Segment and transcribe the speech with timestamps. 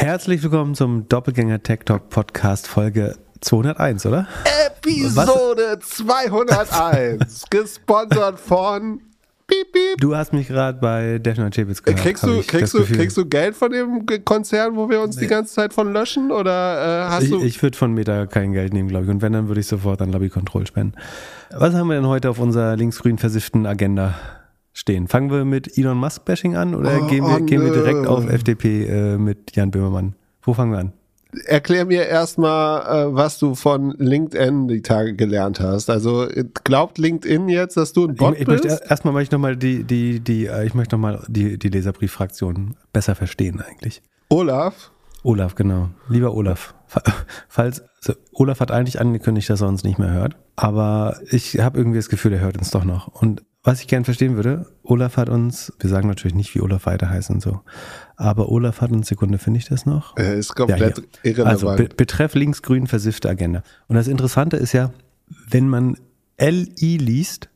[0.00, 4.26] Herzlich willkommen zum Doppelgänger Tech Talk Podcast Folge 201, oder?
[4.66, 9.02] Episode 201, gesponsert von
[9.46, 9.98] Piep, piep.
[9.98, 12.00] Du hast mich gerade bei Defner Chebitz gehört.
[12.00, 15.52] Kriegst du, kriegst, du, kriegst du Geld von dem Konzern, wo wir uns die ganze
[15.52, 16.32] Zeit von löschen?
[16.32, 17.42] Oder äh, hast ich, du.
[17.42, 19.10] ich würde von Meta kein Geld nehmen, glaube ich.
[19.10, 20.94] Und wenn, dann würde ich sofort an Lobby Control spenden.
[21.50, 24.14] Was haben wir denn heute auf unserer linksgrün versifften Agenda
[24.72, 25.08] stehen?
[25.08, 28.06] Fangen wir mit Elon Musk Bashing an oder Oh, gehen, wir, oh, gehen wir direkt
[28.06, 30.14] auf FDP äh, mit Jan Böhmermann?
[30.42, 30.92] Wo fangen wir an?
[31.46, 32.80] Erklär mir erstmal,
[33.10, 35.88] äh, was du von LinkedIn die Tage gelernt hast.
[35.88, 36.26] Also
[36.64, 38.64] glaubt LinkedIn jetzt, dass du ein Bot ich, ich bist?
[38.64, 41.68] möchte erstmal möchte ich nochmal die, die, die, äh, ich möchte noch mal die, die
[41.68, 44.02] Leserbrieffraktion besser verstehen eigentlich.
[44.28, 44.90] Olaf?
[45.22, 45.90] Olaf, genau.
[46.08, 46.74] Lieber Olaf.
[46.88, 47.02] fa-
[47.48, 51.78] Falls, also Olaf hat eigentlich angekündigt, dass er uns nicht mehr hört, aber ich habe
[51.78, 53.06] irgendwie das Gefühl, er hört uns doch noch.
[53.06, 56.86] Und was ich gern verstehen würde, Olaf hat uns, wir sagen natürlich nicht, wie Olaf
[56.86, 57.60] weiter heißt und so,
[58.16, 60.16] aber Olaf hat uns, Sekunde, finde ich das noch?
[60.16, 61.32] Er ist komplett Ja, hier.
[61.32, 61.64] irrelevant.
[61.64, 63.62] Also be betreff linksgrün versiffte Agenda.
[63.86, 64.90] Und das Interessante ist ja,
[65.48, 65.96] wenn man
[66.38, 67.50] LI liest,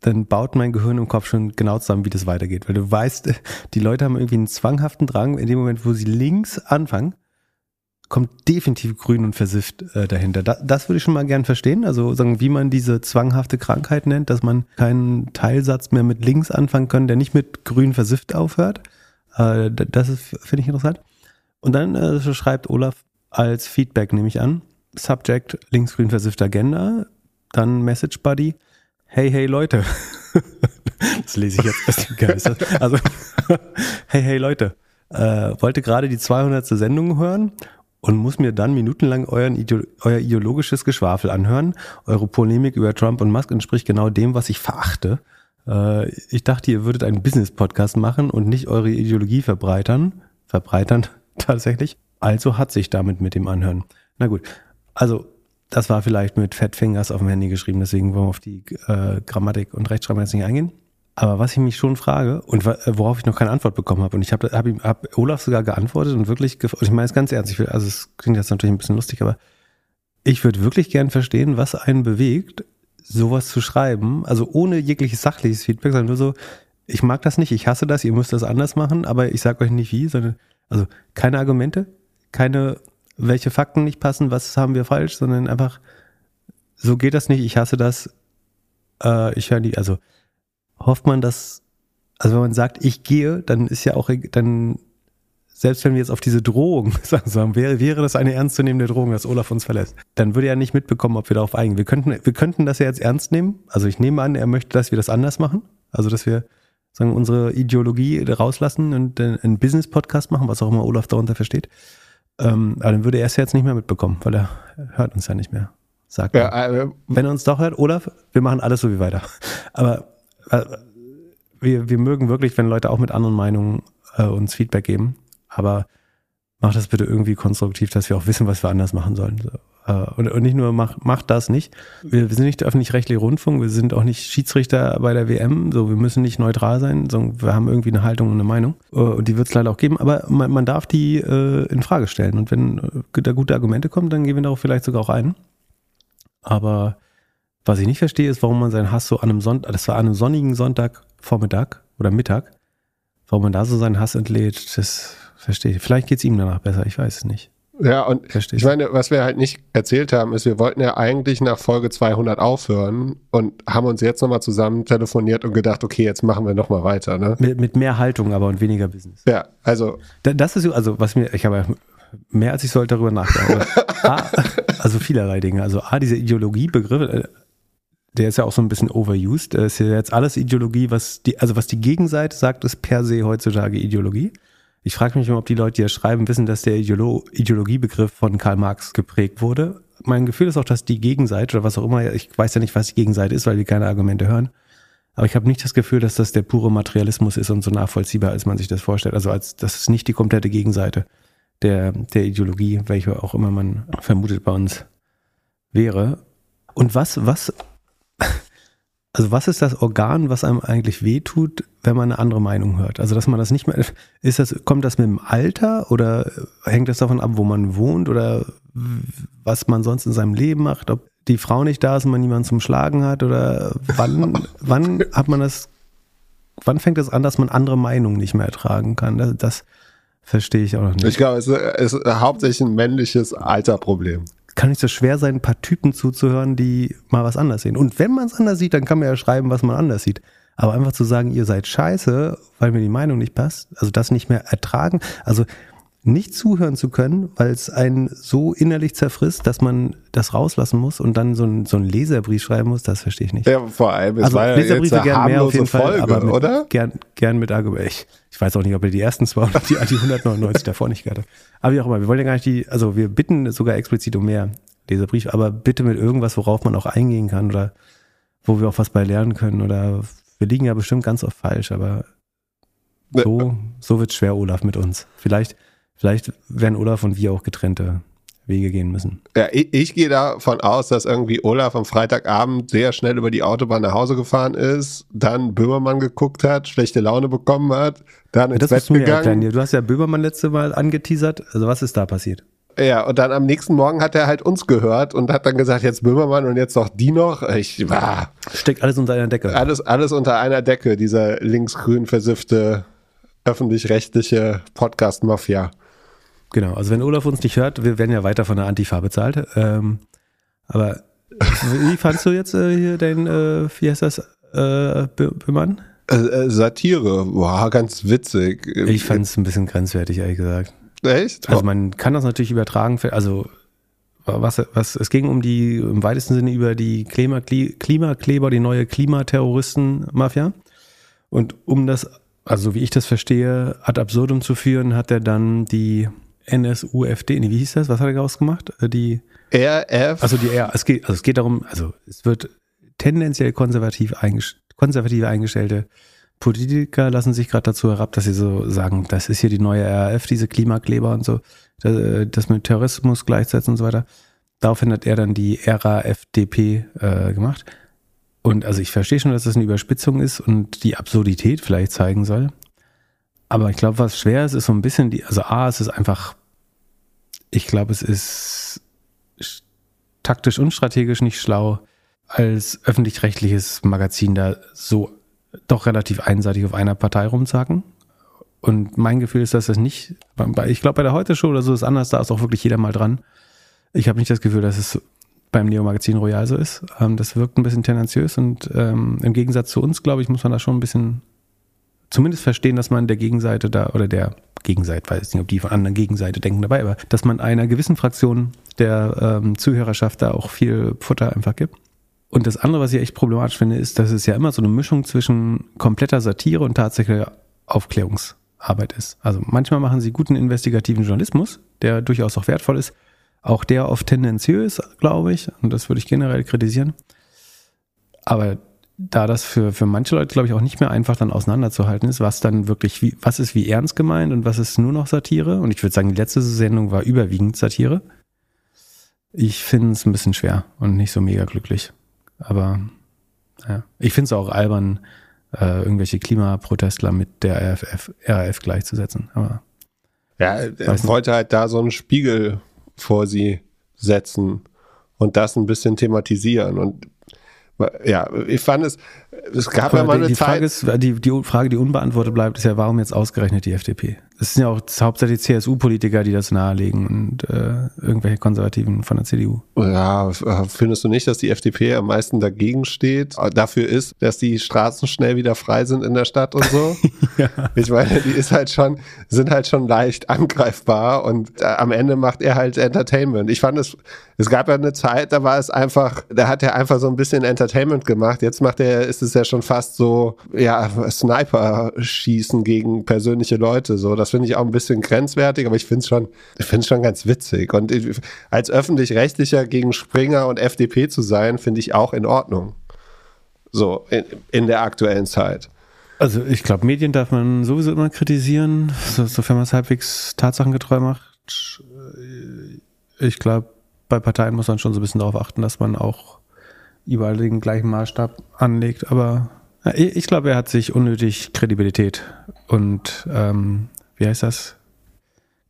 [0.00, 2.68] dann baut mein Gehirn im Kopf schon genau zusammen, wie das weitergeht.
[2.68, 3.32] Weil du weißt,
[3.74, 7.14] die Leute haben irgendwie einen zwanghaften Drang, in dem Moment, wo sie links anfangen,
[8.12, 10.42] kommt definitiv grün und versifft äh, dahinter.
[10.42, 11.86] Da, das würde ich schon mal gern verstehen.
[11.86, 16.50] Also sagen, wie man diese zwanghafte Krankheit nennt, dass man keinen Teilsatz mehr mit links
[16.50, 18.82] anfangen kann, der nicht mit grün versifft aufhört.
[19.38, 20.10] Äh, das
[20.42, 21.00] finde ich interessant.
[21.60, 22.96] Und dann äh, schreibt Olaf
[23.30, 24.60] als Feedback, nehme ich an,
[24.94, 27.06] Subject linksgrün versiffte Agenda,
[27.52, 28.56] dann Message Buddy,
[29.06, 29.84] hey, hey Leute.
[31.24, 32.78] das lese ich jetzt, was geil ist das?
[32.78, 32.98] Also,
[34.08, 34.76] hey, hey Leute,
[35.08, 36.66] äh, wollte gerade die 200.
[36.66, 37.52] Sendung hören
[38.02, 39.64] und muss mir dann minutenlang euren
[40.02, 41.74] euer ideologisches Geschwafel anhören.
[42.04, 45.20] Eure Polemik über Trump und Musk entspricht genau dem, was ich verachte.
[45.68, 50.20] Äh, ich dachte, ihr würdet einen Business-Podcast machen und nicht eure Ideologie verbreitern.
[50.46, 51.06] Verbreitern
[51.38, 51.96] tatsächlich.
[52.18, 53.84] Also hat sich damit mit dem Anhören.
[54.18, 54.42] Na gut,
[54.94, 55.26] also
[55.70, 58.64] das war vielleicht mit Fat Fingers auf dem Handy geschrieben, deswegen wollen wir auf die
[58.88, 60.72] äh, Grammatik und Rechtschreibung jetzt nicht eingehen.
[61.22, 64.16] Aber was ich mich schon frage und wa- worauf ich noch keine Antwort bekommen habe
[64.16, 67.30] und ich habe hab hab Olaf sogar geantwortet und wirklich und ich meine es ganz
[67.30, 69.38] ernst, ich will, also es klingt jetzt natürlich ein bisschen lustig, aber
[70.24, 72.64] ich würde wirklich gern verstehen, was einen bewegt,
[73.00, 76.34] sowas zu schreiben, also ohne jegliches sachliches Feedback, sondern nur so,
[76.88, 79.64] ich mag das nicht, ich hasse das, ihr müsst das anders machen, aber ich sage
[79.64, 80.34] euch nicht wie, sondern
[80.70, 81.86] also keine Argumente,
[82.32, 82.78] keine
[83.16, 85.78] welche Fakten nicht passen, was haben wir falsch, sondern einfach
[86.74, 88.12] so geht das nicht, ich hasse das,
[89.04, 89.98] äh, ich höre die, also
[90.86, 91.62] hofft man, dass,
[92.18, 94.78] also wenn man sagt, ich gehe, dann ist ja auch, dann,
[95.46, 99.26] selbst wenn wir jetzt auf diese Drohung sagen, wäre, wäre das eine ernstzunehmende Drohung, dass
[99.26, 101.78] Olaf uns verlässt, dann würde er nicht mitbekommen, ob wir darauf eingehen.
[101.78, 103.60] Wir könnten, wir könnten das ja jetzt ernst nehmen.
[103.68, 105.62] Also ich nehme an, er möchte, dass wir das anders machen.
[105.90, 106.44] Also, dass wir
[106.92, 111.68] sagen, unsere Ideologie rauslassen und einen Business-Podcast machen, was auch immer Olaf darunter versteht.
[112.38, 114.48] Ähm, aber dann würde er es jetzt nicht mehr mitbekommen, weil er
[114.94, 115.70] hört uns ja nicht mehr.
[116.08, 116.42] Sagt er.
[116.42, 119.22] ja, äh, Wenn er uns doch hört, Olaf, wir machen alles so wie weiter.
[119.72, 120.08] Aber
[120.50, 120.64] äh,
[121.60, 123.82] wir, wir mögen wirklich, wenn Leute auch mit anderen Meinungen
[124.16, 125.16] äh, uns Feedback geben.
[125.48, 125.86] Aber
[126.60, 129.38] mach das bitte irgendwie konstruktiv, dass wir auch wissen, was wir anders machen sollen.
[129.42, 129.50] So.
[129.86, 131.74] Äh, und, und nicht nur mach, mach das nicht.
[132.02, 135.72] Wir, wir sind nicht der öffentlich-rechtliche Rundfunk, wir sind auch nicht Schiedsrichter bei der WM.
[135.72, 138.74] So, wir müssen nicht neutral sein, sondern wir haben irgendwie eine Haltung und eine Meinung.
[138.92, 139.98] Äh, und die wird es leider auch geben.
[139.98, 142.38] Aber man, man darf die äh, in Frage stellen.
[142.38, 145.34] Und wenn da gute Argumente kommen, dann gehen wir darauf vielleicht sogar auch ein.
[146.42, 146.96] Aber
[147.64, 149.96] was ich nicht verstehe, ist, warum man seinen Hass so an einem Sonntag, das war
[149.96, 152.50] an einem sonnigen Sonntagvormittag oder Mittag,
[153.28, 155.82] warum man da so seinen Hass entlädt, das verstehe ich.
[155.82, 157.50] Vielleicht geht es ihm danach besser, ich weiß es nicht.
[157.80, 160.96] ja, und Verstehe ich meine, was wir halt nicht erzählt haben, ist, wir wollten ja
[160.96, 166.04] eigentlich nach Folge 200 aufhören und haben uns jetzt nochmal zusammen telefoniert und gedacht, okay,
[166.04, 167.36] jetzt machen wir nochmal weiter, ne?
[167.38, 169.22] Mit, mit mehr Haltung aber und weniger Business.
[169.26, 171.66] Ja, also, Da- Das ist so, also was mir, ich habe ja
[172.30, 173.62] mehr als ich sollte darüber nachdenken.
[174.02, 174.30] Aber A,
[174.80, 175.62] also vielerlei Dinge.
[175.62, 177.22] Also A, diese Ideologiebegriff, äh,
[178.14, 179.54] der ist ja auch so ein bisschen overused.
[179.54, 183.04] Das ist ja jetzt alles Ideologie, was die, also was die Gegenseite sagt, ist per
[183.04, 184.32] se heutzutage Ideologie.
[184.82, 188.12] Ich frage mich immer, ob die Leute, die das schreiben, wissen, dass der Ideolo Ideologiebegriff
[188.12, 189.82] von Karl Marx geprägt wurde.
[190.04, 192.74] Mein Gefühl ist auch, dass die Gegenseite oder was auch immer, ich weiß ja nicht,
[192.74, 194.50] was die Gegenseite ist, weil wir keine Argumente hören.
[195.14, 198.30] Aber ich habe nicht das Gefühl, dass das der pure Materialismus ist und so nachvollziehbar,
[198.30, 199.14] als man sich das vorstellt.
[199.14, 201.06] Also als das ist nicht die komplette Gegenseite
[201.60, 204.84] der, der Ideologie, welche auch immer man vermutet bei uns
[205.70, 206.18] wäre.
[206.74, 207.52] Und was, was,
[209.12, 212.98] also was ist das Organ, was einem eigentlich wehtut, wenn man eine andere Meinung hört?
[212.98, 213.84] Also dass man das nicht mehr,
[214.22, 216.30] ist das, kommt das mit dem Alter oder
[216.64, 218.46] hängt das davon ab, wo man wohnt oder
[219.44, 222.20] was man sonst in seinem Leben macht, ob die Frau nicht da ist und man
[222.20, 225.68] niemanden zum Schlagen hat oder wann, wann hat man das,
[226.64, 229.18] wann fängt das an, dass man andere Meinungen nicht mehr ertragen kann?
[229.18, 229.64] Das, das
[230.24, 231.04] Verstehe ich auch noch nicht.
[231.04, 234.24] Ich glaube, es ist, ist hauptsächlich ein männliches Alterproblem.
[234.54, 237.76] Kann nicht so schwer sein, ein paar Typen zuzuhören, die mal was anders sehen.
[237.76, 240.20] Und wenn man es anders sieht, dann kann man ja schreiben, was man anders sieht.
[240.56, 244.10] Aber einfach zu sagen, ihr seid scheiße, weil mir die Meinung nicht passt, also das
[244.10, 245.44] nicht mehr ertragen, also
[246.04, 250.98] nicht zuhören zu können, weil es einen so innerlich zerfrisst, dass man das rauslassen muss
[250.98, 253.46] und dann so ein, so ein Leserbrief schreiben muss, das verstehe ich nicht.
[253.46, 255.70] Ja, vor allem, es also war ja Leserbriefe jetzt eine gern mehr auf jeden harmlose
[255.70, 256.66] Fall, Folge, aber mit, oder?
[256.68, 257.86] Gern, gern mit Argument.
[257.86, 260.88] Ich, ich weiß auch nicht, ob ihr die ersten zwei oder die, die 199 davor
[260.88, 261.28] nicht gehört habt.
[261.60, 264.16] Aber wie auch immer, wir wollen ja gar nicht die, also wir bitten sogar explizit
[264.16, 264.50] um mehr
[264.90, 267.74] Leserbrief, aber bitte mit irgendwas, worauf man auch eingehen kann oder
[268.42, 270.00] wo wir auch was bei lernen können oder
[270.38, 272.04] wir liegen ja bestimmt ganz oft falsch, aber
[273.12, 275.06] so, so wird schwer, Olaf, mit uns.
[275.16, 275.54] Vielleicht,
[276.02, 278.00] vielleicht werden Olaf und wir auch getrennte
[278.48, 279.20] Wege gehen müssen.
[279.36, 283.44] Ja, ich, ich gehe davon aus, dass irgendwie Olaf am Freitagabend sehr schnell über die
[283.44, 288.02] Autobahn nach Hause gefahren ist, dann Böhmermann geguckt hat, schlechte Laune bekommen hat,
[288.32, 289.26] dann ins Das Bett du mir gegangen.
[289.28, 289.52] erklären.
[289.52, 291.44] Du hast ja Böhmermann letzte Mal angeteasert.
[291.52, 292.42] Also was ist da passiert?
[292.76, 295.84] Ja, und dann am nächsten Morgen hat er halt uns gehört und hat dann gesagt,
[295.84, 297.42] jetzt Böhmermann und jetzt noch die noch.
[297.48, 299.54] Ich war Steckt alles unter einer Decke.
[299.54, 302.86] alles, alles unter einer Decke, dieser linksgrün versiffte
[303.44, 305.70] öffentlich-rechtliche Podcast-Mafia.
[306.52, 309.46] Genau, also wenn Olaf uns nicht hört, wir werden ja weiter von der Antifa bezahlt.
[309.56, 310.00] Ähm,
[310.68, 315.80] aber wie fandst du jetzt äh, hier den, äh, das, äh, Bö- Böhmann?
[316.10, 318.66] Äh, äh, Satire, boah, ganz witzig.
[318.66, 320.74] Ich fand es ein bisschen grenzwertig, ehrlich gesagt.
[321.02, 321.48] Echt?
[321.48, 323.48] Also man kann das natürlich übertragen, für, also
[324.24, 328.60] was, was, es ging um die, im weitesten Sinne über die Klima, Kli- Klimakleber, die
[328.60, 330.52] neue Klimaterroristen-Mafia.
[331.30, 332.08] Und um das,
[332.44, 336.08] also wie ich das verstehe, ad absurdum zu führen, hat er dann die
[336.50, 337.88] NSUFD, nee, wie hieß das?
[337.88, 338.72] Was hat er daraus gemacht?
[338.80, 339.20] Äh, Die,
[339.54, 340.22] RF.
[340.22, 342.48] also die, ja, es geht, also es geht darum, also es wird
[342.98, 345.86] tendenziell konservativ eingest konservative eingestellte
[346.40, 349.84] Politiker lassen sich gerade dazu herab, dass sie so sagen, das ist hier die neue
[349.84, 351.38] RAF, diese Klimakleber und so,
[351.80, 354.06] da- das mit Terrorismus gleichsetzen und so weiter.
[354.58, 357.64] Daraufhin hat er dann die RAFDP äh, gemacht.
[358.42, 362.24] Und also ich verstehe schon, dass das eine Überspitzung ist und die Absurdität vielleicht zeigen
[362.24, 362.48] soll.
[363.52, 365.90] Aber ich glaube, was schwer ist, ist so ein bisschen die, also A, es ist
[365.90, 366.34] einfach,
[367.50, 368.80] ich glaube, es ist
[369.38, 369.60] sch-
[370.22, 371.80] taktisch und strategisch nicht schlau,
[372.28, 375.10] als öffentlich-rechtliches Magazin da so
[375.68, 377.82] doch relativ einseitig auf einer Partei rumzacken.
[378.62, 380.14] Und mein Gefühl ist, dass das nicht,
[380.66, 382.92] ich glaube, bei der Heute-Show oder so ist anders, da ist auch wirklich jeder mal
[382.92, 383.20] dran.
[383.92, 384.98] Ich habe nicht das Gefühl, dass es
[385.50, 386.86] beim Neo-Magazin Royal so ist.
[387.00, 390.42] Ähm, das wirkt ein bisschen tendenziös und ähm, im Gegensatz zu uns, glaube ich, muss
[390.42, 391.20] man da schon ein bisschen
[392.12, 395.70] zumindest verstehen, dass man der Gegenseite da oder der Gegenseite, weiß nicht, ob die von
[395.70, 400.50] anderen Gegenseite denken dabei, aber dass man einer gewissen Fraktion der ähm, Zuhörerschaft da auch
[400.50, 401.76] viel Futter einfach gibt.
[402.28, 404.68] Und das andere, was ich echt problematisch finde, ist, dass es ja immer so eine
[404.68, 407.32] Mischung zwischen kompletter Satire und tatsächlicher
[407.66, 409.18] Aufklärungsarbeit ist.
[409.20, 412.94] Also manchmal machen sie guten investigativen Journalismus, der durchaus auch wertvoll ist.
[413.42, 416.94] Auch der oft tendenziös, glaube ich, und das würde ich generell kritisieren.
[418.24, 418.58] Aber
[418.98, 422.20] da das für, für manche Leute, glaube ich, auch nicht mehr einfach dann auseinanderzuhalten ist,
[422.20, 425.60] was dann wirklich, wie, was ist wie ernst gemeint und was ist nur noch Satire.
[425.60, 428.02] Und ich würde sagen, die letzte Sendung war überwiegend Satire.
[429.32, 431.92] Ich finde es ein bisschen schwer und nicht so mega glücklich.
[432.38, 432.80] Aber
[433.66, 433.82] ja.
[433.98, 435.00] ich finde es auch albern,
[435.58, 439.30] äh, irgendwelche Klimaprotestler mit der RAF, RAF gleichzusetzen.
[439.34, 439.62] Aber
[440.38, 441.06] Ja, er nicht.
[441.06, 442.60] wollte halt da so einen Spiegel
[442.96, 443.60] vor sie
[443.96, 444.62] setzen
[445.16, 446.78] und das ein bisschen thematisieren.
[446.78, 447.06] Und
[448.04, 448.98] ja, ich fand es,
[449.52, 450.48] es gab ja mal eine die Zeit.
[450.48, 454.18] Frage ist, die, die Frage, die unbeantwortet bleibt, ist ja, warum jetzt ausgerechnet die FDP?
[454.42, 459.24] Das sind ja auch hauptsächlich CSU-Politiker, die das nahelegen und äh, irgendwelche Konservativen von der
[459.24, 459.60] CDU.
[459.76, 463.38] Ja, äh, findest du nicht, dass die FDP am meisten dagegen steht?
[463.38, 466.96] Äh, Dafür ist, dass die Straßen schnell wieder frei sind in der Stadt und so.
[467.74, 472.14] Ich meine, die ist halt schon, sind halt schon leicht angreifbar und äh, am Ende
[472.14, 473.50] macht er halt Entertainment.
[473.50, 473.96] Ich fand es,
[474.36, 477.16] es gab ja eine Zeit, da war es einfach, da hat er einfach so ein
[477.16, 478.42] bisschen Entertainment gemacht.
[478.42, 483.98] Jetzt macht er, ist es ja schon fast so, ja, Sniper-Schießen gegen persönliche Leute.
[483.98, 486.28] So, das finde ich auch ein bisschen grenzwertig, aber ich finde es schon,
[486.82, 487.72] schon ganz witzig.
[487.72, 487.92] Und
[488.50, 492.74] als öffentlich-rechtlicher gegen Springer und FDP zu sein, finde ich auch in Ordnung.
[493.70, 495.70] So, in, in der aktuellen Zeit.
[496.18, 501.00] Also ich glaube, Medien darf man sowieso immer kritisieren, so, sofern man es halbwegs tatsachengetreu
[501.00, 501.22] macht.
[503.18, 503.68] Ich glaube,
[504.08, 506.38] bei Parteien muss man schon so ein bisschen darauf achten, dass man auch
[507.06, 509.10] überall den gleichen Maßstab anlegt.
[509.10, 509.50] Aber
[509.94, 512.22] ich glaube, er hat sich unnötig Kredibilität
[512.68, 513.88] und ähm,
[514.22, 514.76] wie heißt das?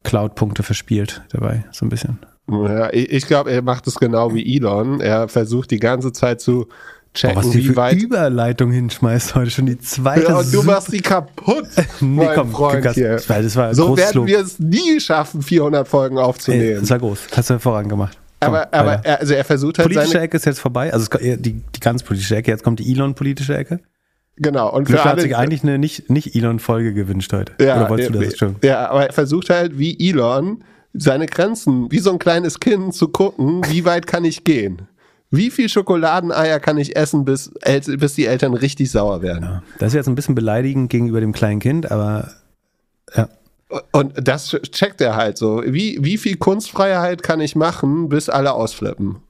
[0.04, 2.18] Cloud-Punkte verspielt dabei, so ein bisschen.
[2.50, 5.00] Ja, ich, ich glaube, er macht es genau wie Elon.
[5.00, 6.68] Er versucht die ganze Zeit zu
[7.14, 8.02] checken, Boah, was die wie für weit.
[8.02, 10.28] Überleitung hinschmeißt heute schon die zweite.
[10.28, 11.66] Ja, und du machst die kaputt,
[12.00, 13.20] nee, komm, Freund das, hier.
[13.26, 16.80] das war So werden wir es nie schaffen, 400 Folgen aufzunehmen.
[16.80, 17.28] das war groß.
[17.34, 18.08] Hast du hervorragend Komm,
[18.40, 20.92] aber aber er, also er versucht halt politische seine Ecke ist jetzt vorbei.
[20.92, 22.50] Also es, die, die ganz politische Ecke.
[22.50, 23.80] Jetzt kommt die Elon-politische Ecke.
[24.36, 27.52] Genau und für Mischa hat sich eigentlich eine nicht, nicht Elon-Folge gewünscht heute.
[27.60, 28.56] ja, Oder wolltest du ja, das schon?
[28.62, 33.08] ja, aber er versucht halt wie Elon seine Grenzen, wie so ein kleines Kind zu
[33.08, 34.82] gucken, wie weit kann ich gehen?
[35.30, 37.50] Wie viel Schokoladeneier kann ich essen, bis,
[37.86, 39.44] bis die Eltern richtig sauer werden?
[39.44, 39.62] Ja.
[39.78, 42.30] Das ist jetzt ein bisschen beleidigend gegenüber dem kleinen Kind, aber
[43.16, 43.28] ja.
[43.92, 45.62] Und das checkt er halt so.
[45.64, 49.22] Wie, wie viel Kunstfreiheit kann ich machen, bis alle ausflippen?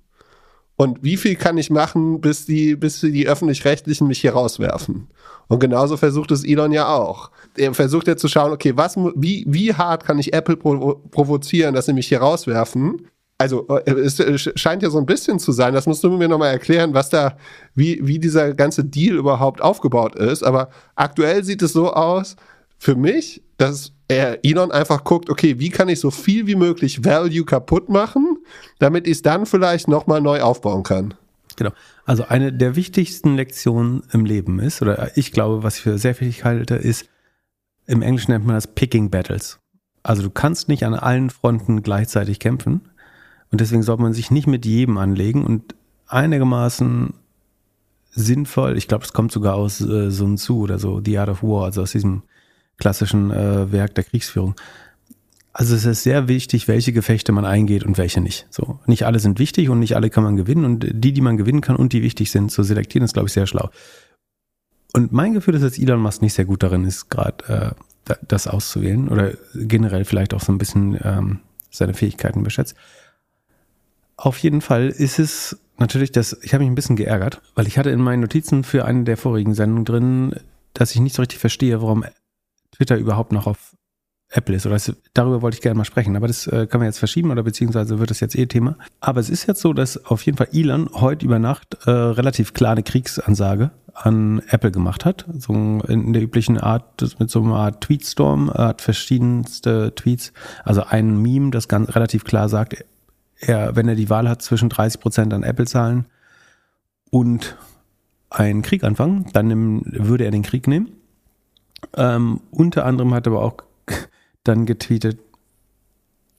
[0.83, 5.07] Und wie viel kann ich machen, bis die, bis die öffentlich-rechtlichen mich hier rauswerfen?
[5.47, 7.31] Und genauso versucht es Elon ja auch.
[7.57, 11.77] Er versucht ja zu schauen, okay, was, wie, wie hart kann ich Apple provo provozieren,
[11.77, 13.07] dass sie mich hier rauswerfen?
[13.39, 16.51] Also, äh, es scheint ja so ein bisschen zu sein, das musst du mir nochmal
[16.51, 17.37] erklären, was da,
[17.77, 20.43] wie, wie dieser ganze Deal überhaupt aufgebaut ist.
[20.43, 22.35] Aber aktuell sieht es so aus,
[22.77, 27.05] für mich, dass er Elon einfach guckt, okay, wie kann ich so viel wie möglich
[27.05, 28.39] Value kaputt machen,
[28.79, 31.15] damit ich es dann vielleicht nochmal neu aufbauen kann.
[31.57, 31.71] Genau.
[32.05, 36.19] Also eine der wichtigsten Lektionen im Leben ist, oder ich glaube, was ich für sehr
[36.21, 37.07] wichtig halte, ist,
[37.87, 39.59] im Englischen nennt man das Picking Battles.
[40.03, 42.89] Also du kannst nicht an allen Fronten gleichzeitig kämpfen
[43.51, 45.75] und deswegen sollte man sich nicht mit jedem anlegen und
[46.07, 47.15] einigermaßen
[48.11, 51.43] sinnvoll, ich glaube, es kommt sogar aus äh, Sun Tzu oder so, The Art of
[51.43, 52.23] War, also aus diesem
[52.83, 54.57] klassischen äh, Werk der Kriegsführung.
[55.53, 58.47] Also es ist sehr wichtig, welche Gefechte man eingeht und welche nicht.
[58.51, 61.37] So, nicht alle sind wichtig und nicht alle kann man gewinnen und die, die man
[61.37, 63.71] gewinnen kann und die wichtig sind, zu selektieren, ist glaube ich sehr schlau.
[64.95, 67.71] Und mein Gefühl ist, dass Elon Musk nicht sehr gut darin ist, gerade äh,
[68.05, 71.39] da- das auszuwählen oder generell vielleicht auch so ein bisschen ähm,
[71.71, 72.75] seine Fähigkeiten beschätzt.
[74.17, 77.79] Auf jeden Fall ist es natürlich das, ich habe mich ein bisschen geärgert, weil ich
[77.79, 80.35] hatte in meinen Notizen für eine der vorigen Sendungen drin,
[80.75, 82.05] dass ich nicht so richtig verstehe, warum
[82.73, 83.77] Twitter überhaupt noch auf
[84.33, 84.67] Apple ist.
[84.67, 86.17] Oder das, darüber wollte ich gerne mal sprechen.
[86.17, 88.77] Aber das äh, können wir jetzt verschieben oder beziehungsweise wird das jetzt eh Thema.
[89.01, 92.55] Aber es ist jetzt so, dass auf jeden Fall Elon heute über Nacht äh, relativ
[92.55, 95.27] klar eine Kriegsansage an Apple gemacht hat.
[95.39, 100.33] So in der üblichen Art, das mit so einer Art Tweetstorm, hat verschiedenste Tweets.
[100.65, 102.85] Also ein Meme, das ganz relativ klar sagt,
[103.39, 106.07] er, wenn er die Wahl hat zwischen 30 Prozent an Apple zahlen
[107.11, 107.57] und
[108.31, 110.93] einen Krieg anfangen, dann würde er den Krieg nehmen.
[111.97, 113.57] Ähm, unter anderem hat er aber auch
[114.45, 115.19] dann getweetet,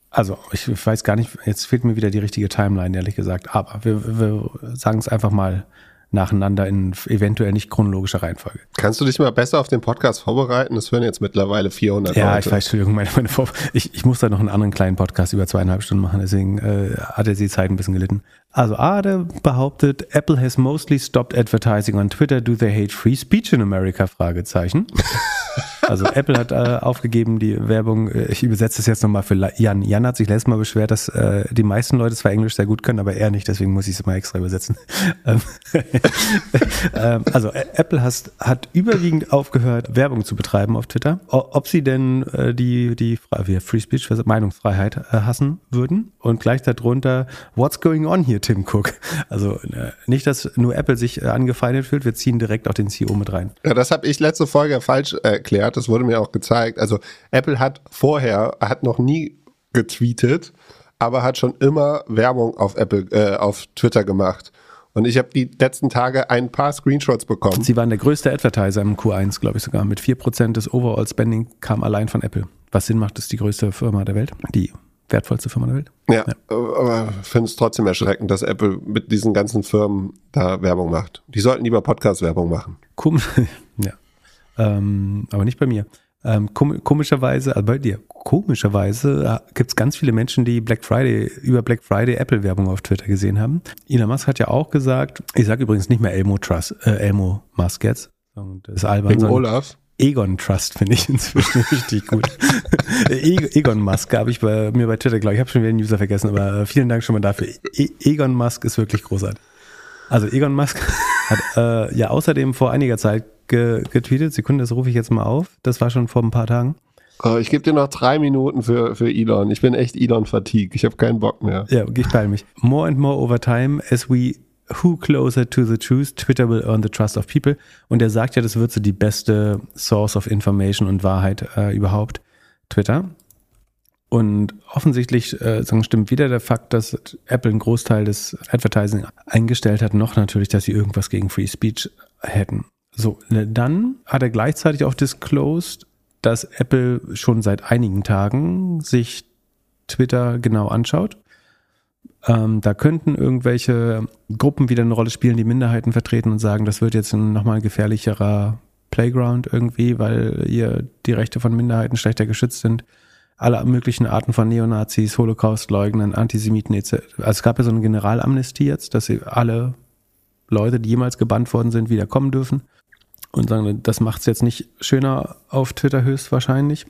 [0.09, 3.83] also ich weiß gar nicht, jetzt fehlt mir wieder die richtige Timeline, ehrlich gesagt, aber
[3.83, 5.65] wir, wir sagen es einfach mal
[6.13, 8.59] nacheinander in eventuell nicht chronologischer Reihenfolge.
[8.77, 10.75] Kannst du dich mal besser auf den Podcast vorbereiten?
[10.75, 12.47] Das hören jetzt mittlerweile 400 Ja, Leute.
[12.47, 15.33] ich weiß, Entschuldigung, meine, meine Vor ich, ich muss da noch einen anderen kleinen Podcast
[15.33, 18.21] über zweieinhalb Stunden machen, deswegen äh, hat er die Zeit ein bisschen gelitten.
[18.51, 22.39] Also Ade behauptet, Apple has mostly stopped advertising on Twitter.
[22.39, 24.05] Do they hate free speech in America?
[24.05, 24.85] Fragezeichen.
[25.87, 29.81] Also Apple hat äh, aufgegeben, die Werbung, äh, ich übersetze es jetzt nochmal für Jan.
[29.81, 32.83] Jan hat sich letztes Mal beschwert, dass äh, die meisten Leute zwar Englisch sehr gut
[32.83, 34.77] können, aber er nicht, deswegen muss ich es mal extra übersetzen.
[35.25, 35.41] Ähm,
[36.95, 41.19] ähm, also äh, Apple has, hat überwiegend aufgehört, Werbung zu betreiben auf Twitter.
[41.29, 46.11] O- Ob sie denn äh, die, die wie Free Speech, Meinungsfreiheit äh, hassen würden.
[46.19, 48.93] Und gleich darunter, what's going on here, Tim Cook?
[49.29, 52.89] Also äh, nicht, dass nur Apple sich äh, angefeindet fühlt, wir ziehen direkt auch den
[52.89, 53.51] CEO mit rein.
[53.65, 55.72] Ja, das habe ich letzte Folge falsch erklärt.
[55.77, 56.79] Das wurde mir auch gezeigt.
[56.79, 56.99] Also
[57.31, 59.37] Apple hat vorher, hat noch nie
[59.73, 60.53] getweetet,
[60.99, 64.51] aber hat schon immer Werbung auf Apple, äh, auf Twitter gemacht.
[64.93, 67.63] Und ich habe die letzten Tage ein paar Screenshots bekommen.
[67.63, 69.85] Sie waren der größte Advertiser im Q1, glaube ich sogar.
[69.85, 72.43] Mit 4% des Overall Spending kam allein von Apple.
[72.71, 74.31] Was Sinn macht, ist die größte Firma der Welt.
[74.53, 74.71] Die
[75.09, 75.91] wertvollste Firma der Welt.
[76.09, 80.91] Ja, aber ich finde es trotzdem erschreckend, dass Apple mit diesen ganzen Firmen da Werbung
[80.91, 81.23] macht.
[81.27, 82.77] Die sollten lieber Podcast-Werbung machen.
[82.95, 83.27] Komisch,
[83.77, 83.93] ja.
[84.57, 85.85] Ähm, aber nicht bei mir.
[86.25, 91.29] Ähm, kom komischerweise, also bei dir, komischerweise gibt es ganz viele Menschen, die Black Friday,
[91.41, 93.61] über Black Friday Apple-Werbung auf Twitter gesehen haben.
[93.89, 97.43] Elon Musk hat ja auch gesagt, ich sage übrigens nicht mehr Elmo Trust, äh, Elmo
[97.55, 98.09] Musk jetzt.
[98.35, 99.77] Und das albern, sondern Olaf.
[99.99, 102.27] Egon Trust finde ich inzwischen richtig gut.
[103.09, 105.97] Egon Musk habe ich bei, mir bei Twitter, glaube ich, habe schon wieder den User
[105.97, 107.47] vergessen, aber äh, vielen Dank schon mal dafür.
[107.73, 109.39] E Egon Musk ist wirklich großartig.
[110.09, 110.79] Also Egon Musk
[111.29, 115.23] hat äh, ja außerdem vor einiger Zeit ge getweetet, Sekunde, das rufe ich jetzt mal
[115.23, 116.75] auf, das war schon vor ein paar Tagen.
[117.21, 119.51] Oh, ich gebe dir noch drei Minuten für, für Elon.
[119.51, 120.75] Ich bin echt Elon-Fatigue.
[120.75, 121.65] Ich habe keinen Bock mehr.
[121.69, 122.43] Ja, ich peile mich.
[122.57, 124.35] More and more over time, as we
[124.81, 127.57] who closer to the truth, Twitter will earn the trust of people.
[127.87, 131.75] Und er sagt ja, das wird so die beste Source of Information und Wahrheit äh,
[131.75, 132.21] überhaupt,
[132.69, 133.09] Twitter.
[134.09, 136.93] Und offensichtlich äh, stimmt weder der Fakt, dass
[137.25, 141.89] Apple einen Großteil des Advertising eingestellt hat, noch natürlich, dass sie irgendwas gegen Free Speech
[142.21, 142.65] hätten.
[142.95, 145.87] So, dann hat er gleichzeitig auch disclosed,
[146.21, 149.25] dass Apple schon seit einigen Tagen sich
[149.87, 151.17] Twitter genau anschaut.
[152.25, 154.07] Ähm, da könnten irgendwelche
[154.37, 157.61] Gruppen wieder eine Rolle spielen, die Minderheiten vertreten und sagen, das wird jetzt ein nochmal
[157.61, 158.59] gefährlicherer
[158.91, 162.85] Playground irgendwie, weil hier die Rechte von Minderheiten schlechter geschützt sind.
[163.35, 166.93] Alle möglichen Arten von Neonazis, Holocaust-Leugnern, Antisemiten etc.
[167.17, 169.73] Also es gab ja so eine Generalamnestie jetzt, dass alle
[170.47, 172.61] Leute, die jemals gebannt worden sind, wieder kommen dürfen.
[173.35, 176.85] Und sagen, das macht es jetzt nicht schöner auf Twitter höchstwahrscheinlich.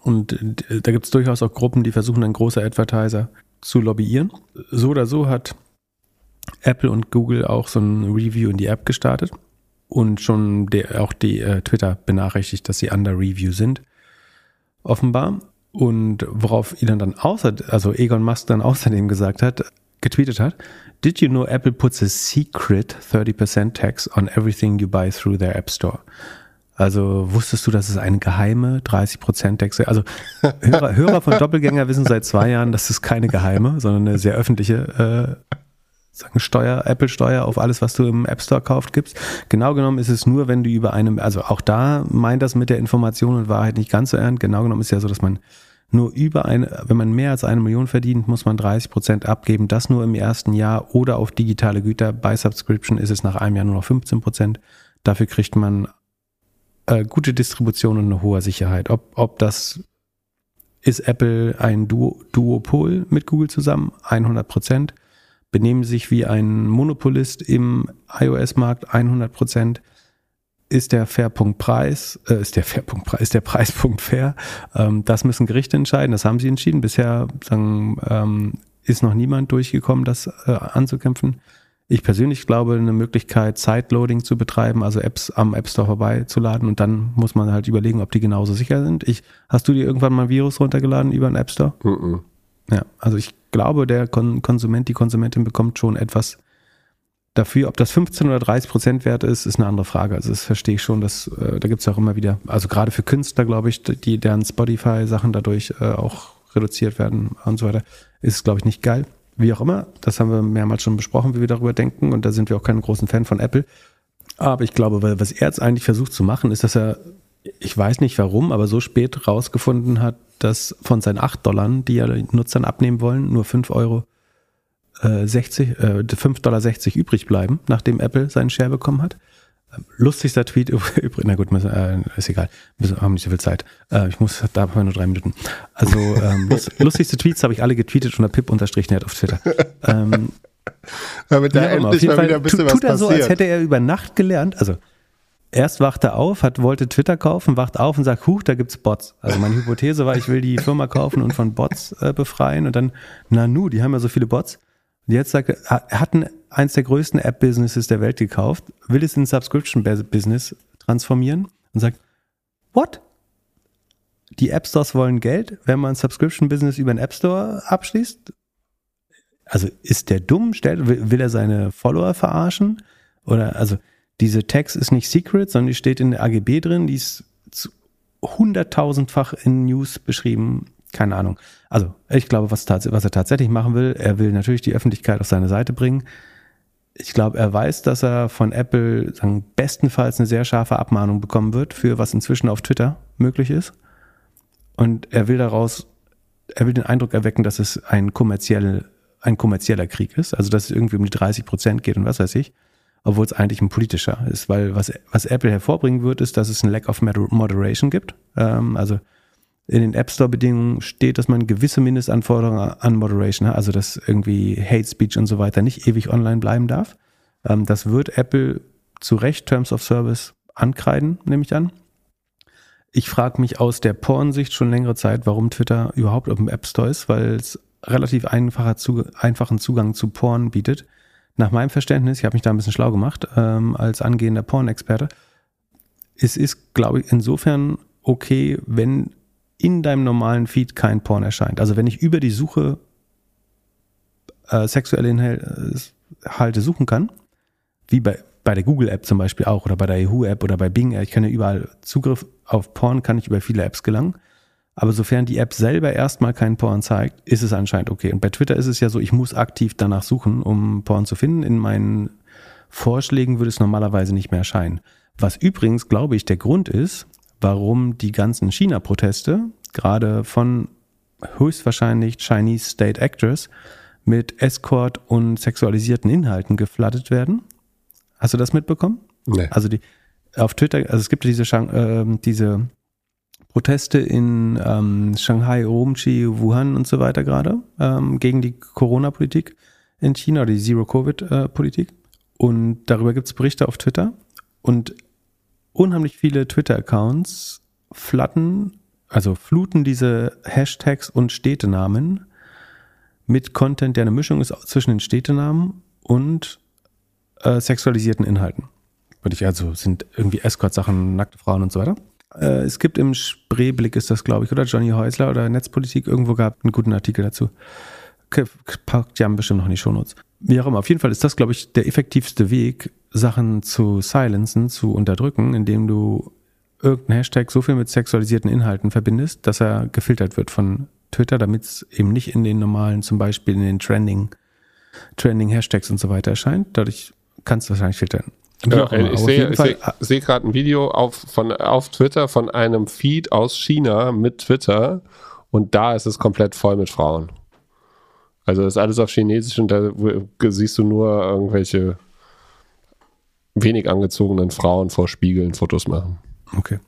[0.00, 0.38] Und
[0.68, 3.28] da gibt es durchaus auch Gruppen, die versuchen, dann große Advertiser
[3.60, 4.32] zu lobbyieren.
[4.70, 5.54] So oder so hat
[6.62, 9.30] Apple und Google auch so ein Review in die App gestartet
[9.88, 13.82] und schon der, auch die äh, Twitter benachrichtigt, dass sie under Review sind,
[14.82, 15.40] offenbar.
[15.72, 19.64] Und worauf Elon dann außer, also Egon Musk dann außerdem gesagt hat,
[20.00, 20.56] getweetet hat,
[21.06, 25.56] Did you know Apple puts a secret 30% tax on everything you buy through their
[25.56, 26.00] App Store?
[26.74, 30.02] Also wusstest du, dass es eine geheime 30% Tax Also
[30.62, 34.34] Hörer, Hörer von Doppelgänger wissen seit zwei Jahren, dass es keine geheime, sondern eine sehr
[34.34, 35.56] öffentliche äh,
[36.10, 39.16] sagen Steuer, Apple-Steuer auf alles, was du im App Store kauft, gibst.
[39.48, 42.68] Genau genommen ist es nur, wenn du über einem, also auch da meint das mit
[42.68, 44.40] der Information und Wahrheit nicht ganz so ernst.
[44.40, 45.38] Genau genommen ist ja so, dass man
[45.90, 49.68] nur über eine, wenn man mehr als eine Million verdient, muss man 30 Prozent abgeben.
[49.68, 52.12] Das nur im ersten Jahr oder auf digitale Güter.
[52.12, 54.60] Bei Subscription ist es nach einem Jahr nur noch 15 Prozent.
[55.04, 55.88] Dafür kriegt man
[56.86, 58.90] äh, gute Distribution und eine hohe Sicherheit.
[58.90, 59.84] Ob, ob das
[60.82, 64.94] ist Apple ein Duo, Duopol mit Google zusammen, 100 Prozent
[65.50, 67.88] benehmen sich wie ein Monopolist im
[68.20, 69.82] iOS-Markt 100 Prozent.
[70.68, 74.34] Ist der Fairpunkt Preis, äh, ist der Fairpunkt Preis, ist der Preispunkt fair?
[74.74, 76.12] Ähm, das müssen Gerichte entscheiden.
[76.12, 76.80] Das haben sie entschieden.
[76.80, 81.40] Bisher sagen, ähm, ist noch niemand durchgekommen, das äh, anzukämpfen.
[81.88, 86.80] Ich persönlich glaube, eine Möglichkeit, Sideloading zu betreiben, also Apps am App Store vorbeizuladen und
[86.80, 89.06] dann muss man halt überlegen, ob die genauso sicher sind.
[89.06, 91.74] Ich, hast du dir irgendwann mal ein Virus runtergeladen über einen App Store?
[91.84, 92.20] Mm -mm.
[92.72, 96.38] Ja, also ich glaube, der Konsument, die Konsumentin bekommt schon etwas
[97.38, 97.68] dafür.
[97.68, 100.14] Ob das 15 oder 30 Prozent wert ist, ist eine andere Frage.
[100.14, 102.90] Also das verstehe ich schon, dass äh, da gibt es auch immer wieder, also gerade
[102.90, 107.82] für Künstler, glaube ich, die deren Spotify-Sachen dadurch äh, auch reduziert werden und so weiter,
[108.22, 109.06] ist, glaube ich, nicht geil.
[109.36, 112.32] Wie auch immer, das haben wir mehrmals schon besprochen, wie wir darüber denken und da
[112.32, 113.64] sind wir auch keine großen Fan von Apple.
[114.38, 116.98] Aber ich glaube, was er jetzt eigentlich versucht zu machen, ist, dass er,
[117.60, 121.94] ich weiß nicht warum, aber so spät rausgefunden hat, dass von seinen 8 Dollar, die
[121.94, 124.04] ja Nutzern abnehmen wollen, nur 5 Euro
[125.02, 126.62] äh, 60, äh, 5,60 Dollar
[126.94, 129.16] übrig bleiben, nachdem Apple seinen Share bekommen hat.
[129.74, 133.64] Ähm, lustigster Tweet übrigens, na gut, äh, ist egal, wir haben nicht so viel Zeit.
[133.90, 135.34] Äh, ich muss, da haben wir nur drei Minuten.
[135.74, 139.40] Also ähm, lustigste Tweets habe ich alle getweetet unter pip-net auf Twitter.
[139.82, 140.30] Ähm,
[141.28, 143.60] Damit da endlich mal wieder ein bisschen tut, was tut er so, als hätte er
[143.60, 144.58] über Nacht gelernt.
[144.58, 144.76] Also
[145.50, 148.76] erst wacht er auf, hat, wollte Twitter kaufen, wacht auf und sagt, huch, da gibt's
[148.76, 149.14] Bots.
[149.20, 152.76] Also meine Hypothese war, ich will die Firma kaufen und von Bots äh, befreien und
[152.76, 152.92] dann,
[153.30, 154.58] na nu, die haben ja so viele Bots.
[155.06, 155.56] Und jetzt sagt er,
[155.88, 161.48] er hat ein, eins der größten App-Businesses der Welt gekauft, will es in Subscription-Business transformieren
[161.72, 162.00] und sagt,
[162.72, 163.00] what?
[164.38, 168.32] Die App Stores wollen Geld, wenn man Subscription-Business über einen App Store abschließt?
[169.44, 170.52] Also ist der dumm?
[170.52, 172.82] Will, will er seine Follower verarschen?
[173.24, 173.78] Oder also
[174.20, 177.24] diese Text ist nicht secret, sondern die steht in der AGB drin, die ist
[178.22, 180.66] hunderttausendfach in News beschrieben.
[180.96, 181.38] Keine Ahnung.
[181.68, 185.26] Also, ich glaube, was, was er tatsächlich machen will, er will natürlich die Öffentlichkeit auf
[185.26, 186.04] seine Seite bringen.
[186.94, 191.52] Ich glaube, er weiß, dass er von Apple sagen, bestenfalls eine sehr scharfe Abmahnung bekommen
[191.52, 193.74] wird für was inzwischen auf Twitter möglich ist.
[194.74, 195.86] Und er will daraus,
[196.54, 198.86] er will den Eindruck erwecken, dass es ein kommerziell,
[199.20, 202.20] ein kommerzieller Krieg ist, also dass es irgendwie um die 30 Prozent geht und was
[202.20, 202.54] weiß ich
[203.04, 206.64] obwohl es eigentlich ein politischer ist, weil was, was Apple hervorbringen wird, ist, dass es
[206.64, 208.16] ein Lack of Moderation gibt.
[208.36, 208.98] Ähm, also
[209.68, 213.96] in den App Store Bedingungen steht, dass man gewisse Mindestanforderungen an Moderation hat, also dass
[213.96, 216.96] irgendwie Hate Speech und so weiter nicht ewig online bleiben darf.
[217.44, 218.60] Ähm, das wird Apple
[219.00, 221.72] zu Recht Terms of Service ankreiden, nehme ich an.
[222.92, 226.66] Ich frage mich aus der Porn-Sicht schon längere Zeit, warum Twitter überhaupt auf dem App
[226.66, 228.76] Store ist, weil es relativ einfacher,
[229.18, 230.86] einfachen Zugang zu Porn bietet
[231.36, 235.08] nach meinem Verständnis, ich habe mich da ein bisschen schlau gemacht, ähm, als angehender Porn-Experte,
[236.16, 239.10] es ist, glaube ich, insofern okay, wenn
[239.58, 241.60] in deinem normalen Feed kein Porn erscheint.
[241.60, 242.78] Also wenn ich über die Suche
[244.48, 247.10] äh, sexuelle Inhalte suchen kann,
[247.88, 250.92] wie bei, bei der Google-App zum Beispiel auch oder bei der Yahoo-App oder bei Bing,
[250.92, 254.16] ich kann ja überall Zugriff auf Porn, kann ich über viele Apps gelangen.
[254.78, 258.12] Aber sofern die App selber erstmal keinen Porn zeigt, ist es anscheinend okay.
[258.12, 261.14] Und bei Twitter ist es ja so, ich muss aktiv danach suchen, um Porn zu
[261.14, 261.42] finden.
[261.42, 262.10] In meinen
[262.68, 264.80] Vorschlägen würde es normalerweise nicht mehr erscheinen.
[265.16, 267.06] Was übrigens, glaube ich, der Grund ist,
[267.46, 270.68] warum die ganzen China-Proteste, gerade von
[271.38, 273.48] höchstwahrscheinlich Chinese State Actors,
[274.04, 277.42] mit Escort und sexualisierten Inhalten geflattet werden.
[278.18, 278.98] Hast du das mitbekommen?
[279.26, 279.46] Nee.
[279.50, 279.80] Also die
[280.34, 282.68] auf Twitter, also es gibt diese, äh, diese
[283.48, 289.54] Proteste in ähm, Shanghai, Urumqi, Wuhan und so weiter gerade ähm, gegen die Corona-Politik
[290.00, 291.94] in China, die Zero-Covid-Politik.
[292.38, 294.14] Und darüber gibt es Berichte auf Twitter.
[294.62, 294.94] Und
[295.76, 297.62] unheimlich viele Twitter-Accounts
[297.92, 302.26] flatten, also fluten diese Hashtags und Städtenamen
[303.26, 306.58] mit Content, der eine Mischung ist zwischen den Städtenamen und
[307.42, 308.64] äh, sexualisierten Inhalten.
[309.22, 311.96] Würde ich also, sind irgendwie Escort-Sachen, nackte Frauen und so weiter.
[312.34, 316.34] Äh, es gibt im Spreeblick, ist das glaube ich, oder Johnny Häusler oder Netzpolitik, irgendwo
[316.34, 317.50] gab einen guten Artikel dazu.
[318.86, 320.16] Packt ja bestimmt noch in die Shownotes.
[320.40, 324.00] Wie auch immer, auf jeden Fall ist das, glaube ich, der effektivste Weg, Sachen zu
[324.02, 326.32] silenzen, zu unterdrücken, indem du
[326.82, 331.62] irgendeinen Hashtag so viel mit sexualisierten Inhalten verbindest, dass er gefiltert wird von Twitter, damit
[331.62, 334.30] es eben nicht in den normalen, zum Beispiel in den Trending,
[335.16, 336.68] Trending Hashtags und so weiter erscheint.
[336.74, 337.12] Dadurch
[337.44, 338.32] kannst du wahrscheinlich filtern.
[338.66, 343.30] Ja, ich sehe seh, seh gerade ein Video auf, von, auf Twitter von einem Feed
[343.32, 345.02] aus China mit Twitter
[345.50, 347.30] und da ist es komplett voll mit Frauen.
[348.46, 349.90] Also das ist alles auf Chinesisch und da
[350.48, 351.98] siehst du nur irgendwelche
[353.56, 356.18] wenig angezogenen Frauen vor Spiegeln Fotos machen.
[356.56, 356.78] Okay.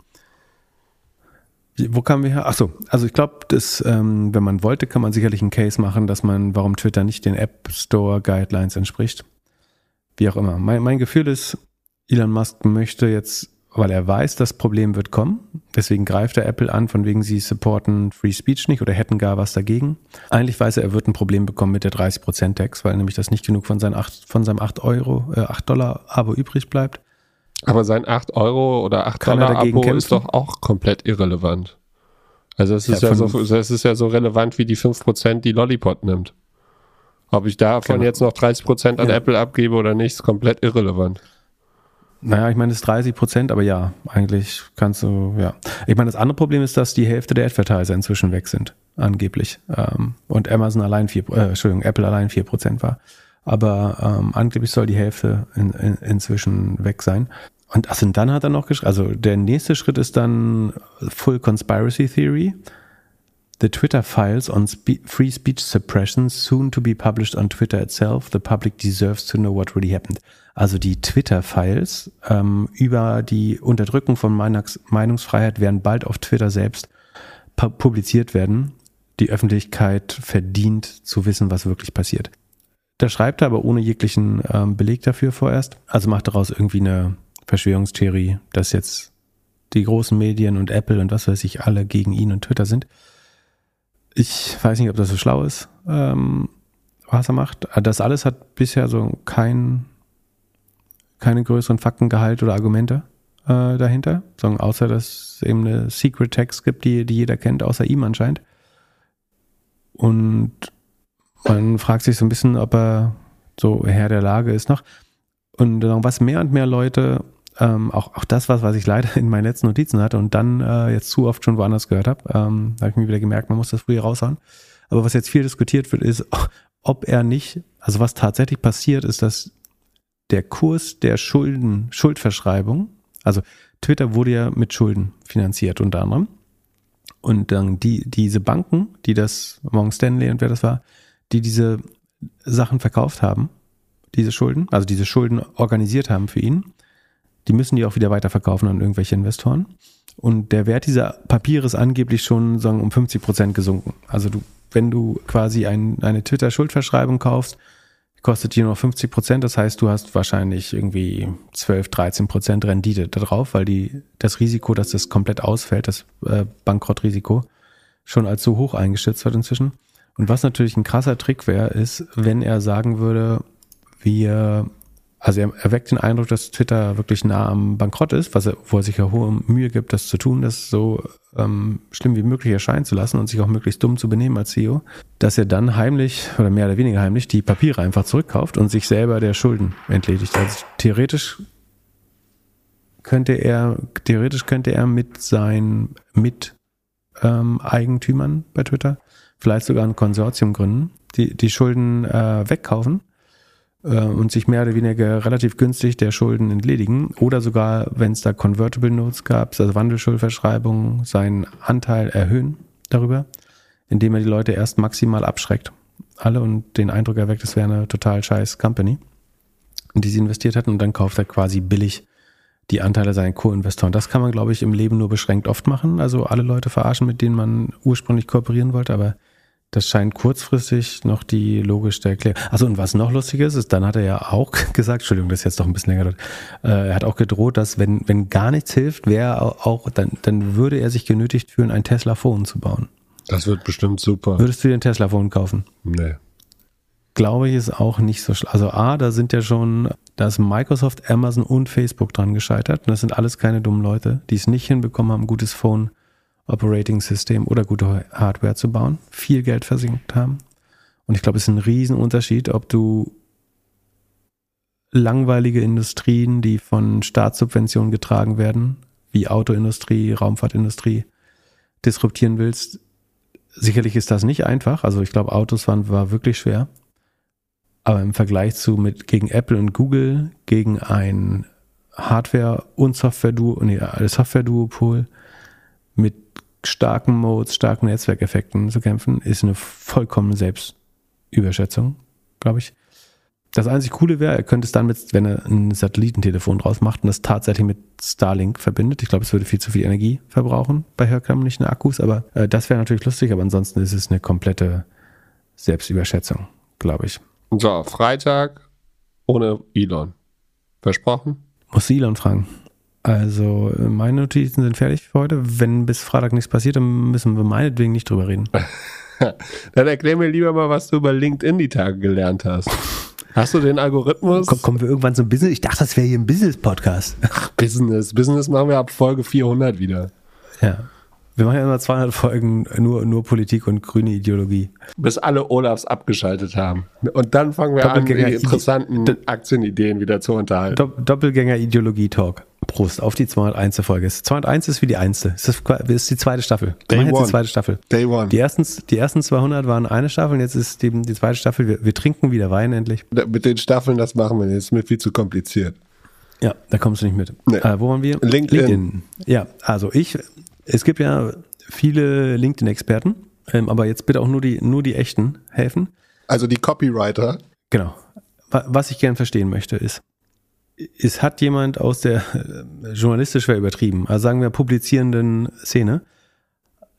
[1.89, 2.47] Wo kamen wir her?
[2.47, 3.47] Achso, also ich glaube,
[3.85, 7.25] ähm, wenn man wollte, kann man sicherlich einen Case machen, dass man, warum Twitter nicht
[7.25, 9.25] den App Store Guidelines entspricht.
[10.17, 10.59] Wie auch immer.
[10.59, 11.57] Mein, mein Gefühl ist,
[12.09, 15.41] Elon Musk möchte jetzt, weil er weiß, das Problem wird kommen,
[15.75, 19.37] deswegen greift er Apple an, von wegen sie supporten Free Speech nicht oder hätten gar
[19.37, 19.97] was dagegen.
[20.31, 23.31] Eigentlich weiß er, er wird ein Problem bekommen mit der 30% Tax, weil nämlich das
[23.31, 27.01] nicht genug von, seinen 8, von seinem 8 Euro, äh, 8 Dollar Abo übrig bleibt.
[27.65, 29.99] Aber sein 8 Euro oder 8 Kann Dollar Abo kämpfen?
[29.99, 31.79] ist doch auch komplett irrelevant.
[32.57, 35.53] Also es ist ja, ja so, es ist ja so relevant wie die 5%, die
[35.53, 36.35] Lollipop nimmt.
[37.31, 38.05] Ob ich davon genau.
[38.05, 39.17] jetzt noch 30% an ja.
[39.17, 41.21] Apple abgebe oder nicht, ist komplett irrelevant.
[42.21, 45.55] Naja, ich meine, es ist 30 Prozent, aber ja, eigentlich kannst du, ja.
[45.87, 49.61] Ich meine, das andere Problem ist, dass die Hälfte der Advertiser inzwischen weg sind, angeblich.
[49.75, 52.99] Ähm, und Amazon allein vier, äh, Entschuldigung, Apple allein vier Prozent war.
[53.45, 57.29] Aber ähm, angeblich soll die Hälfte in, in, inzwischen weg sein.
[57.73, 60.73] Und also, dann hat er noch geschrieben, also der nächste Schritt ist dann
[61.09, 62.55] Full Conspiracy Theory.
[63.61, 68.31] The Twitter files on spe free speech suppression soon to be published on Twitter itself.
[68.31, 70.21] The public deserves to know what really happened.
[70.59, 76.89] Also die Twitter-Files ähm, über die Unterdrückung von Meinungs Meinungsfreiheit werden bald auf Twitter selbst
[77.55, 78.73] publiziert werden.
[79.21, 82.33] Die Öffentlichkeit verdient zu wissen, was wirklich passiert.
[82.99, 85.77] Da schreibt er aber ohne jeglichen ähm, Beleg dafür vorerst.
[85.87, 87.17] Also macht daraus irgendwie eine
[87.47, 89.13] Verschwörungstheorie, dass jetzt
[89.75, 92.89] die großen Medien und Apple und was weiß ich alle gegen ihn und Twitter sind.
[94.13, 96.49] Ich weiß nicht, ob das so schlau ist, ähm,
[97.09, 97.69] was er macht.
[97.81, 99.85] Das alles hat bisher so kein,
[101.19, 103.03] keine größeren Faktengehalt oder Argumente
[103.45, 107.63] äh, dahinter, sondern außer dass es eben eine Secret Text gibt, die, die jeder kennt,
[107.63, 108.43] außer ihm anscheinend.
[109.95, 110.53] Und
[111.45, 113.17] man fragt sich so ein bisschen, ob er
[113.59, 114.83] so Herr der Lage ist noch.
[115.57, 117.25] Und was mehr und mehr Leute
[117.59, 120.61] ähm, auch, auch das, was, was ich leider in meinen letzten Notizen hatte und dann
[120.61, 123.59] äh, jetzt zu oft schon woanders gehört habe, ähm, habe ich mir wieder gemerkt, man
[123.59, 124.39] muss das früher raushauen.
[124.91, 126.25] Aber was jetzt viel diskutiert wird, ist,
[126.83, 129.51] ob er nicht, also was tatsächlich passiert, ist, dass
[130.31, 132.89] der Kurs der Schulden, Schuldverschreibung,
[133.25, 133.43] also
[133.81, 136.29] Twitter wurde ja mit Schulden finanziert unter anderem.
[137.21, 140.83] Und dann die, diese Banken, die das, Morgan Stanley und wer das war,
[141.33, 141.79] die diese
[142.45, 143.51] Sachen verkauft haben,
[144.15, 146.65] diese Schulden, also diese Schulden organisiert haben für ihn,
[147.47, 149.67] die müssen die auch wieder weiterverkaufen an irgendwelche Investoren.
[150.17, 153.95] Und der Wert dieser Papiere ist angeblich schon sagen, um 50 Prozent gesunken.
[154.07, 157.57] Also du, wenn du quasi ein, eine Twitter-Schuldverschreibung kaufst,
[158.23, 159.45] kostet die nur 50 Prozent.
[159.45, 164.75] Das heißt, du hast wahrscheinlich irgendwie 12, 13 Prozent Rendite darauf, weil die, das Risiko,
[164.75, 167.45] dass das komplett ausfällt, das äh, Bankrottrisiko,
[168.05, 169.73] schon als so hoch eingeschätzt wird inzwischen.
[170.17, 173.45] Und was natürlich ein krasser Trick wäre, ist, wenn er sagen würde,
[174.01, 174.69] wir
[175.21, 178.57] also er, er weckt den Eindruck, dass Twitter wirklich nah am Bankrott ist, was er,
[178.65, 181.03] wo er sich ja hohe Mühe gibt, das zu tun, das so
[181.37, 184.51] ähm, schlimm wie möglich erscheinen zu lassen und sich auch möglichst dumm zu benehmen als
[184.51, 184.83] CEO,
[185.19, 188.87] dass er dann heimlich oder mehr oder weniger heimlich die Papiere einfach zurückkauft und sich
[188.87, 190.37] selber der Schulden entledigt.
[190.37, 191.43] Also theoretisch
[193.03, 196.55] könnte er, theoretisch könnte er mit seinen mit
[197.23, 198.99] ähm, bei Twitter,
[199.39, 203.01] vielleicht sogar ein Konsortium gründen, die, die Schulden äh, wegkaufen
[203.83, 208.33] und sich mehr oder weniger relativ günstig der Schulden entledigen oder sogar, wenn es da
[208.33, 212.57] Convertible Notes gab, also Wandelschuldverschreibungen, seinen Anteil erhöhen
[212.91, 213.27] darüber,
[213.89, 215.73] indem er die Leute erst maximal abschreckt.
[216.17, 218.99] Alle und den Eindruck erweckt, es wäre eine total scheiß Company,
[219.95, 222.05] in die sie investiert hatten und dann kauft er quasi billig
[222.73, 223.93] die Anteile seiner Co-Investoren.
[223.93, 226.01] Das kann man, glaube ich, im Leben nur beschränkt oft machen.
[226.01, 229.17] Also alle Leute verarschen, mit denen man ursprünglich kooperieren wollte, aber
[229.71, 232.43] das scheint kurzfristig noch die logischste Erklärung.
[232.51, 235.41] Also und was noch lustig ist, ist, dann hat er ja auch gesagt, Entschuldigung, das
[235.41, 236.17] ist jetzt doch ein bisschen länger dort,
[236.65, 240.57] äh, er hat auch gedroht, dass wenn, wenn gar nichts hilft, wäre auch, dann, dann
[240.57, 242.89] würde er sich genötigt fühlen, ein Tesla-Phone zu bauen.
[243.27, 244.39] Das wird bestimmt super.
[244.39, 245.65] Würdest du dir ein Tesla-Phone kaufen?
[245.85, 246.15] Nee.
[247.13, 248.55] Glaube ich, ist auch nicht so schlecht.
[248.55, 252.83] Also A, da sind ja schon, da ist Microsoft, Amazon und Facebook dran gescheitert.
[252.87, 255.91] Und das sind alles keine dummen Leute, die es nicht hinbekommen haben, ein gutes Phone
[256.49, 260.39] Operating System oder gute Hardware zu bauen, viel Geld versinkt haben.
[261.07, 263.15] Und ich glaube, es ist ein Riesenunterschied, ob du
[264.91, 268.79] langweilige Industrien, die von Staatssubventionen getragen werden,
[269.13, 271.05] wie Autoindustrie, Raumfahrtindustrie,
[271.85, 272.81] disruptieren willst.
[273.49, 274.85] Sicherlich ist das nicht einfach.
[274.85, 276.69] Also ich glaube, Autos waren, war wirklich schwer.
[277.85, 281.47] Aber im Vergleich zu mit gegen Apple und Google, gegen ein
[281.93, 285.07] Hardware- und Software-Duopol, nee, Software-Duopol
[285.99, 286.15] mit
[286.65, 291.97] starken Modes, starken Netzwerkeffekten zu kämpfen, ist eine vollkommene Selbstüberschätzung,
[292.41, 292.75] glaube ich.
[293.53, 297.03] Das einzig Coole wäre, er könnte es dann mit, wenn er ein Satellitentelefon draus macht
[297.03, 299.03] und das tatsächlich mit Starlink verbindet.
[299.03, 302.69] Ich glaube, es würde viel zu viel Energie verbrauchen bei herkömmlichen Akkus, aber äh, das
[302.69, 304.85] wäre natürlich lustig, aber ansonsten ist es eine komplette
[305.57, 306.47] Selbstüberschätzung,
[306.79, 307.21] glaube ich.
[307.51, 308.69] So, Freitag
[309.27, 310.13] ohne Elon.
[310.83, 311.43] Versprochen?
[311.73, 312.47] Muss Elon fragen.
[313.03, 315.61] Also meine Notizen sind fertig für heute.
[315.61, 318.49] Wenn bis Freitag nichts passiert, dann müssen wir meinetwegen nicht drüber reden.
[319.75, 322.69] dann erklär mir lieber mal, was du über LinkedIn die Tage gelernt hast.
[323.35, 324.47] Hast du den Algorithmus?
[324.47, 325.53] Komm, kommen wir irgendwann zum Business?
[325.53, 327.17] Ich dachte, das wäre hier ein Business-Podcast.
[327.23, 328.13] Ach, Business.
[328.13, 330.11] Business machen wir ab Folge 400 wieder.
[330.61, 330.79] Ja.
[331.37, 334.71] Wir machen ja immer 200 Folgen nur, nur Politik und grüne Ideologie.
[334.97, 336.87] Bis alle Olafs abgeschaltet haben.
[337.13, 340.93] Und dann fangen wir an, die interessanten Aktienideen wieder zu unterhalten.
[341.05, 342.43] Doppelgänger-Ideologie-Talk.
[342.69, 343.81] Prost auf die 201.
[343.81, 344.07] Folge.
[344.09, 345.31] 201 ist wie die einste.
[345.31, 345.49] Das
[345.89, 346.77] ist die zweite Staffel.
[346.89, 347.09] Day one.
[347.09, 347.79] Jetzt die zweite Staffel.
[347.91, 348.29] Day one.
[348.29, 351.67] Die ersten, die ersten 200 waren eine Staffel und jetzt ist die, die zweite Staffel.
[351.67, 353.05] Wir, wir trinken wieder Wein endlich.
[353.11, 354.59] Mit den Staffeln, das machen wir nicht.
[354.59, 355.75] Das ist mir viel zu kompliziert.
[356.41, 357.33] Ja, da kommst du nicht mit.
[357.47, 357.57] Nee.
[357.57, 358.19] Äh, wo waren wir?
[358.21, 358.67] LinkedIn.
[358.67, 359.03] LinkedIn.
[359.27, 360.17] Ja, also ich,
[360.67, 363.17] es gibt ja viele LinkedIn-Experten,
[363.53, 365.89] ähm, aber jetzt bitte auch nur die, nur die echten helfen.
[366.29, 367.39] Also die Copywriter.
[367.71, 367.97] Genau.
[368.51, 370.03] Was ich gern verstehen möchte ist,
[370.99, 376.03] es hat jemand aus der äh, journalistisch wäre übertrieben, also sagen wir publizierenden Szene,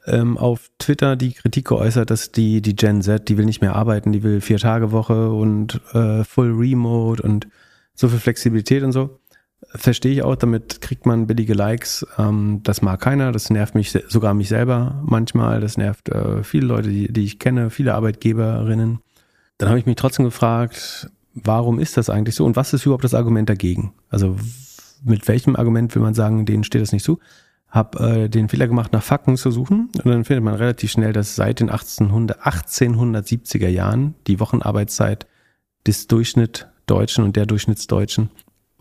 [0.05, 3.75] ähm, auf Twitter die Kritik geäußert, dass die, die Gen Z, die will nicht mehr
[3.75, 7.47] arbeiten, die will vier Tage Woche und äh, Full Remote und
[7.93, 9.19] so viel Flexibilität und so.
[9.75, 12.05] Verstehe ich auch, damit kriegt man billige Likes.
[12.17, 16.67] Ähm, das mag keiner, das nervt mich sogar mich selber manchmal, das nervt äh, viele
[16.67, 18.99] Leute, die, die ich kenne, viele Arbeitgeberinnen.
[19.57, 21.11] Dann habe ich mich trotzdem gefragt,
[21.43, 23.93] warum ist das eigentlich so und was ist überhaupt das Argument dagegen?
[24.09, 24.35] Also
[25.03, 27.19] mit welchem Argument will man sagen, denen steht das nicht zu?
[27.69, 31.13] Hab äh, den Fehler gemacht, nach Fakten zu suchen und dann findet man relativ schnell,
[31.13, 35.27] dass seit den 1800, 1870er Jahren die Wochenarbeitszeit
[35.85, 38.29] des Durchschnitt Deutschen und der Durchschnittsdeutschen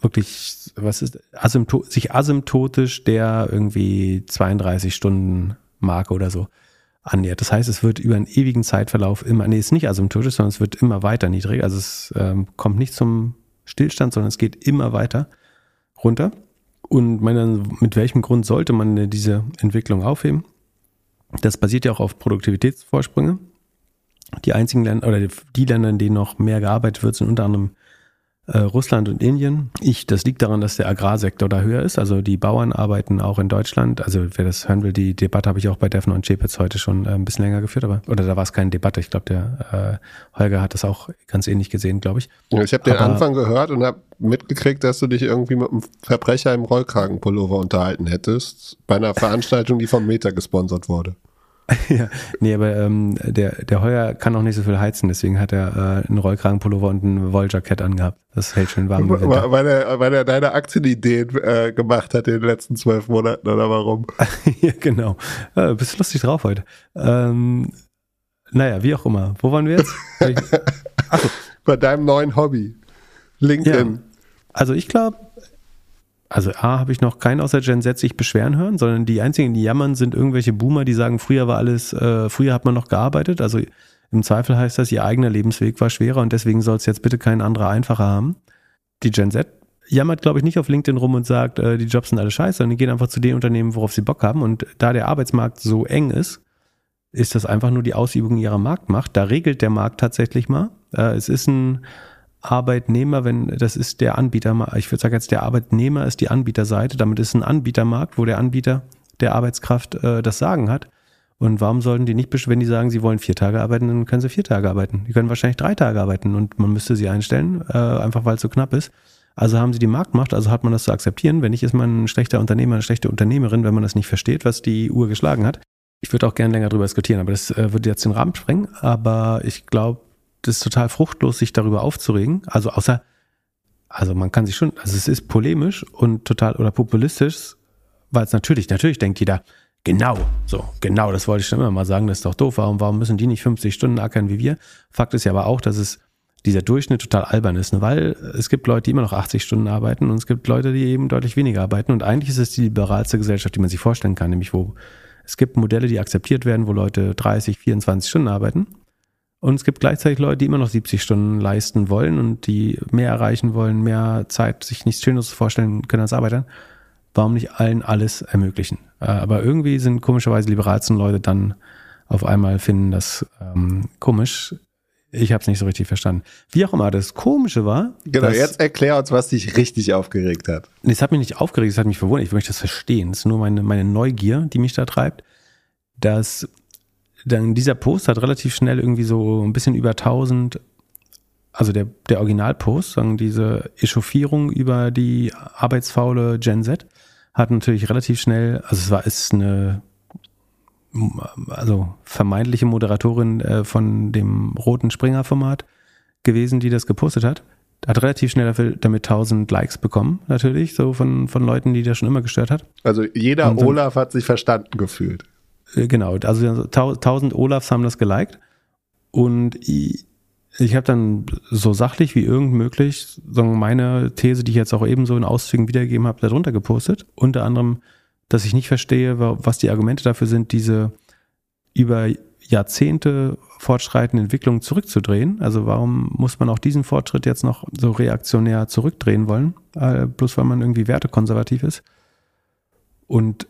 [0.01, 6.49] wirklich, was ist, asympto sich asymptotisch der irgendwie 32 Stunden Marke oder so
[7.03, 7.41] annähert.
[7.41, 10.61] Das heißt, es wird über einen ewigen Zeitverlauf immer, nee, ist nicht asymptotisch, sondern es
[10.61, 11.63] wird immer weiter niedrig.
[11.63, 13.35] Also es ähm, kommt nicht zum
[13.65, 15.29] Stillstand, sondern es geht immer weiter
[16.03, 16.33] runter.
[16.83, 20.45] Und meine, mit welchem Grund sollte man diese Entwicklung aufheben?
[21.43, 23.39] Das basiert ja auch auf Produktivitätsvorsprünge.
[24.45, 25.21] Die einzigen Länder oder
[25.57, 27.71] die Länder, in denen noch mehr gearbeitet wird, sind unter anderem
[28.49, 29.71] äh, Russland und Indien.
[29.81, 31.99] Ich, das liegt daran, dass der Agrarsektor da höher ist.
[31.99, 34.03] Also die Bauern arbeiten auch in Deutschland.
[34.03, 36.79] Also wer das hören will, die Debatte habe ich auch bei Defner und Chepitz heute
[36.79, 39.01] schon äh, ein bisschen länger geführt, aber oder da war es keine Debatte.
[39.01, 40.01] Ich glaube, der
[40.35, 42.29] äh, Holger hat das auch ganz ähnlich gesehen, glaube ich.
[42.51, 45.71] Ja, ich habe den aber, Anfang gehört und habe mitgekriegt, dass du dich irgendwie mit
[45.71, 51.17] einem Verbrecher im Rollkragenpullover unterhalten hättest bei einer Veranstaltung, die vom Meta gesponsert wurde.
[51.91, 52.09] ja,
[52.41, 56.03] nee, aber ähm, der, der Heuer kann auch nicht so viel heizen, deswegen hat er
[56.05, 58.19] äh, einen Rollkragenpullover und ein Wolljackett angehabt.
[58.35, 59.09] Das hält schön warm.
[59.11, 63.69] Weil, er, weil er deine Aktienideen äh, gemacht hat in den letzten zwölf Monaten, oder
[63.69, 64.07] warum?
[64.61, 65.17] ja, genau.
[65.57, 66.65] Äh, bist lustig drauf heute.
[66.97, 67.71] Ähm,
[68.51, 69.35] naja, wie auch immer.
[69.41, 69.95] Wo waren wir jetzt?
[71.11, 71.29] Achso.
[71.65, 72.77] Bei deinem neuen Hobby.
[73.41, 73.95] LinkedIn.
[73.95, 74.03] Ja.
[74.55, 75.19] Also ich glaube,
[76.29, 79.55] also A, habe ich noch keinen außer Gen Z sich beschweren hören, sondern die einzigen,
[79.55, 82.89] die jammern, sind irgendwelche Boomer, die sagen, früher war alles, äh, früher hat man noch
[82.89, 83.41] gearbeitet.
[83.41, 83.61] Also
[84.11, 87.19] im Zweifel heißt das, ihr eigener Lebensweg war schwerer und deswegen soll es jetzt bitte
[87.19, 88.37] kein anderer einfacher haben.
[89.03, 89.49] Die Gen Z
[89.89, 92.59] jammert, glaube ich, nicht auf LinkedIn rum und sagt, äh, die Jobs sind alle scheiße,
[92.59, 94.43] sondern die gehen einfach zu den Unternehmen, worauf sie Bock haben.
[94.43, 96.43] Und da der Arbeitsmarkt so eng ist,
[97.11, 99.17] ist das einfach nur die Ausübung ihrer Marktmacht.
[99.17, 100.71] Da regelt der Markt tatsächlich mal.
[100.93, 101.85] Äh, es ist ein
[102.41, 106.97] Arbeitnehmer, wenn das ist der Anbieter, ich würde sagen jetzt der Arbeitnehmer ist die Anbieterseite,
[106.97, 108.83] damit ist ein Anbietermarkt, wo der Anbieter
[109.21, 110.89] der Arbeitskraft äh, das Sagen hat.
[111.39, 114.21] Und warum sollten die nicht, wenn die sagen, sie wollen vier Tage arbeiten, dann können
[114.21, 115.05] sie vier Tage arbeiten.
[115.07, 118.41] Die können wahrscheinlich drei Tage arbeiten und man müsste sie einstellen, äh, einfach weil es
[118.41, 118.91] so knapp ist.
[119.37, 121.43] Also haben sie die Marktmacht, also hat man das zu akzeptieren.
[121.43, 124.45] Wenn nicht, ist man ein schlechter Unternehmer, eine schlechte Unternehmerin, wenn man das nicht versteht,
[124.45, 125.61] was die Uhr geschlagen hat.
[126.01, 128.69] Ich würde auch gerne länger darüber diskutieren, aber das äh, würde jetzt den Rahmen sprengen.
[128.81, 130.01] Aber ich glaube,
[130.43, 132.43] das ist total fruchtlos, sich darüber aufzuregen.
[132.47, 133.03] Also außer,
[133.89, 137.55] also man kann sich schon, also es ist polemisch und total oder populistisch,
[138.11, 139.43] weil es natürlich, natürlich denkt jeder,
[139.85, 142.81] genau, so, genau, das wollte ich schon immer mal sagen, das ist doch doof, warum,
[142.81, 144.59] warum müssen die nicht 50 Stunden ackern wie wir?
[144.91, 145.99] Fakt ist ja aber auch, dass es
[146.47, 147.81] dieser Durchschnitt total albern ist, ne?
[147.81, 150.85] weil es gibt Leute, die immer noch 80 Stunden arbeiten und es gibt Leute, die
[150.85, 154.15] eben deutlich weniger arbeiten und eigentlich ist es die liberalste Gesellschaft, die man sich vorstellen
[154.15, 154.75] kann, nämlich wo
[155.25, 158.67] es gibt Modelle, die akzeptiert werden, wo Leute 30, 24 Stunden arbeiten
[159.41, 163.11] und es gibt gleichzeitig Leute, die immer noch 70 Stunden leisten wollen und die mehr
[163.11, 166.47] erreichen wollen, mehr Zeit, sich nichts Schöneres vorstellen können als Arbeiter.
[167.15, 168.79] Warum nicht allen alles ermöglichen?
[169.01, 171.55] Äh, aber irgendwie sind komischerweise liberalsten Leute dann
[172.09, 174.55] auf einmal finden das ähm, komisch.
[175.11, 176.23] Ich habe es nicht so richtig verstanden.
[176.51, 177.95] Wie auch immer, das Komische war.
[178.05, 180.69] Genau, dass, jetzt erklär uns, was dich richtig aufgeregt hat.
[180.83, 182.27] Es hat mich nicht aufgeregt, es hat mich verwundert.
[182.27, 183.11] Ich möchte das verstehen.
[183.11, 185.23] Es ist nur meine, meine Neugier, die mich da treibt,
[185.99, 186.49] dass
[187.25, 190.61] dann dieser Post hat relativ schnell irgendwie so ein bisschen über 1000,
[191.53, 196.87] also der, der Originalpost, sagen diese Echauffierung über die arbeitsfaule Gen Z,
[197.35, 199.83] hat natürlich relativ schnell, also es war, ist eine,
[201.49, 205.65] also vermeintliche Moderatorin äh, von dem roten Springer-Format
[206.23, 207.43] gewesen, die das gepostet hat.
[207.87, 211.99] Hat relativ schnell dafür, damit 1000 Likes bekommen, natürlich, so von, von Leuten, die das
[211.99, 212.65] schon immer gestört hat.
[212.83, 215.25] Also jeder so, Olaf hat sich verstanden gefühlt.
[215.75, 218.39] Äh, genau, also 1000 Olafs haben das geliked
[219.11, 220.07] und ich,
[220.59, 224.87] ich habe dann so sachlich wie irgend möglich sagen, meine These, die ich jetzt auch
[224.87, 227.07] ebenso in Auszügen wiedergegeben habe, darunter gepostet.
[227.15, 227.83] Unter anderem,
[228.29, 230.93] dass ich nicht verstehe, was die Argumente dafür sind, diese
[231.75, 232.09] über
[232.41, 235.41] Jahrzehnte fortschreitende Entwicklung zurückzudrehen.
[235.41, 240.39] Also warum muss man auch diesen Fortschritt jetzt noch so reaktionär zurückdrehen wollen, äh, bloß
[240.39, 241.83] weil man irgendwie wertekonservativ ist?
[243.07, 243.47] Und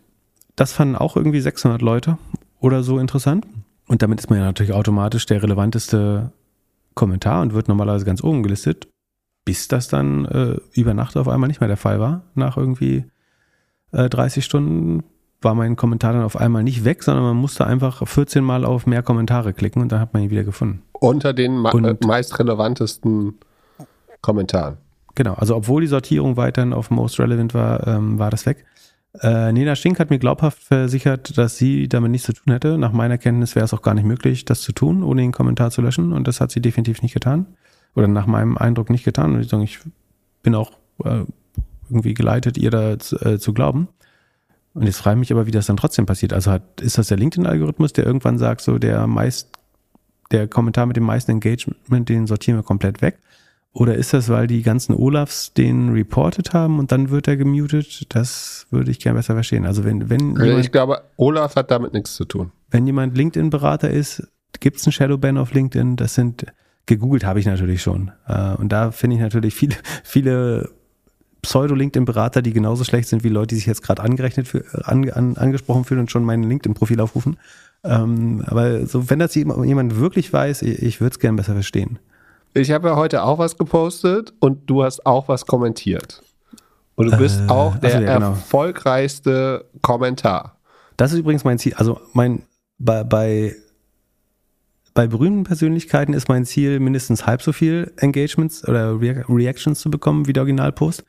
[0.59, 2.19] das fanden auch irgendwie 600 Leute
[2.61, 3.47] oder so interessant.
[3.87, 6.33] Und damit ist man ja natürlich automatisch der relevanteste
[6.95, 8.89] Kommentar und wird normalerweise ganz oben gelistet,
[9.45, 12.23] bis das dann äh, über Nacht auf einmal nicht mehr der Fall war.
[12.35, 13.05] Nach irgendwie
[13.93, 15.05] äh, 30 Stunden
[15.41, 18.87] war mein Kommentar dann auf einmal nicht weg, sondern man musste einfach 14 Mal auf
[18.87, 20.83] mehr Kommentare klicken und dann hat man ihn wieder gefunden.
[20.93, 23.39] Unter den und, äh, meist relevantesten
[24.21, 24.79] Kommentaren.
[25.15, 28.67] Genau, also obwohl die Sortierung weiterhin auf Most Relevant war, ähm, war das weg.
[29.21, 32.79] Äh, Nina Stink hat mir glaubhaft versichert, dass sie damit nichts zu tun hätte.
[32.79, 35.71] Nach meiner Kenntnis wäre es auch gar nicht möglich, das zu tun, ohne den Kommentar
[35.71, 36.13] zu löschen.
[36.13, 37.47] Und das hat sie definitiv nicht getan.
[37.95, 39.35] Oder nach meinem Eindruck nicht getan.
[39.35, 39.79] Und ich, sage, ich
[40.43, 40.73] bin auch
[41.05, 41.25] äh,
[41.89, 43.89] irgendwie geleitet, ihr da äh, zu glauben.
[44.75, 46.33] Und jetzt frage ich mich aber, wie das dann trotzdem passiert.
[46.33, 49.49] Also hat, ist das der LinkedIn-Algorithmus, der irgendwann sagt, so der meist,
[50.31, 53.19] der Kommentar mit dem meisten Engagement, den sortieren wir komplett weg?
[53.73, 58.07] Oder ist das, weil die ganzen Olafs den reported haben und dann wird er gemutet?
[58.09, 59.67] Das würde ich gerne besser verstehen.
[59.67, 62.51] Also wenn, wenn also jemand, ich glaube, Olaf hat damit nichts zu tun.
[62.71, 64.27] Wenn jemand LinkedIn-Berater ist,
[64.61, 65.97] gibt es einen Shadowban auf LinkedIn?
[65.97, 66.47] Das sind,
[66.87, 68.11] gegoogelt habe ich natürlich schon.
[68.27, 70.71] Äh, und da finde ich natürlich viele, viele
[71.43, 75.37] Pseudo-LinkedIn-Berater, die genauso schlecht sind wie Leute, die sich jetzt gerade angerechnet für, an, an,
[75.37, 77.37] angesprochen fühlen und schon mein LinkedIn-Profil aufrufen.
[77.85, 82.01] Ähm, aber so, wenn das jemand wirklich weiß, ich, ich würde es gerne besser verstehen.
[82.55, 86.23] Ich habe ja heute auch was gepostet und du hast auch was kommentiert.
[86.95, 88.31] Und du bist äh, auch der also ja, genau.
[88.31, 90.59] erfolgreichste Kommentar.
[90.97, 91.75] Das ist übrigens mein Ziel.
[91.75, 92.43] Also mein
[92.79, 93.55] bei, bei,
[94.95, 99.91] bei berühmten Persönlichkeiten ist mein Ziel, mindestens halb so viel Engagements oder Re Reactions zu
[99.91, 101.05] bekommen wie der Originalpost.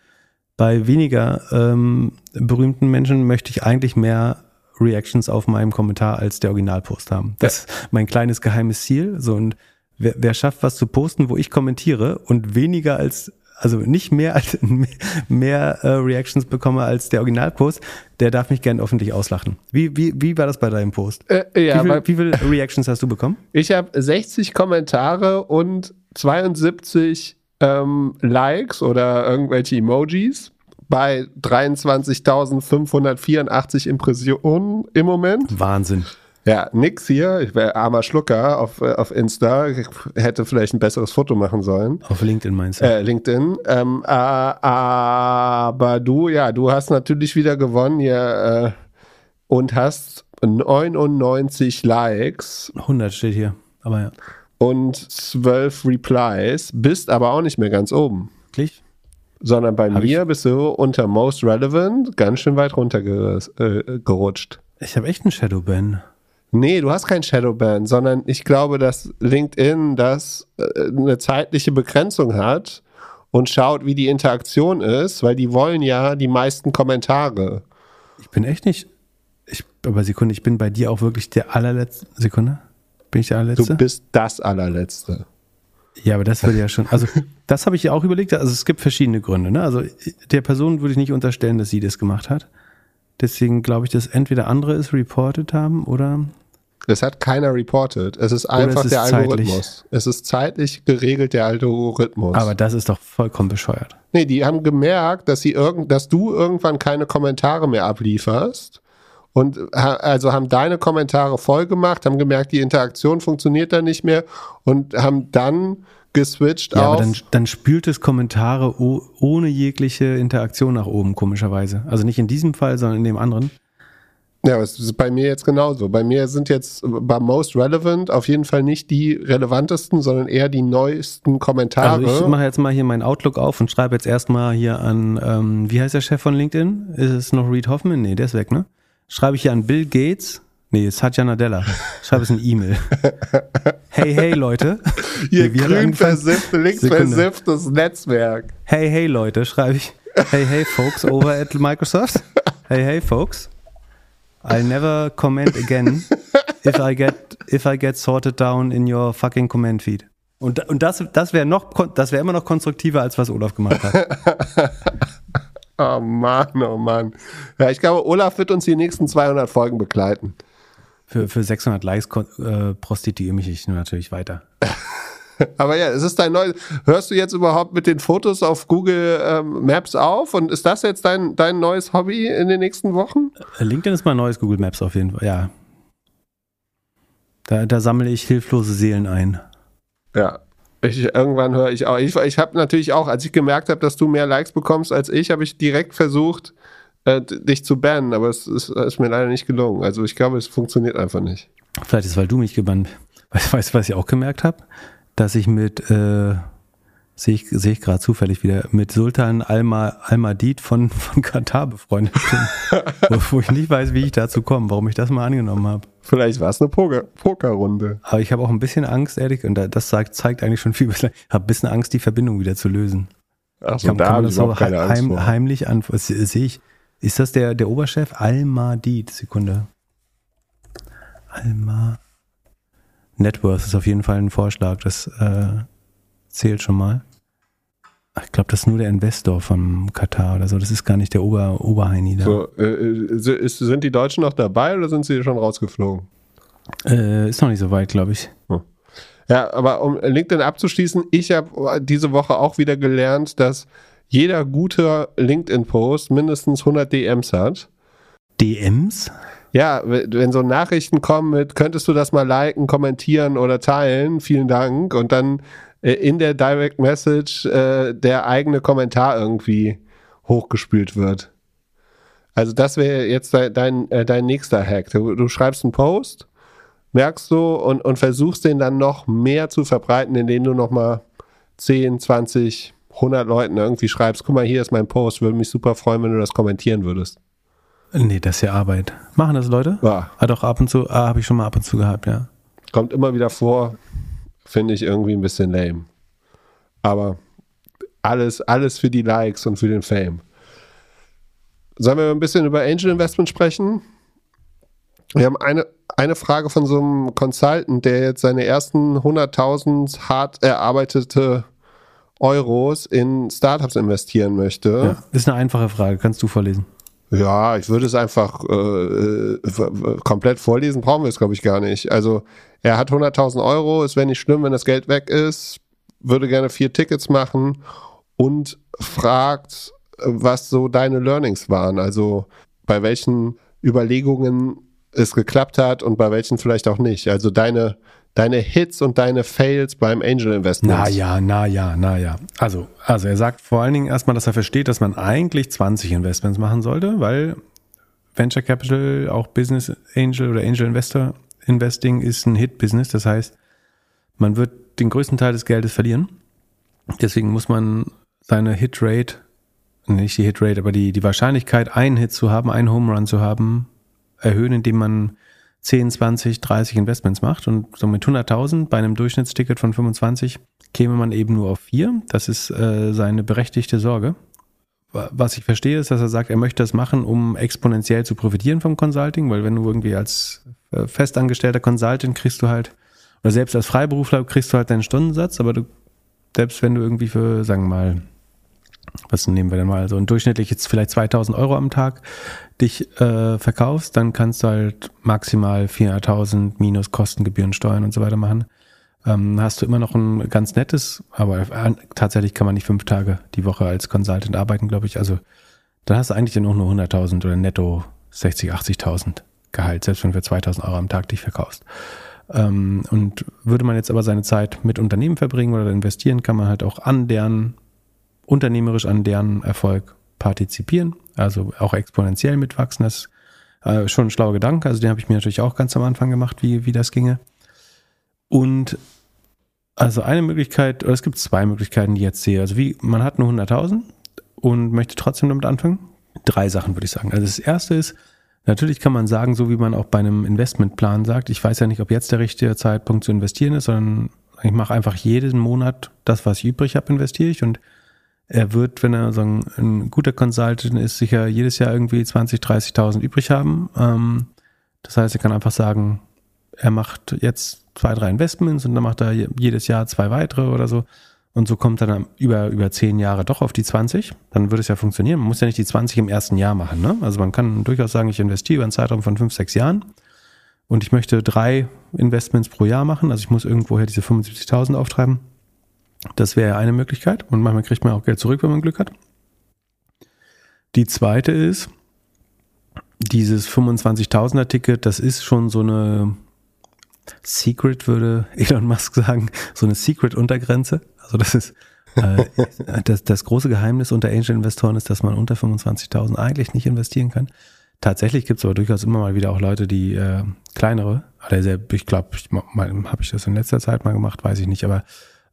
[0.58, 4.44] Bei weniger ähm, berühmten Menschen möchte ich eigentlich mehr
[4.80, 7.36] Reactions auf meinem Kommentar als der Originalpost haben.
[7.40, 7.74] Das ja.
[7.74, 9.20] ist mein kleines geheimes Ziel.
[9.20, 9.56] So und
[10.00, 13.32] wer, wer schafft, was zu posten, wo ich kommentiere und weniger als
[13.62, 14.58] also nicht mehr als
[15.28, 17.82] mehr äh, Reactions bekomme als der Originalpost,
[18.20, 19.58] der darf mich gern öffentlich auslachen.
[19.72, 21.30] Wie, wie, wie war das bei deinem Post?
[21.30, 23.36] Äh, ja, wie, viel, wie viele Reactions hast du bekommen?
[23.52, 30.54] Ich habe 60 Kommentare und 72 ähm, Likes oder irgendwelche Emojis
[30.88, 35.60] bei 23.584 Impressionen im Moment.
[35.60, 36.06] Wahnsinn.
[36.50, 37.42] Ja, nix hier.
[37.42, 39.68] Ich wäre armer Schlucker auf, äh, auf Insta.
[39.68, 42.00] Ich hätte vielleicht ein besseres Foto machen sollen.
[42.10, 42.86] Auf LinkedIn meinst du?
[42.86, 43.58] Äh, LinkedIn.
[43.68, 48.96] Ähm, äh, aber du, ja, du hast natürlich wieder gewonnen hier äh,
[49.46, 52.74] und hast 99 Likes.
[52.76, 54.12] 100 steht hier, aber ja.
[54.58, 58.32] Und 12 Replies, bist aber auch nicht mehr ganz oben.
[58.48, 58.82] Wirklich?
[59.40, 64.60] Sondern bei Hab mir bist du unter Most Relevant ganz schön weit runtergerutscht.
[64.80, 66.02] Äh, ich habe echt einen Shadowban.
[66.52, 72.34] Nee, du hast kein Shadowban, sondern ich glaube, dass LinkedIn das äh, eine zeitliche Begrenzung
[72.36, 72.82] hat
[73.32, 77.62] und schaut, wie die Interaktion ist, weil die wollen ja die meisten Kommentare.
[78.20, 78.88] Ich bin echt nicht.
[79.46, 82.08] Ich, aber Sekunde, ich bin bei dir auch wirklich der allerletzte.
[82.16, 82.60] Sekunde?
[83.12, 83.74] Bin ich der allerletzte?
[83.74, 85.26] Du bist das allerletzte.
[86.04, 86.88] Ja, aber das würde ja schon.
[86.88, 87.08] Also,
[87.48, 88.34] das habe ich ja auch überlegt.
[88.34, 89.52] Also, es gibt verschiedene Gründe.
[89.52, 89.62] Ne?
[89.62, 89.84] Also,
[90.32, 92.48] der Person würde ich nicht unterstellen, dass sie das gemacht hat.
[93.22, 96.20] Deswegen glaube ich, dass entweder andere es reported haben oder.
[96.88, 98.18] Es hat keiner reported.
[98.18, 99.50] Es ist einfach es ist der Algorithmus.
[99.50, 99.84] Zeitlich.
[99.92, 102.36] Es ist zeitlich geregelt, der Algorithmus.
[102.36, 103.96] Aber das ist doch vollkommen bescheuert.
[104.12, 108.82] Nee, die haben gemerkt, dass, sie irgend, dass du irgendwann keine Kommentare mehr ablieferst.
[109.34, 114.24] Und also haben deine Kommentare voll gemacht, haben gemerkt, die Interaktion funktioniert da nicht mehr
[114.64, 116.96] und haben dann geswitcht ja, auf.
[116.96, 121.84] Aber dann, dann spült es Kommentare ohne jegliche Interaktion nach oben, komischerweise.
[121.88, 123.52] Also nicht in diesem Fall, sondern in dem anderen.
[124.46, 125.90] Ja, es ist bei mir jetzt genauso.
[125.90, 130.48] Bei mir sind jetzt bei Most Relevant auf jeden Fall nicht die relevantesten, sondern eher
[130.48, 132.06] die neuesten Kommentare.
[132.06, 135.20] Also ich mache jetzt mal hier meinen Outlook auf und schreibe jetzt erstmal hier an,
[135.22, 136.94] ähm, wie heißt der Chef von LinkedIn?
[136.96, 138.02] Ist es noch Reed Hoffman?
[138.02, 138.66] Nee, der ist weg, ne?
[139.10, 140.42] Schreibe ich hier an Bill Gates,
[140.72, 141.64] Nee, Satya Nadella.
[142.04, 142.78] Schreib es eine E-Mail.
[143.92, 144.80] Hey, hey, Leute.
[145.32, 148.54] Ihr nee, grün versifft, links versifftes Netzwerk.
[148.64, 149.94] Hey, hey, Leute, schreibe ich.
[150.30, 152.24] Hey, hey, folks, over at Microsoft.
[152.70, 153.50] Hey, hey, folks.
[154.44, 156.06] I'll never comment again
[156.64, 160.06] if I get, if I get sorted down in your fucking comment feed.
[160.38, 163.84] Und, und das, das wäre noch, das wäre immer noch konstruktiver, als was Olaf gemacht
[163.84, 164.08] hat.
[165.78, 167.16] oh Mann, oh Mann.
[167.58, 170.36] Ja, ich glaube, Olaf wird uns die nächsten 200 Folgen begleiten.
[171.10, 172.08] Für, für 600 Likes
[172.38, 174.44] äh, prostituiere mich ich natürlich weiter.
[175.58, 176.54] Aber ja, es ist dein neues.
[176.86, 180.36] Hörst du jetzt überhaupt mit den Fotos auf Google ähm, Maps auf?
[180.36, 183.32] Und ist das jetzt dein, dein neues Hobby in den nächsten Wochen?
[183.58, 185.50] Äh, LinkedIn ist mein neues Google Maps auf jeden Fall, ja.
[187.48, 189.40] Da, da sammle ich hilflose Seelen ein.
[190.16, 190.40] Ja.
[190.82, 191.98] Ich, irgendwann höre ich auch.
[191.98, 195.10] Ich, ich habe natürlich auch, als ich gemerkt habe, dass du mehr Likes bekommst als
[195.10, 196.54] ich, habe ich direkt versucht,
[197.06, 199.84] äh, dich zu bannen, aber es ist, ist, mir leider nicht gelungen.
[199.84, 201.50] Also ich glaube, es funktioniert einfach nicht.
[201.86, 202.90] Vielleicht ist es, weil du mich gebannt
[203.52, 204.58] Weißt du, was ich auch gemerkt habe?
[205.16, 206.36] Dass ich mit, äh,
[207.16, 212.14] sehe ich, seh ich gerade zufällig wieder, mit Sultan Alma, Almadid von, von Katar befreundet
[212.14, 212.82] bin.
[213.10, 215.88] wo, wo, ich nicht weiß, wie ich dazu komme, warum ich das mal angenommen habe.
[216.02, 218.00] Vielleicht war es eine Poker, Pokerrunde.
[218.02, 220.90] Aber ich habe auch ein bisschen Angst, ehrlich, und das sagt, zeigt eigentlich schon viel.
[220.90, 223.10] Ich habe ein bisschen Angst, die Verbindung wieder zu lösen.
[223.62, 226.62] Ach so, kann, da habe ich so heim, heimlich an, sehe ich,
[227.02, 228.14] ist das der, der Oberchef?
[228.14, 229.68] Almadid, Sekunde.
[231.30, 232.00] Alma.
[233.18, 235.64] Networth ist auf jeden Fall ein Vorschlag, das äh,
[236.30, 237.04] zählt schon mal.
[238.24, 240.58] Ich glaube, das ist nur der Investor von Katar oder so.
[240.58, 242.26] Das ist gar nicht der Ober Oberheini da.
[242.26, 246.08] So, äh, äh sind die Deutschen noch dabei oder sind sie schon rausgeflogen?
[246.86, 248.30] Äh, ist noch nicht so weit, glaube ich.
[248.48, 248.62] Hm.
[249.28, 253.68] Ja, aber um LinkedIn abzuschließen, ich habe diese Woche auch wieder gelernt, dass
[254.10, 257.70] jeder gute LinkedIn-Post mindestens 100 DMs hat.
[258.42, 259.12] DMs?
[259.52, 264.48] Ja, wenn so Nachrichten kommen mit, könntest du das mal liken, kommentieren oder teilen, vielen
[264.48, 264.94] Dank.
[264.94, 265.42] Und dann
[265.82, 269.80] äh, in der Direct Message äh, der eigene Kommentar irgendwie
[270.28, 271.32] hochgespült wird.
[272.36, 274.90] Also das wäre jetzt dein, dein, äh, dein nächster Hack.
[274.92, 276.28] Du, du, schreibst einen Post,
[276.94, 281.02] merkst du und, und versuchst den dann noch mehr zu verbreiten, indem du nochmal
[281.58, 285.76] 10, 20, 100 Leuten irgendwie schreibst, guck mal, hier ist mein Post, würde mich super
[285.76, 287.18] freuen, wenn du das kommentieren würdest.
[287.94, 288.94] Nee, das ist ja Arbeit.
[289.16, 289.80] Machen das Leute?
[289.82, 290.12] Ja.
[290.18, 292.28] Ah, doch, ab und zu, ah, habe ich schon mal ab und zu gehabt, ja.
[292.72, 293.76] Kommt immer wieder vor,
[294.46, 295.86] finde ich irgendwie ein bisschen lame.
[296.84, 297.18] Aber
[298.02, 300.22] alles, alles für die Likes und für den Fame.
[301.78, 303.82] Sollen wir ein bisschen über Angel Investment sprechen?
[305.16, 305.66] Wir haben eine,
[305.98, 311.46] eine Frage von so einem Consultant, der jetzt seine ersten 100.000 hart erarbeitete
[312.20, 314.98] Euros in Startups investieren möchte.
[314.98, 316.66] Ja, ist eine einfache Frage, kannst du vorlesen.
[317.12, 321.60] Ja, ich würde es einfach äh, äh komplett vorlesen, brauchen wir es, glaube ich, gar
[321.60, 321.92] nicht.
[321.92, 322.24] Also
[322.62, 325.58] er hat 100.000 Euro, es wäre nicht schlimm, wenn das Geld weg ist,
[326.00, 327.64] würde gerne vier Tickets machen
[328.16, 331.80] und fragt was so deine Learnings waren.
[331.80, 332.26] Also
[332.66, 334.58] bei welchen Überlegungen
[334.92, 337.08] es geklappt hat und bei welchen vielleicht auch nicht.
[337.08, 337.78] Also deine,
[338.20, 340.78] deine Hits und deine Fails beim Angel Investment.
[340.78, 342.18] Na ja, na ja, na ja.
[342.38, 345.92] Also, also er sagt vor allen Dingen erstmal, dass er versteht, dass man eigentlich 20
[345.94, 347.36] Investments machen sollte, weil
[348.16, 351.14] Venture Capital, auch Business Angel oder Angel Investor
[351.46, 352.90] Investing ist ein Hit-Business.
[352.90, 353.36] Das heißt,
[354.18, 356.10] man wird den größten Teil des Geldes verlieren.
[357.02, 357.86] Deswegen muss man
[358.22, 359.16] seine Hit-Rate,
[359.88, 363.20] nicht die Hit-Rate, aber die, die Wahrscheinlichkeit, einen Hit zu haben, einen Home Run zu
[363.20, 363.68] haben,
[364.20, 365.18] erhöhen, indem man
[365.62, 367.48] 10, 20, 30 Investments macht.
[367.48, 370.40] Und so mit 100.000 bei einem Durchschnittsticket von 25
[370.74, 372.02] käme man eben nur auf vier.
[372.10, 374.16] Das ist äh, seine berechtigte Sorge.
[374.92, 378.60] Was ich verstehe, ist, dass er sagt, er möchte das machen, um exponentiell zu profitieren
[378.60, 382.76] vom Consulting, weil wenn du irgendwie als äh, festangestellter Consultant kriegst du halt,
[383.24, 385.66] oder selbst als Freiberufler kriegst du halt deinen Stundensatz, aber du,
[386.36, 388.02] selbst wenn du irgendwie für, sagen wir mal,
[389.10, 392.02] was nehmen wir denn mal, so ein durchschnittliches vielleicht 2000 Euro am Tag
[392.62, 398.18] dich äh, verkaufst, dann kannst du halt maximal 400.000 minus Kostengebühren, Steuern und so weiter
[398.18, 398.46] machen.
[399.06, 401.46] Ähm, hast du immer noch ein ganz nettes, aber
[401.96, 404.98] tatsächlich kann man nicht fünf Tage die Woche als Consultant arbeiten, glaube ich.
[404.98, 405.20] Also
[405.86, 409.22] dann hast du eigentlich dann auch nur 100.000 oder netto 60, 80.000
[409.52, 411.64] Gehalt, selbst wenn du für 2000 Euro am Tag dich verkaufst.
[412.32, 416.48] Ähm, und würde man jetzt aber seine Zeit mit Unternehmen verbringen oder investieren, kann man
[416.48, 417.56] halt auch an deren
[418.30, 422.84] unternehmerisch an deren Erfolg partizipieren, also auch exponentiell mitwachsen.
[422.84, 423.10] Das ist
[423.64, 424.70] äh, schon ein schlauer Gedanke.
[424.70, 427.20] Also den habe ich mir natürlich auch ganz am Anfang gemacht, wie, wie das ginge.
[428.28, 428.78] Und
[429.76, 432.40] also eine Möglichkeit, oder es gibt zwei Möglichkeiten, die ich jetzt sehe.
[432.40, 433.82] Also wie, man hat nur 100.000
[434.36, 435.80] und möchte trotzdem damit anfangen.
[436.26, 437.12] Drei Sachen würde ich sagen.
[437.12, 437.96] Also das erste ist,
[438.46, 441.68] natürlich kann man sagen, so wie man auch bei einem Investmentplan sagt, ich weiß ja
[441.68, 444.12] nicht, ob jetzt der richtige Zeitpunkt zu investieren ist, sondern
[444.44, 447.60] ich mache einfach jeden Monat das, was ich übrig habe, investiere ich und
[448.30, 453.02] er wird, wenn er so ein, guter Consultant ist, sicher jedes Jahr irgendwie 20, 30.000
[453.02, 453.70] übrig haben.
[453.76, 454.28] Ähm,
[454.84, 456.00] das heißt, er kann einfach sagen,
[456.56, 460.68] er macht jetzt zwei, drei Investments und dann macht er jedes Jahr zwei weitere oder
[460.68, 460.86] so.
[461.34, 464.14] Und so kommt er dann über, über zehn Jahre doch auf die 20.
[464.32, 465.20] Dann würde es ja funktionieren.
[465.20, 466.82] Man muss ja nicht die 20 im ersten Jahr machen.
[466.82, 466.98] Ne?
[467.02, 469.86] Also man kann durchaus sagen, ich investiere über einen Zeitraum von fünf, sechs Jahren
[470.68, 473.12] und ich möchte drei Investments pro Jahr machen.
[473.12, 475.20] Also ich muss irgendwoher diese 75.000 auftreiben.
[476.16, 477.26] Das wäre eine Möglichkeit.
[477.30, 478.92] Und manchmal kriegt man auch Geld zurück, wenn man Glück hat.
[480.76, 481.70] Die zweite ist,
[483.00, 486.16] dieses 25.000er Ticket, das ist schon so eine
[487.24, 490.82] Secret, würde Elon Musk sagen, so eine Secret-Untergrenze.
[491.02, 491.54] Also das ist
[491.96, 492.26] äh,
[492.84, 497.30] das, das große Geheimnis unter Angel-Investoren ist, dass man unter 25.000 eigentlich nicht investieren kann.
[497.82, 500.24] Tatsächlich gibt es aber durchaus immer mal wieder auch Leute, die äh,
[500.54, 501.40] kleinere, oder
[501.72, 504.84] ich glaube, ich, habe ich das in letzter Zeit mal gemacht, weiß ich nicht, aber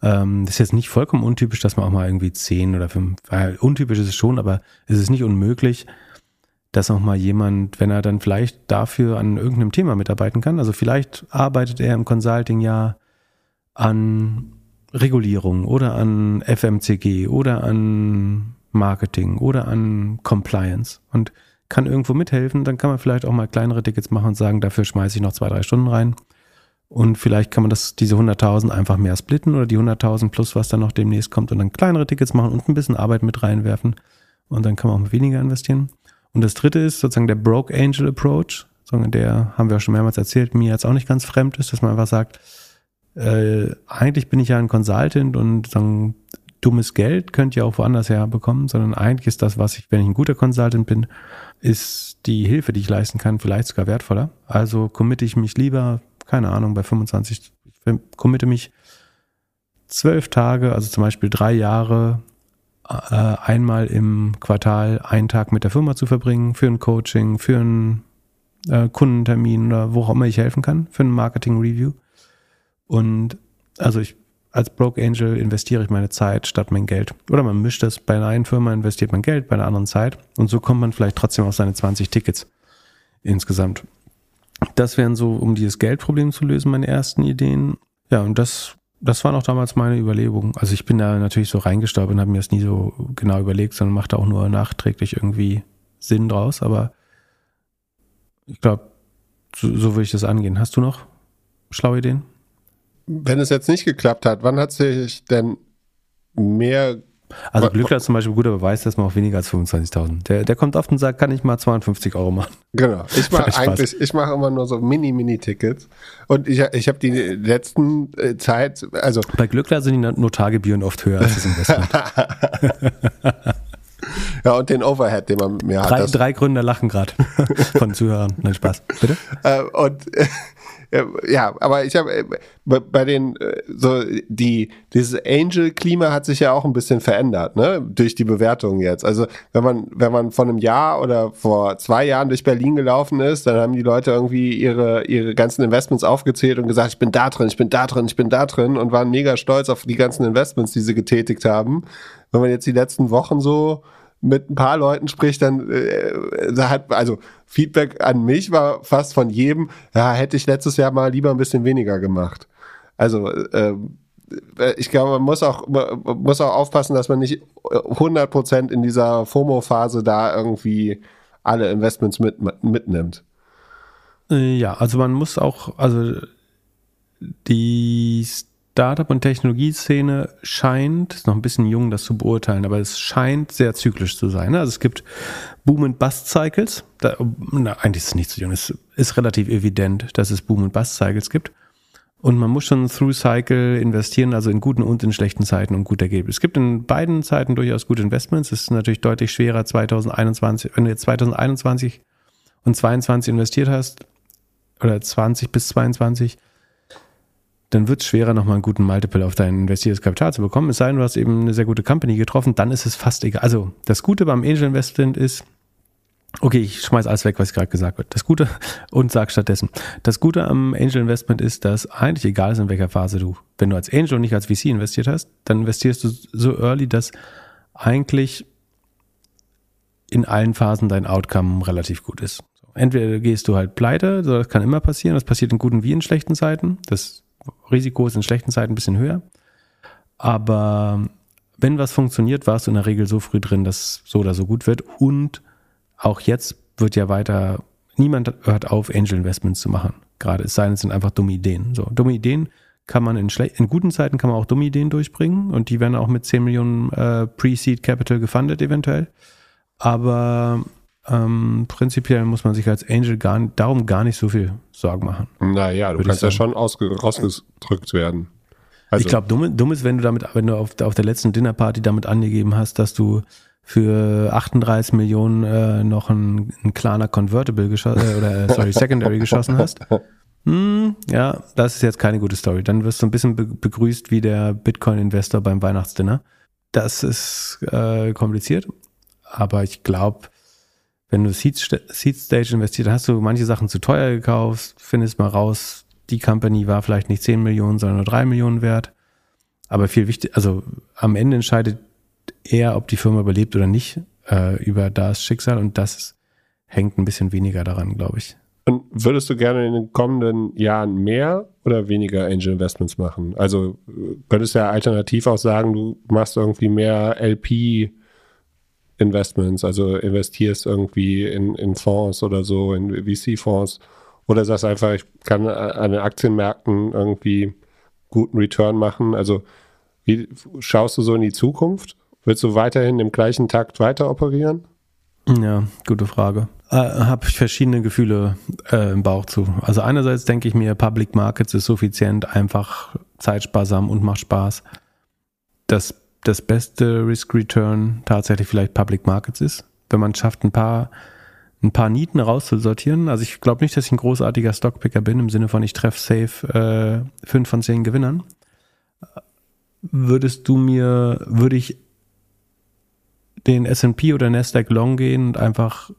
[0.03, 3.19] ähm, das ist jetzt nicht vollkommen untypisch, dass man auch mal irgendwie zehn oder fünf,
[3.29, 5.87] weil untypisch ist es schon, aber es ist nicht unmöglich,
[6.73, 10.73] dass auch mal jemand, wenn er dann vielleicht dafür an irgendeinem Thema mitarbeiten kann, also
[10.73, 12.97] vielleicht arbeitet er im Consulting ja
[13.75, 14.53] an
[14.93, 21.33] Regulierung oder an FMCG oder an Marketing oder an Compliance und
[21.69, 24.85] kann irgendwo mithelfen, dann kann man vielleicht auch mal kleinere Tickets machen und sagen, dafür
[24.85, 26.15] schmeiße ich noch zwei, drei Stunden rein.
[26.89, 30.69] Und vielleicht kann man das, diese 100.000 einfach mehr splitten oder die 100.000 plus, was
[30.69, 33.97] dann noch demnächst kommt und dann kleinere Tickets machen und ein bisschen Arbeit mit reinwerfen.
[34.49, 35.91] Und dann kann man auch weniger investieren.
[36.33, 38.67] Und das dritte ist sozusagen der Broke Angel Approach.
[38.93, 41.83] Der haben wir auch schon mehrmals erzählt, mir jetzt auch nicht ganz fremd ist, dass
[41.83, 42.39] man einfach sagt,
[43.17, 46.15] äh, eigentlich bin ich ja ein Consultant und sagen,
[46.61, 50.01] dummes Geld könnt ihr auch woanders her bekommen, sondern eigentlich ist das, was ich, wenn
[50.01, 51.07] ich ein guter Consultant bin,
[51.61, 54.31] ist die Hilfe, die ich leisten kann, vielleicht sogar wertvoller.
[54.47, 57.53] Also committe ich mich lieber keine Ahnung, bei 25,
[57.85, 58.73] ich committe mich
[59.87, 62.23] zwölf Tage, also zum Beispiel drei Jahre,
[62.89, 67.59] äh, einmal im Quartal einen Tag mit der Firma zu verbringen, für ein Coaching, für
[67.59, 68.05] einen
[68.69, 71.93] äh, Kundentermin oder wo auch immer ich helfen kann, für ein Marketing-Review.
[72.87, 73.39] Und
[73.79, 74.17] also ich
[74.53, 77.15] als Broke Angel investiere ich meine Zeit statt mein Geld.
[77.31, 80.19] Oder man mischt das, bei einer einen Firma investiert man Geld, bei einer anderen Zeit.
[80.39, 82.47] Und so kommt man vielleicht trotzdem auf seine 20 Tickets
[83.23, 83.85] insgesamt.
[84.75, 87.77] Das wären so, um dieses Geldproblem zu lösen, meine ersten Ideen.
[88.11, 90.53] Ja, und das, das waren auch damals meine Überlegungen.
[90.57, 93.75] Also ich bin da natürlich so reingestaubt und habe mir das nie so genau überlegt,
[93.75, 95.63] sondern machte auch nur nachträglich irgendwie
[95.99, 96.63] Sinn draus.
[96.63, 96.93] Aber
[98.47, 98.91] ich glaube,
[99.55, 100.59] so, so würde ich das angehen.
[100.59, 101.07] Hast du noch
[101.71, 102.23] schlaue Ideen?
[103.07, 105.57] Wenn es jetzt nicht geklappt hat, wann hat sich denn
[106.35, 106.99] mehr
[107.53, 110.25] also Glückler ist zum Beispiel ein guter Beweis, dass man auch weniger als 25.000.
[110.25, 112.55] Der, der kommt oft und sagt, kann ich mal 52 Euro machen.
[112.73, 113.05] Genau.
[113.17, 115.89] Ich mache eigentlich, ich mache immer nur so Mini-Mini-Tickets.
[116.29, 119.21] Und ich, ich habe die letzten äh, Zeit, also.
[119.37, 121.89] Bei Glückler sind die Notargebühren oft höher als das Investment.
[124.45, 125.91] ja, und den Overhead, den man mir hat.
[125.91, 127.13] Drei, drei Gründer lachen gerade
[127.79, 128.33] von Zuhörern.
[128.37, 128.83] Nein, Spaß.
[129.01, 129.17] Bitte?
[129.43, 130.05] Äh, und
[131.29, 132.25] ja, aber ich habe äh,
[132.65, 137.81] bei den äh, so die dieses Angel-Klima hat sich ja auch ein bisschen verändert, ne?
[137.83, 139.05] Durch die Bewertung jetzt.
[139.05, 143.21] Also wenn man wenn man vor einem Jahr oder vor zwei Jahren durch Berlin gelaufen
[143.21, 147.13] ist, dann haben die Leute irgendwie ihre ihre ganzen Investments aufgezählt und gesagt, ich bin
[147.13, 149.83] da drin, ich bin da drin, ich bin da drin und waren mega stolz auf
[149.83, 151.85] die ganzen Investments, die sie getätigt haben.
[152.33, 153.83] Wenn man jetzt die letzten Wochen so
[154.27, 156.13] mit ein paar Leuten spricht, dann äh,
[156.59, 161.11] hat also Feedback an mich war fast von jedem, ja, hätte ich letztes Jahr mal
[161.11, 162.49] lieber ein bisschen weniger gemacht.
[162.97, 163.75] Also äh,
[164.77, 169.25] ich glaube, man muss auch man muss auch aufpassen, dass man nicht 100% in dieser
[169.25, 171.01] FOMO-Phase da irgendwie
[171.45, 173.23] alle Investments mit, mitnimmt.
[174.31, 176.21] Äh, ja, also man muss auch, also
[177.21, 178.27] die
[178.77, 183.51] Startup- und Technologieszene scheint, ist noch ein bisschen jung, das zu beurteilen, aber es scheint
[183.51, 184.55] sehr zyklisch zu sein.
[184.55, 185.03] Also es gibt
[185.65, 186.85] Boom- und Bust-Cycles.
[187.53, 188.53] Na, eigentlich ist es nicht so jung.
[188.53, 191.53] Es ist relativ evident, dass es Boom- und Bust-Cycles gibt.
[192.21, 196.03] Und man muss schon Through-Cycle investieren, also in guten und in schlechten Zeiten und gut
[196.03, 196.37] Ergebnis.
[196.37, 198.53] Es gibt in beiden Zeiten durchaus gute Investments.
[198.53, 202.03] Es ist natürlich deutlich schwerer 2021, wenn du jetzt 2021
[202.65, 204.05] und 2022 investiert hast,
[204.83, 206.37] oder 20 bis 22,
[207.71, 210.71] dann wird es schwerer, nochmal einen guten Multiple auf dein investiertes Kapital zu bekommen.
[210.71, 213.25] Es sei denn, du hast eben eine sehr gute Company getroffen, dann ist es fast
[213.25, 213.43] egal.
[213.43, 215.45] Also das Gute beim Angel Investment ist,
[216.41, 218.09] okay, ich schmeiß alles weg, was gerade gesagt wird.
[218.11, 218.49] Das Gute
[218.91, 219.71] und sag stattdessen,
[220.03, 223.71] das Gute am Angel Investment ist, dass eigentlich egal ist, in welcher Phase du, wenn
[223.71, 227.11] du als Angel und nicht als VC investiert hast, dann investierst du so early, dass
[227.75, 228.47] eigentlich
[230.09, 232.45] in allen Phasen dein Outcome relativ gut ist.
[232.75, 236.03] Entweder gehst du halt pleite, das kann immer passieren, das passiert in guten wie in
[236.03, 236.79] schlechten Zeiten.
[236.87, 237.25] Das
[237.71, 239.23] Risiko ist in schlechten Zeiten ein bisschen höher.
[240.19, 241.07] Aber
[241.59, 244.47] wenn was funktioniert, warst du in der Regel so früh drin, dass so oder so
[244.47, 244.83] gut wird.
[244.99, 245.43] Und
[245.97, 247.63] auch jetzt wird ja weiter,
[247.97, 249.95] niemand hört auf, Angel Investments zu machen.
[250.19, 251.75] Gerade es sei denn, es sind einfach dumme Ideen.
[251.75, 252.49] So, dumme Ideen
[252.87, 255.97] kann man in, in guten Zeiten kann man auch dumme Ideen durchbringen und die werden
[255.97, 259.09] auch mit 10 Millionen äh, Pre-Seed Capital gefundet eventuell.
[259.79, 260.65] Aber
[261.09, 265.29] ähm, prinzipiell muss man sich als Angel gar, darum gar nicht so viel Sorgen machen.
[265.41, 268.29] Naja, du kannst ja schon rausgedrückt werden.
[268.91, 269.05] Also.
[269.05, 271.83] Ich glaube, dumm, dumm ist, wenn du damit, wenn du auf, auf der letzten Dinnerparty
[271.83, 273.23] damit angegeben hast, dass du
[273.63, 279.19] für 38 Millionen äh, noch ein, ein kleiner Convertible geschossen äh, oder äh, sorry, Secondary
[279.19, 279.81] geschossen hast.
[280.45, 282.63] Hm, ja, das ist jetzt keine gute Story.
[282.63, 286.23] Dann wirst du ein bisschen be begrüßt wie der Bitcoin-Investor beim Weihnachtsdinner.
[286.71, 288.69] Das ist äh, kompliziert,
[289.25, 290.29] aber ich glaube,
[291.09, 295.29] wenn du Seed, Seed Stage investiert, hast du manche Sachen zu teuer gekauft, findest mal
[295.29, 298.93] raus, die Company war vielleicht nicht 10 Millionen, sondern nur 3 Millionen wert.
[299.69, 300.63] Aber viel wichtig, also
[300.95, 301.79] am Ende entscheidet
[302.45, 306.17] eher, ob die Firma überlebt oder nicht, äh, über das Schicksal und das
[306.67, 308.37] hängt ein bisschen weniger daran, glaube ich.
[308.65, 313.35] Und würdest du gerne in den kommenden Jahren mehr oder weniger Angel Investments machen?
[313.37, 313.79] Also
[314.29, 317.93] könntest du ja alternativ auch sagen, du machst irgendwie mehr LP
[318.99, 323.81] Investments, also investierst irgendwie in, in Fonds oder so, in VC-Fonds
[324.27, 327.55] oder sagst einfach, ich kann an den Aktienmärkten irgendwie
[328.09, 329.15] guten Return machen.
[329.15, 329.43] Also
[330.05, 330.29] wie
[330.61, 331.97] schaust du so in die Zukunft?
[332.25, 334.65] Willst du weiterhin im gleichen Takt weiter operieren?
[335.29, 336.49] Ja, gute Frage.
[336.71, 338.37] Äh, Habe ich verschiedene Gefühle
[338.71, 339.47] äh, im Bauch zu.
[339.61, 344.63] Also einerseits denke ich mir, Public Markets ist suffizient, einfach zeitsparsam und macht Spaß.
[345.67, 345.95] Das
[346.27, 350.91] das beste Risk-Return tatsächlich vielleicht Public Markets ist, wenn man schafft, ein paar,
[351.63, 353.09] ein paar Nieten rauszusortieren.
[353.09, 355.99] Also ich glaube nicht, dass ich ein großartiger Stockpicker bin, im Sinne von ich treffe
[355.99, 358.25] safe äh, fünf von zehn Gewinnern.
[359.83, 361.77] Würdest du mir, würde ich
[363.47, 365.91] den S&P oder Nasdaq Long gehen und einfach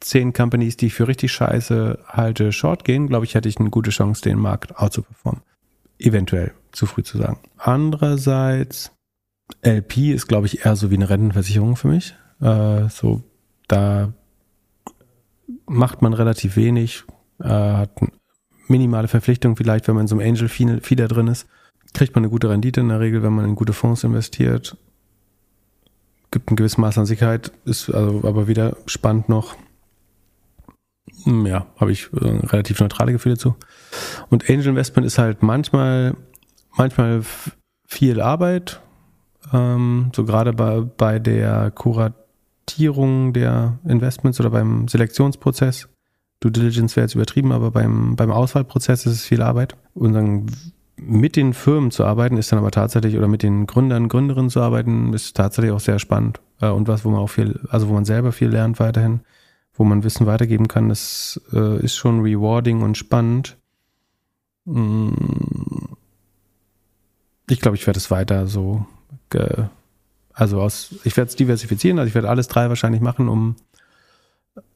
[0.00, 3.70] zehn Companies, die ich für richtig scheiße halte, Short gehen, glaube ich, hätte ich eine
[3.70, 5.42] gute Chance, den Markt out zu performen.
[5.98, 7.38] Eventuell, zu früh zu sagen.
[7.56, 8.92] Andererseits
[9.62, 12.14] LP ist, glaube ich, eher so wie eine Rentenversicherung für mich.
[12.40, 13.22] Äh, so,
[13.66, 14.12] da
[15.66, 17.04] macht man relativ wenig,
[17.40, 17.90] äh, hat
[18.68, 21.46] minimale Verpflichtung vielleicht, wenn man in so einem Angel Feeder drin ist.
[21.94, 24.76] Kriegt man eine gute Rendite in der Regel, wenn man in gute Fonds investiert.
[26.30, 29.56] Gibt ein gewisses Maß an Sicherheit, ist also aber wieder spannend noch.
[31.24, 33.56] Hm, ja, habe ich äh, relativ neutrale Gefühle zu.
[34.28, 36.14] Und Angel Investment ist halt manchmal,
[36.76, 37.22] manchmal
[37.86, 38.82] viel Arbeit,
[39.52, 45.88] ähm, so gerade bei, bei der Kuratierung der Investments oder beim Selektionsprozess.
[46.40, 49.76] Due Diligence wäre jetzt übertrieben, aber beim, beim Auswahlprozess ist es viel Arbeit.
[49.94, 50.46] Und dann
[51.00, 54.60] mit den Firmen zu arbeiten, ist dann aber tatsächlich, oder mit den Gründern, Gründerinnen zu
[54.60, 56.40] arbeiten, ist tatsächlich auch sehr spannend.
[56.60, 59.20] äh, und was, wo man auch viel, also wo man selber viel lernt weiterhin,
[59.74, 63.56] wo man Wissen weitergeben kann, das äh, ist schon rewarding und spannend.
[64.64, 65.10] Mm.
[67.50, 68.86] Ich glaube, ich werde es weiter so,
[70.32, 73.56] also aus, ich werde es diversifizieren, also ich werde alles drei wahrscheinlich machen, um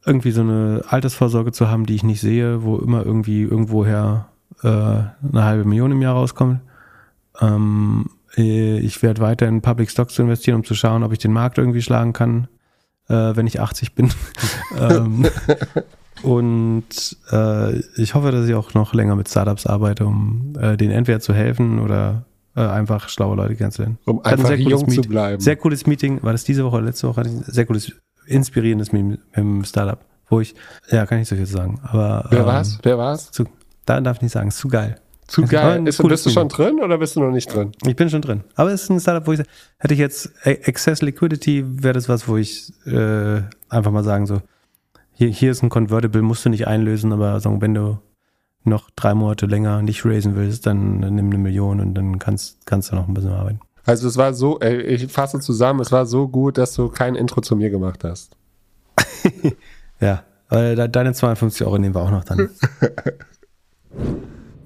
[0.05, 4.27] irgendwie so eine Altersvorsorge zu haben, die ich nicht sehe, wo immer irgendwie irgendwoher
[4.61, 6.59] äh, eine halbe Million im Jahr rauskommt.
[7.39, 11.33] Ähm, äh, ich werde weiter in Public Stocks investieren, um zu schauen, ob ich den
[11.33, 12.47] Markt irgendwie schlagen kann,
[13.07, 14.13] äh, wenn ich 80 bin.
[14.77, 15.27] ähm,
[16.21, 20.91] und äh, ich hoffe, dass ich auch noch länger mit Startups arbeite, um äh, denen
[20.91, 22.25] entweder zu helfen oder
[22.55, 23.97] äh, einfach schlaue Leute kennenzulernen.
[24.05, 25.41] Um einfach jung Meet zu bleiben.
[25.41, 26.21] Sehr cooles Meeting.
[26.21, 27.23] War das diese Woche oder letzte Woche?
[27.47, 27.91] Sehr cooles,
[28.25, 29.99] inspirierendes Meeting im Startup,
[30.29, 30.55] wo ich,
[30.89, 31.79] ja, kann ich so viel sagen.
[31.83, 32.79] Aber, Wer ähm, war's?
[32.83, 33.31] Wer war's?
[33.31, 33.45] Zu,
[33.85, 34.99] da darf ich nicht sagen, ist zu geil.
[35.27, 35.87] Zu geil.
[35.87, 37.71] Ist, bist du schon drin oder bist du noch nicht drin?
[37.87, 38.43] Ich bin schon drin.
[38.55, 39.41] Aber es ist ein Startup, wo ich
[39.79, 44.41] hätte ich jetzt Access Liquidity, wäre das was, wo ich äh, einfach mal sagen so,
[45.13, 47.99] hier, hier ist ein Convertible, musst du nicht einlösen, aber sagen, wenn du
[48.65, 52.91] noch drei Monate länger nicht raisen willst, dann nimm eine Million und dann kannst, kannst
[52.91, 53.59] du noch ein bisschen arbeiten.
[53.85, 57.41] Also es war so, ich fasse zusammen, es war so gut, dass du kein Intro
[57.41, 58.37] zu mir gemacht hast.
[59.99, 62.49] ja, weil deine 52 Euro nehmen wir auch noch dann.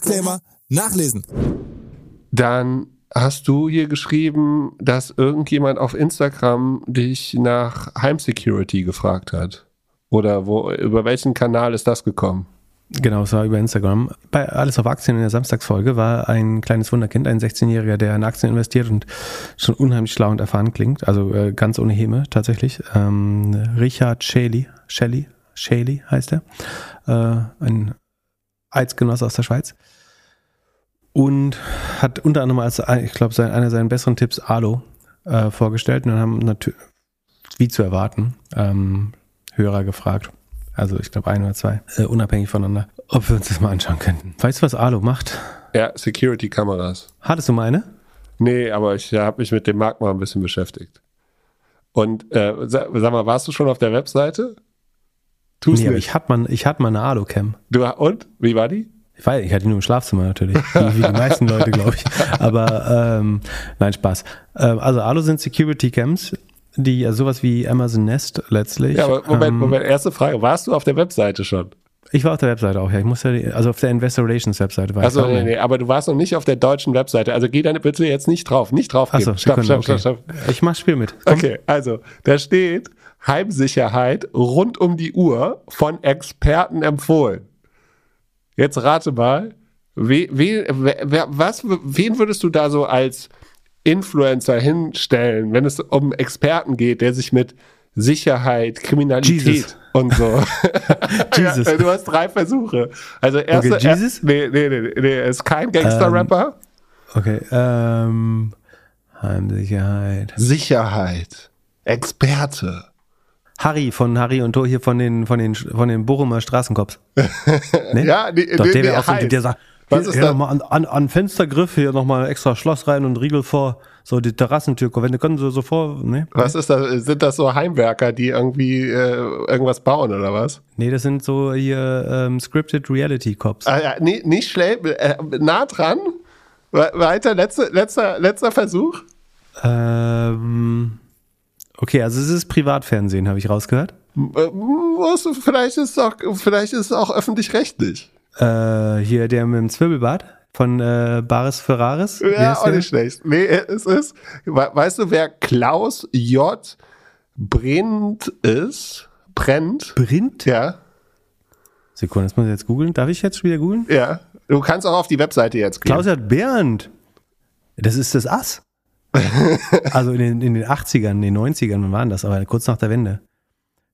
[0.00, 1.24] Disclaimer nachlesen.
[2.32, 9.66] Dann hast du hier geschrieben, dass irgendjemand auf Instagram dich nach Heimsecurity gefragt hat.
[10.10, 12.46] Oder wo, über welchen Kanal ist das gekommen?
[12.92, 14.10] Genau, es war über Instagram.
[14.32, 18.24] Bei Alles auf Aktien in der Samstagsfolge war ein kleines Wunderkind, ein 16-Jähriger, der in
[18.24, 19.06] Aktien investiert und
[19.56, 21.06] schon unheimlich schlau und erfahren klingt.
[21.06, 22.82] Also äh, ganz ohne Häme tatsächlich.
[22.94, 26.42] Ähm, Richard Shaley, Shelley, Shaley heißt er.
[27.06, 27.94] Äh, ein
[28.70, 29.74] Eidgenosse aus der Schweiz.
[31.20, 31.58] Und
[32.00, 34.80] hat unter anderem als, ich glaube, sein, einer seiner besseren Tipps Alo
[35.26, 36.06] äh, vorgestellt.
[36.06, 36.80] Und dann haben natürlich,
[37.58, 39.12] wie zu erwarten, ähm,
[39.52, 40.30] Hörer gefragt.
[40.72, 43.98] Also ich glaube ein oder zwei, äh, unabhängig voneinander, ob wir uns das mal anschauen
[43.98, 44.34] könnten.
[44.38, 45.38] Weißt du, was Alo macht?
[45.74, 47.08] Ja, Security-Kameras.
[47.20, 47.84] Hattest du meine?
[48.38, 51.02] Nee, aber ich habe mich mit dem Markt mal ein bisschen beschäftigt.
[51.92, 54.56] Und äh, sag, sag mal, warst du schon auf der Webseite?
[55.60, 55.98] Tu's nee, nicht.
[55.98, 57.56] ich hatte mal, ich hatte mal eine Alu-Cam.
[57.68, 58.26] Du, und?
[58.38, 58.88] Wie war die?
[59.20, 61.94] Ich weiß, ich hatte die nur im Schlafzimmer natürlich, wie, wie die meisten Leute, glaube
[61.94, 62.04] ich.
[62.40, 63.40] Aber ähm,
[63.78, 64.24] nein, Spaß.
[64.56, 66.32] Ähm, also Alu sind Security Cams,
[66.76, 68.96] die ja sowas wie Amazon Nest letztlich.
[68.96, 70.40] Ja, aber Moment, ähm, Moment, erste Frage.
[70.40, 71.68] Warst du auf der Webseite schon?
[72.12, 72.98] Ich war auf der Webseite auch, ja.
[72.98, 75.86] Ich muss ja, also auf der Investor Relations Webseite war Achso, nee, nee, aber du
[75.86, 77.34] warst noch nicht auf der deutschen Webseite.
[77.34, 79.12] Also geh dann bitte jetzt nicht drauf, nicht drauf.
[79.12, 80.18] Achso, stopp, stopp, stopp, stopp.
[80.48, 81.14] Ich mach Spiel mit.
[81.26, 81.34] Komm.
[81.34, 82.88] Okay, also, da steht
[83.26, 87.49] Heimsicherheit rund um die Uhr von Experten empfohlen.
[88.60, 89.54] Jetzt rate mal,
[89.94, 93.30] we, we, wer, was, wen würdest du da so als
[93.84, 97.54] Influencer hinstellen, wenn es um Experten geht, der sich mit
[97.94, 99.76] Sicherheit, Kriminalität Jesus.
[99.94, 100.42] und so.
[101.38, 101.68] Jesus.
[101.68, 102.90] ja, du hast drei Versuche.
[103.22, 104.18] Also erster, okay, Jesus?
[104.18, 106.58] Er, nee, nee, nee, nee, er ist kein Gangster-Rapper.
[107.14, 108.52] Ähm, okay, ähm,
[109.22, 110.34] Heimsicherheit.
[110.36, 111.50] Sicherheit.
[111.84, 112.89] Experte.
[113.60, 116.98] Harry von Harry und Tor hier von den von den von den Bochumer Straßenkops.
[117.92, 118.06] Nee?
[118.06, 119.58] ja, nee, Doch, nee, der wäre auch so, der sagt,
[119.90, 123.78] was ist hier an, an, an Fenstergriff hier nochmal extra Schloss rein und Riegel vor,
[124.04, 126.28] so die Terrassentür, wenn du können sie so vor, ne?
[126.30, 127.04] Was ist das?
[127.04, 129.16] Sind das so Heimwerker, die irgendwie äh,
[129.48, 130.62] irgendwas bauen oder was?
[130.76, 133.66] Nee, das sind so hier ähm, Scripted Reality Cops.
[133.66, 135.98] Ah, ja, nee, nicht schlecht, äh, nah dran.
[136.70, 139.00] Weiter, letzter, letzter, letzter Versuch.
[139.64, 140.99] Ähm,
[141.80, 143.94] okay, also es ist Privatfernsehen, habe ich rausgehört.
[144.16, 148.10] Äh, vielleicht ist es auch, vielleicht ist es auch öffentlich-rechtlich.
[148.36, 152.20] Äh, hier der mit dem Zwirbelbart von äh, Baris Ferraris.
[152.20, 153.24] Ja, auch nicht schlecht.
[153.24, 154.14] Nee, es ist,
[154.46, 156.76] weißt du, wer Klaus J.
[157.36, 159.08] Brennt ist?
[159.34, 159.94] Brennt?
[159.94, 160.44] Brennt?
[160.44, 160.80] Ja.
[161.94, 162.92] Sekunde, das muss ich jetzt googeln.
[162.92, 163.86] Darf ich jetzt schon wieder googeln?
[163.88, 164.20] Ja.
[164.48, 165.92] Du kannst auch auf die Webseite jetzt gehen.
[165.92, 166.28] Klaus J.
[166.28, 166.90] Bernd.
[167.76, 168.62] Das ist das Ass.
[169.92, 172.24] also in den, in den 80ern, in den 90ern, wann waren das?
[172.24, 173.20] Aber kurz nach der Wende.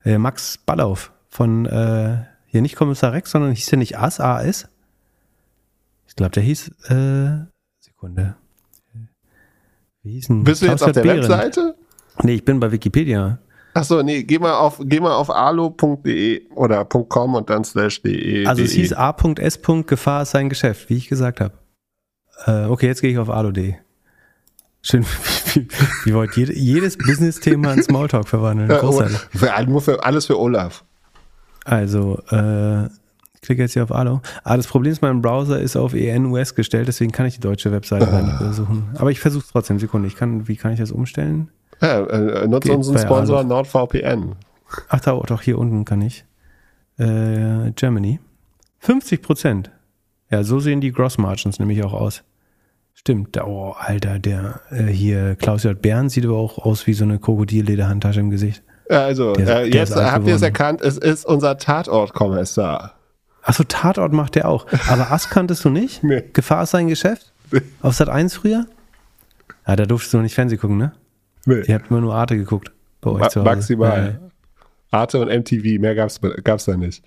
[0.05, 4.69] Äh, Max Ballauf von äh, hier nicht Kommissar Rex, sondern hieß der nicht AS, AS?
[6.07, 7.47] Ich glaube, der hieß, äh,
[7.81, 8.37] Sekunde.
[10.03, 10.45] Wie hieß denn?
[10.45, 11.29] Bist du jetzt auf der Behrendt.
[11.29, 11.75] Webseite?
[12.23, 13.39] Nee, ich bin bei Wikipedia.
[13.75, 18.47] Achso, nee, geh mal auf, geh mal auf alo.de oder .com und dann slash de.
[18.47, 19.61] Also es hieß A.S.
[19.87, 21.59] Gefahr ist sein Geschäft, wie ich gesagt habe.
[22.47, 23.75] Äh, okay, jetzt gehe ich auf alo.de.
[24.89, 25.05] Schön,
[26.05, 28.69] wie, wollt jede, jedes Business-Thema in Smalltalk verwandeln.
[28.69, 29.17] Großartig.
[29.17, 30.85] für, für, alles für Olaf.
[31.65, 32.85] Also, äh,
[33.35, 34.21] ich klicke jetzt hier auf Alo.
[34.45, 37.73] Ah, das Problem ist, mein Browser ist auf ENUS gestellt, deswegen kann ich die deutsche
[37.73, 38.85] Webseite gar nicht besuchen.
[38.95, 39.81] Aber ich versuche es trotzdem.
[39.81, 41.51] Sekunde, ich kann, wie kann ich das umstellen?
[41.83, 43.49] Ja, äh, nutze Geht unseren Sponsor Alo.
[43.49, 44.37] NordVPN.
[44.89, 46.25] Ach, da, doch, hier unten kann ich.
[46.97, 48.21] Äh, Germany.
[48.79, 49.73] 50 Prozent.
[50.31, 52.23] Ja, so sehen die Gross Margins nämlich auch aus.
[52.99, 53.37] Stimmt.
[53.43, 55.81] Oh, Alter, der äh, hier, Klaus J.
[55.81, 58.63] Bern sieht aber auch aus wie so eine Krokodillederhandtasche im Gesicht.
[58.91, 62.95] Ja, Also, Der- äh, der jetzt habt ihr es erkannt, es ist unser Tatortkommissar.
[63.43, 64.67] Achso, Tatort macht der auch.
[64.89, 66.03] Aber Ass kanntest du nicht?
[66.03, 66.25] Nee.
[66.33, 67.33] Gefahr ist sein Geschäft?
[67.81, 68.67] Auf Sat 1 früher?
[69.69, 70.93] Ja, da durftest du noch nicht Fernsehen gucken, ne?
[71.45, 71.61] Nee.
[71.67, 72.73] Ihr habt immer nur Arte geguckt.
[73.01, 73.51] Bei euch Ma zu Hause.
[73.51, 74.21] maximal.
[74.91, 77.05] Arte und MTV, mehr gab's, gab's da nicht.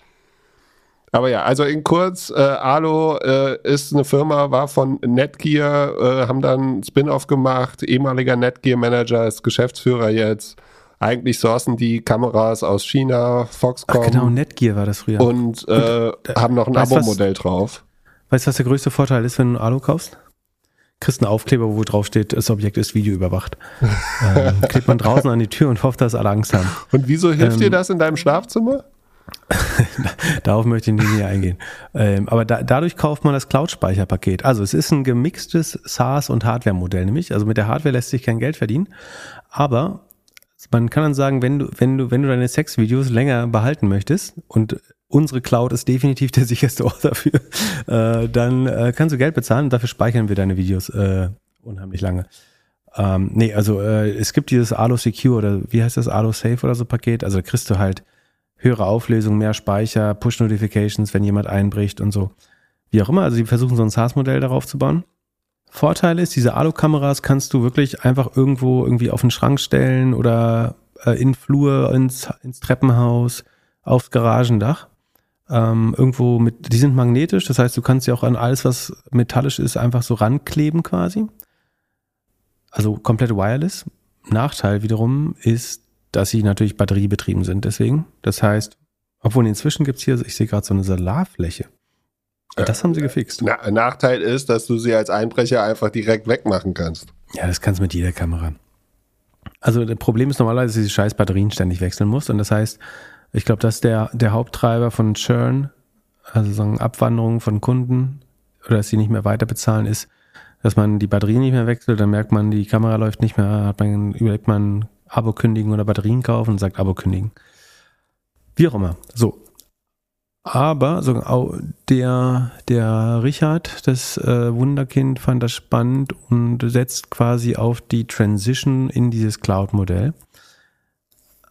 [1.11, 6.27] Aber ja, also in kurz, äh, Alo äh, ist eine Firma, war von Netgear, äh,
[6.27, 10.57] haben dann Spin-off gemacht, ehemaliger Netgear-Manager ist Geschäftsführer jetzt.
[10.99, 15.21] Eigentlich sourcen die Kameras aus China, Ach, Foxconn genau, Netgear war das früher.
[15.21, 16.75] und äh, haben noch ein?
[16.75, 17.83] Abo-Modell drauf.
[18.29, 20.17] Weißt du, was der größte Vorteil ist, wenn du Alu kaufst?
[20.99, 23.57] Kriegst einen Aufkleber, wo drauf steht, das Objekt ist videoüberwacht.
[24.35, 26.69] ähm, klebt man draußen an die Tür und hofft, dass alle Angst haben.
[26.91, 28.83] Und wieso hilft Ähm, dir das in deinem Schlafzimmer?
[30.43, 31.57] Darauf möchte ich nicht eingehen.
[31.93, 34.45] Ähm, aber da, dadurch kauft man das Cloud-Speicherpaket.
[34.45, 37.33] Also es ist ein gemixtes SaaS- und Hardware-Modell nämlich.
[37.33, 38.89] Also mit der Hardware lässt sich kein Geld verdienen.
[39.49, 40.01] Aber
[40.71, 44.35] man kann dann sagen, wenn du, wenn du, wenn du deine Sexvideos länger behalten möchtest
[44.47, 47.41] und unsere Cloud ist definitiv der sicherste Ort dafür,
[47.87, 51.29] äh, dann äh, kannst du Geld bezahlen und dafür speichern wir deine Videos äh,
[51.63, 52.25] unheimlich lange.
[52.95, 56.57] Ähm, nee, also äh, es gibt dieses Alo Secure oder wie heißt das, Alo Safe
[56.63, 57.23] oder so Paket.
[57.23, 58.03] Also da kriegst du halt
[58.59, 62.31] höhere Auflösung, mehr Speicher, Push-Notifications, wenn jemand einbricht und so.
[62.91, 65.03] Wie auch immer, also sie versuchen so ein SaaS-Modell darauf zu bauen.
[65.69, 70.75] Vorteil ist, diese Alu-Kameras kannst du wirklich einfach irgendwo irgendwie auf den Schrank stellen oder
[71.05, 73.43] äh, in Flur, ins, ins Treppenhaus,
[73.83, 74.87] aufs Garagendach.
[75.49, 78.93] Ähm, irgendwo mit, die sind magnetisch, das heißt, du kannst sie auch an alles, was
[79.11, 81.27] metallisch ist, einfach so rankleben quasi.
[82.71, 83.85] Also komplett wireless.
[84.29, 87.65] Nachteil wiederum ist, dass sie natürlich batteriebetrieben sind.
[87.65, 88.77] Deswegen, das heißt,
[89.21, 91.65] obwohl inzwischen gibt's hier, ich sehe gerade so eine Solarfläche.
[92.55, 93.41] Das haben sie gefixt.
[93.41, 97.13] Na, Nachteil ist, dass du sie als Einbrecher einfach direkt wegmachen kannst.
[97.33, 98.53] Ja, das kannst du mit jeder Kamera.
[99.61, 102.29] Also das Problem ist normalerweise, dass du die scheiß Batterien ständig wechseln musst.
[102.29, 102.79] Und das heißt,
[103.33, 105.69] ich glaube, dass der, der Haupttreiber von Churn,
[106.31, 108.21] also so eine Abwanderung von Kunden,
[108.65, 110.07] oder dass sie nicht mehr weiter bezahlen, ist,
[110.61, 113.65] dass man die Batterien nicht mehr wechselt, dann merkt man, die Kamera läuft nicht mehr,
[113.65, 117.31] hat man, überlegt man, Abo kündigen oder Batterien kaufen und sagt Abo kündigen.
[118.55, 118.95] Wie auch immer.
[119.13, 119.37] So.
[120.43, 127.81] Aber so, der, der Richard, das äh, Wunderkind, fand das spannend und setzt quasi auf
[127.81, 130.13] die Transition in dieses Cloud-Modell.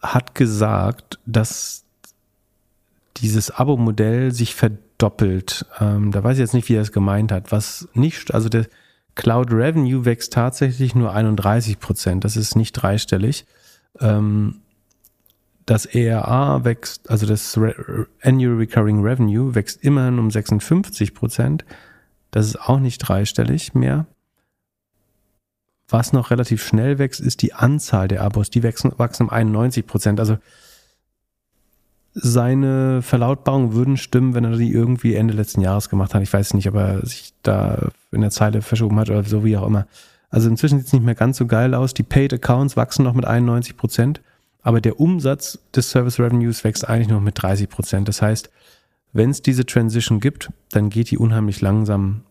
[0.01, 1.85] Hat gesagt, dass
[3.17, 5.65] dieses Abo-Modell sich verdoppelt.
[5.79, 7.51] Ähm, da weiß ich jetzt nicht, wie er es gemeint hat.
[7.51, 8.65] Was nicht, also der
[9.19, 12.23] Cloud Revenue wächst tatsächlich nur 31 Prozent.
[12.23, 13.45] Das ist nicht dreistellig.
[13.99, 14.61] Ähm,
[15.65, 17.57] das ERA wächst, also das
[18.23, 21.65] Annual Recurring Revenue wächst immerhin um 56 Prozent.
[22.31, 24.07] Das ist auch nicht dreistellig mehr.
[25.89, 28.49] Was noch relativ schnell wächst, ist die Anzahl der Abos.
[28.49, 30.19] Die wachsen, wachsen um 91 Prozent.
[30.19, 30.37] Also
[32.13, 36.21] seine Verlautbarungen würden stimmen, wenn er die irgendwie Ende letzten Jahres gemacht hat.
[36.21, 39.57] Ich weiß nicht, ob er sich da in der Zeile verschoben hat oder so wie
[39.57, 39.85] auch immer.
[40.29, 41.93] Also inzwischen sieht es nicht mehr ganz so geil aus.
[41.93, 44.21] Die Paid Accounts wachsen noch mit 91 Prozent,
[44.61, 48.07] aber der Umsatz des Service Revenues wächst eigentlich noch mit 30 Prozent.
[48.07, 48.49] Das heißt,
[49.13, 52.21] wenn es diese Transition gibt, dann geht die unheimlich langsam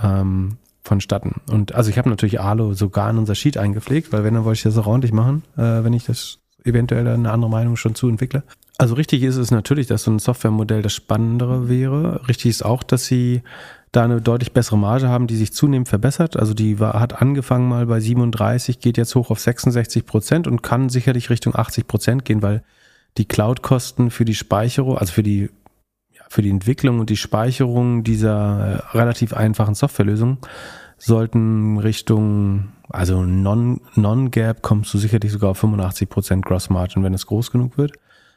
[0.00, 1.40] ähm, vonstatten.
[1.50, 4.58] Und also ich habe natürlich Alo sogar in unser Sheet eingepflegt, weil wenn, dann wollte
[4.58, 6.38] ich das auch ordentlich machen, äh, wenn ich das
[6.68, 8.42] eventuell eine andere Meinung schon zu entwickle.
[8.78, 12.28] Also richtig ist es natürlich, dass so ein Softwaremodell das Spannendere wäre.
[12.28, 13.42] Richtig ist auch, dass sie
[13.92, 16.36] da eine deutlich bessere Marge haben, die sich zunehmend verbessert.
[16.36, 20.62] Also die war, hat angefangen mal bei 37, geht jetzt hoch auf 66 Prozent und
[20.62, 22.62] kann sicherlich Richtung 80 Prozent gehen, weil
[23.16, 25.50] die Cloud-Kosten für die Speicherung, also für die,
[26.12, 30.38] ja, für die Entwicklung und die Speicherung dieser äh, relativ einfachen Softwarelösung
[30.98, 37.14] sollten Richtung, also Non- Non-Gap kommst du sicherlich sogar auf 85 Prozent Gross Margin, wenn
[37.14, 37.92] es groß genug wird.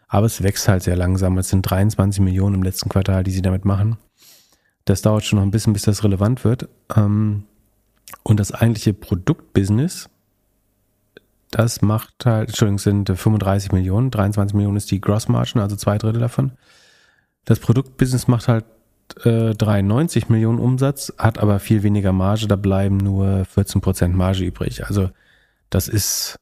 [0.07, 1.38] Aber es wächst halt sehr langsam.
[1.38, 3.97] Es sind 23 Millionen im letzten Quartal, die sie damit machen.
[4.86, 6.68] Das dauert schon noch ein bisschen, bis das relevant wird.
[6.95, 7.43] Ähm,
[8.24, 10.09] Und das eigentliche Produktbusiness
[11.53, 15.97] das macht halt, Entschuldigung, sind 35 Millionen, 23 Millionen ist die Gross Margin, also zwei
[15.97, 16.53] Drittel davon.
[17.43, 18.64] Das Produktbusiness macht halt
[19.16, 24.86] 93 Millionen Umsatz, hat aber viel weniger Marge, da bleiben nur 14 Prozent Marge übrig.
[24.86, 25.09] Also
[25.70, 26.39] das ist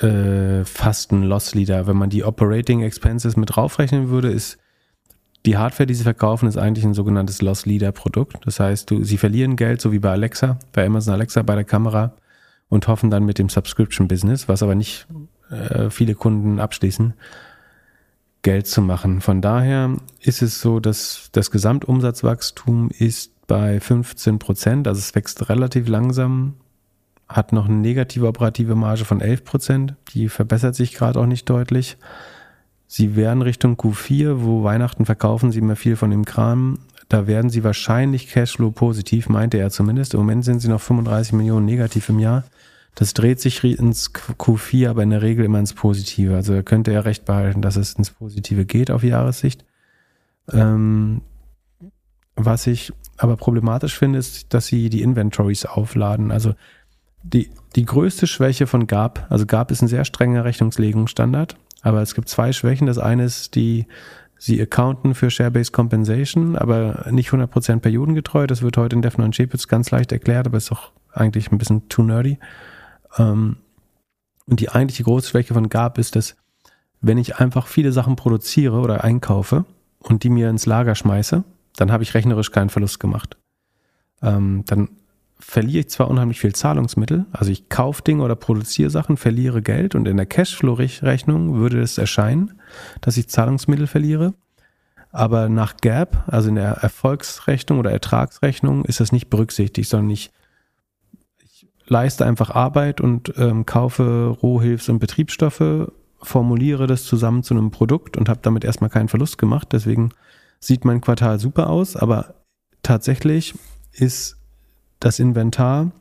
[0.00, 1.86] äh, fast ein Loss Leader.
[1.86, 4.58] Wenn man die Operating Expenses mit draufrechnen würde, ist
[5.46, 8.36] die Hardware, die sie verkaufen, ist eigentlich ein sogenanntes Loss Leader Produkt.
[8.44, 11.64] Das heißt, du, sie verlieren Geld, so wie bei Alexa, bei Amazon Alexa, bei der
[11.64, 12.12] Kamera
[12.68, 15.06] und hoffen dann mit dem Subscription Business, was aber nicht
[15.50, 17.14] äh, viele Kunden abschließen,
[18.42, 19.20] Geld zu machen.
[19.20, 25.48] Von daher ist es so, dass das Gesamtumsatzwachstum ist bei 15 Prozent, also es wächst
[25.48, 26.54] relativ langsam,
[27.28, 31.48] hat noch eine negative operative Marge von 11 Prozent, die verbessert sich gerade auch nicht
[31.50, 31.96] deutlich.
[32.86, 36.78] Sie werden Richtung Q4, wo Weihnachten verkaufen sie immer viel von dem Kram.
[37.10, 40.14] Da werden sie wahrscheinlich Cashflow positiv, meinte er zumindest.
[40.14, 42.44] Im Moment sind sie noch 35 Millionen negativ im Jahr.
[42.94, 46.34] Das dreht sich ins Q4, aber in der Regel immer ins Positive.
[46.34, 49.64] Also da könnte er recht behalten, dass es ins Positive geht auf Jahressicht.
[50.52, 51.20] Ähm,
[52.34, 56.30] was ich aber problematisch finde, ist, dass sie die Inventories aufladen.
[56.30, 56.54] Also
[57.22, 62.14] die, die größte Schwäche von GAP, also GAP ist ein sehr strenger Rechnungslegungsstandard, aber es
[62.14, 62.86] gibt zwei Schwächen.
[62.86, 63.86] Das eine ist die,
[64.38, 68.46] sie accounten für Share-Based Compensation, aber nicht 100% periodengetreu.
[68.46, 71.58] Das wird heute in Defner und Chepitz ganz leicht erklärt, aber ist auch eigentlich ein
[71.58, 72.38] bisschen too nerdy.
[73.18, 73.56] Ähm,
[74.46, 76.36] und die eigentliche große Schwäche von Gab ist, dass
[77.00, 79.64] wenn ich einfach viele Sachen produziere oder einkaufe
[79.98, 81.44] und die mir ins Lager schmeiße,
[81.76, 83.36] dann habe ich rechnerisch keinen Verlust gemacht.
[84.22, 84.88] Ähm, dann
[85.38, 89.94] verliere ich zwar unheimlich viel Zahlungsmittel, also ich kaufe Dinge oder produziere Sachen, verliere Geld
[89.94, 92.60] und in der Cashflow-Rechnung würde es erscheinen,
[93.00, 94.34] dass ich Zahlungsmittel verliere.
[95.10, 100.30] Aber nach Gap, also in der Erfolgsrechnung oder Ertragsrechnung, ist das nicht berücksichtigt, sondern ich
[101.90, 108.16] leiste einfach Arbeit und ähm, kaufe Rohhilfs- und Betriebsstoffe, formuliere das zusammen zu einem Produkt
[108.16, 109.68] und habe damit erstmal keinen Verlust gemacht.
[109.72, 110.10] Deswegen
[110.60, 112.34] sieht mein Quartal super aus, aber
[112.82, 113.54] tatsächlich
[113.92, 114.36] ist
[115.00, 115.92] das Inventar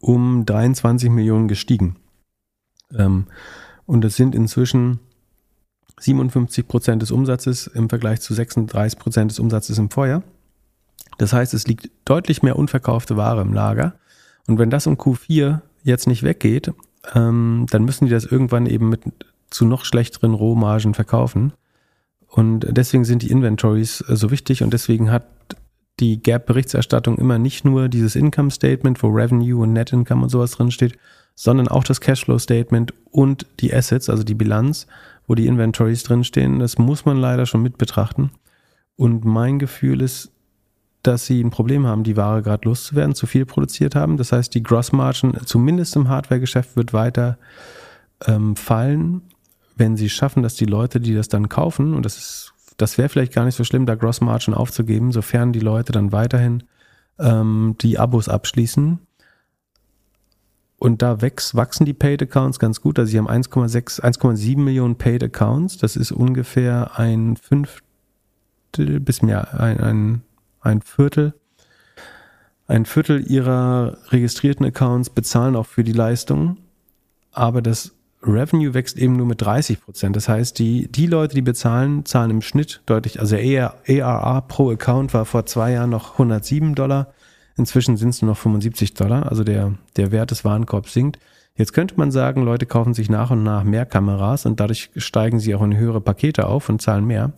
[0.00, 1.96] um 23 Millionen gestiegen.
[2.96, 3.26] Ähm,
[3.86, 5.00] und es sind inzwischen
[6.00, 10.22] 57 Prozent des Umsatzes im Vergleich zu 36 Prozent des Umsatzes im Vorjahr.
[11.18, 13.94] Das heißt, es liegt deutlich mehr unverkaufte Ware im Lager.
[14.50, 16.72] Und wenn das um Q4 jetzt nicht weggeht,
[17.14, 19.02] ähm, dann müssen die das irgendwann eben mit
[19.48, 21.52] zu noch schlechteren Rohmargen verkaufen.
[22.26, 25.24] Und deswegen sind die Inventories äh, so wichtig und deswegen hat
[26.00, 30.50] die Gap-Berichterstattung immer nicht nur dieses Income Statement, wo Revenue und Net Income und sowas
[30.50, 30.98] drin steht,
[31.36, 34.88] sondern auch das Cashflow Statement und die Assets, also die Bilanz,
[35.28, 36.58] wo die Inventories drinstehen.
[36.58, 38.32] Das muss man leider schon mit betrachten.
[38.96, 40.32] Und mein Gefühl ist,
[41.02, 44.16] dass sie ein Problem haben, die Ware gerade loszuwerden, zu viel produziert haben.
[44.16, 47.38] Das heißt, die Gross Margin, zumindest im Hardware-Geschäft, wird weiter
[48.26, 49.22] ähm, fallen,
[49.76, 53.08] wenn sie schaffen, dass die Leute, die das dann kaufen, und das ist, das wäre
[53.08, 56.64] vielleicht gar nicht so schlimm, da Gross Margin aufzugeben, sofern die Leute dann weiterhin
[57.18, 58.98] ähm, die Abos abschließen.
[60.78, 62.98] Und da wächst, wachsen die Paid Accounts ganz gut.
[62.98, 65.76] Also sie haben 1,6, 1,7 Millionen Paid Accounts.
[65.76, 70.22] Das ist ungefähr ein Fünftel bis mehr, ein, ein
[70.60, 71.34] ein Viertel,
[72.66, 76.58] ein Viertel ihrer registrierten Accounts bezahlen auch für die Leistung,
[77.32, 77.92] aber das
[78.22, 80.14] Revenue wächst eben nur mit 30 Prozent.
[80.14, 85.14] Das heißt, die, die Leute, die bezahlen, zahlen im Schnitt deutlich, also ARR pro Account
[85.14, 87.12] war vor zwei Jahren noch 107 Dollar.
[87.56, 89.28] Inzwischen sind es nur noch 75 Dollar.
[89.28, 91.18] Also der, der Wert des Warenkorbs sinkt.
[91.56, 95.40] Jetzt könnte man sagen, Leute kaufen sich nach und nach mehr Kameras und dadurch steigen
[95.40, 97.32] sie auch in höhere Pakete auf und zahlen mehr.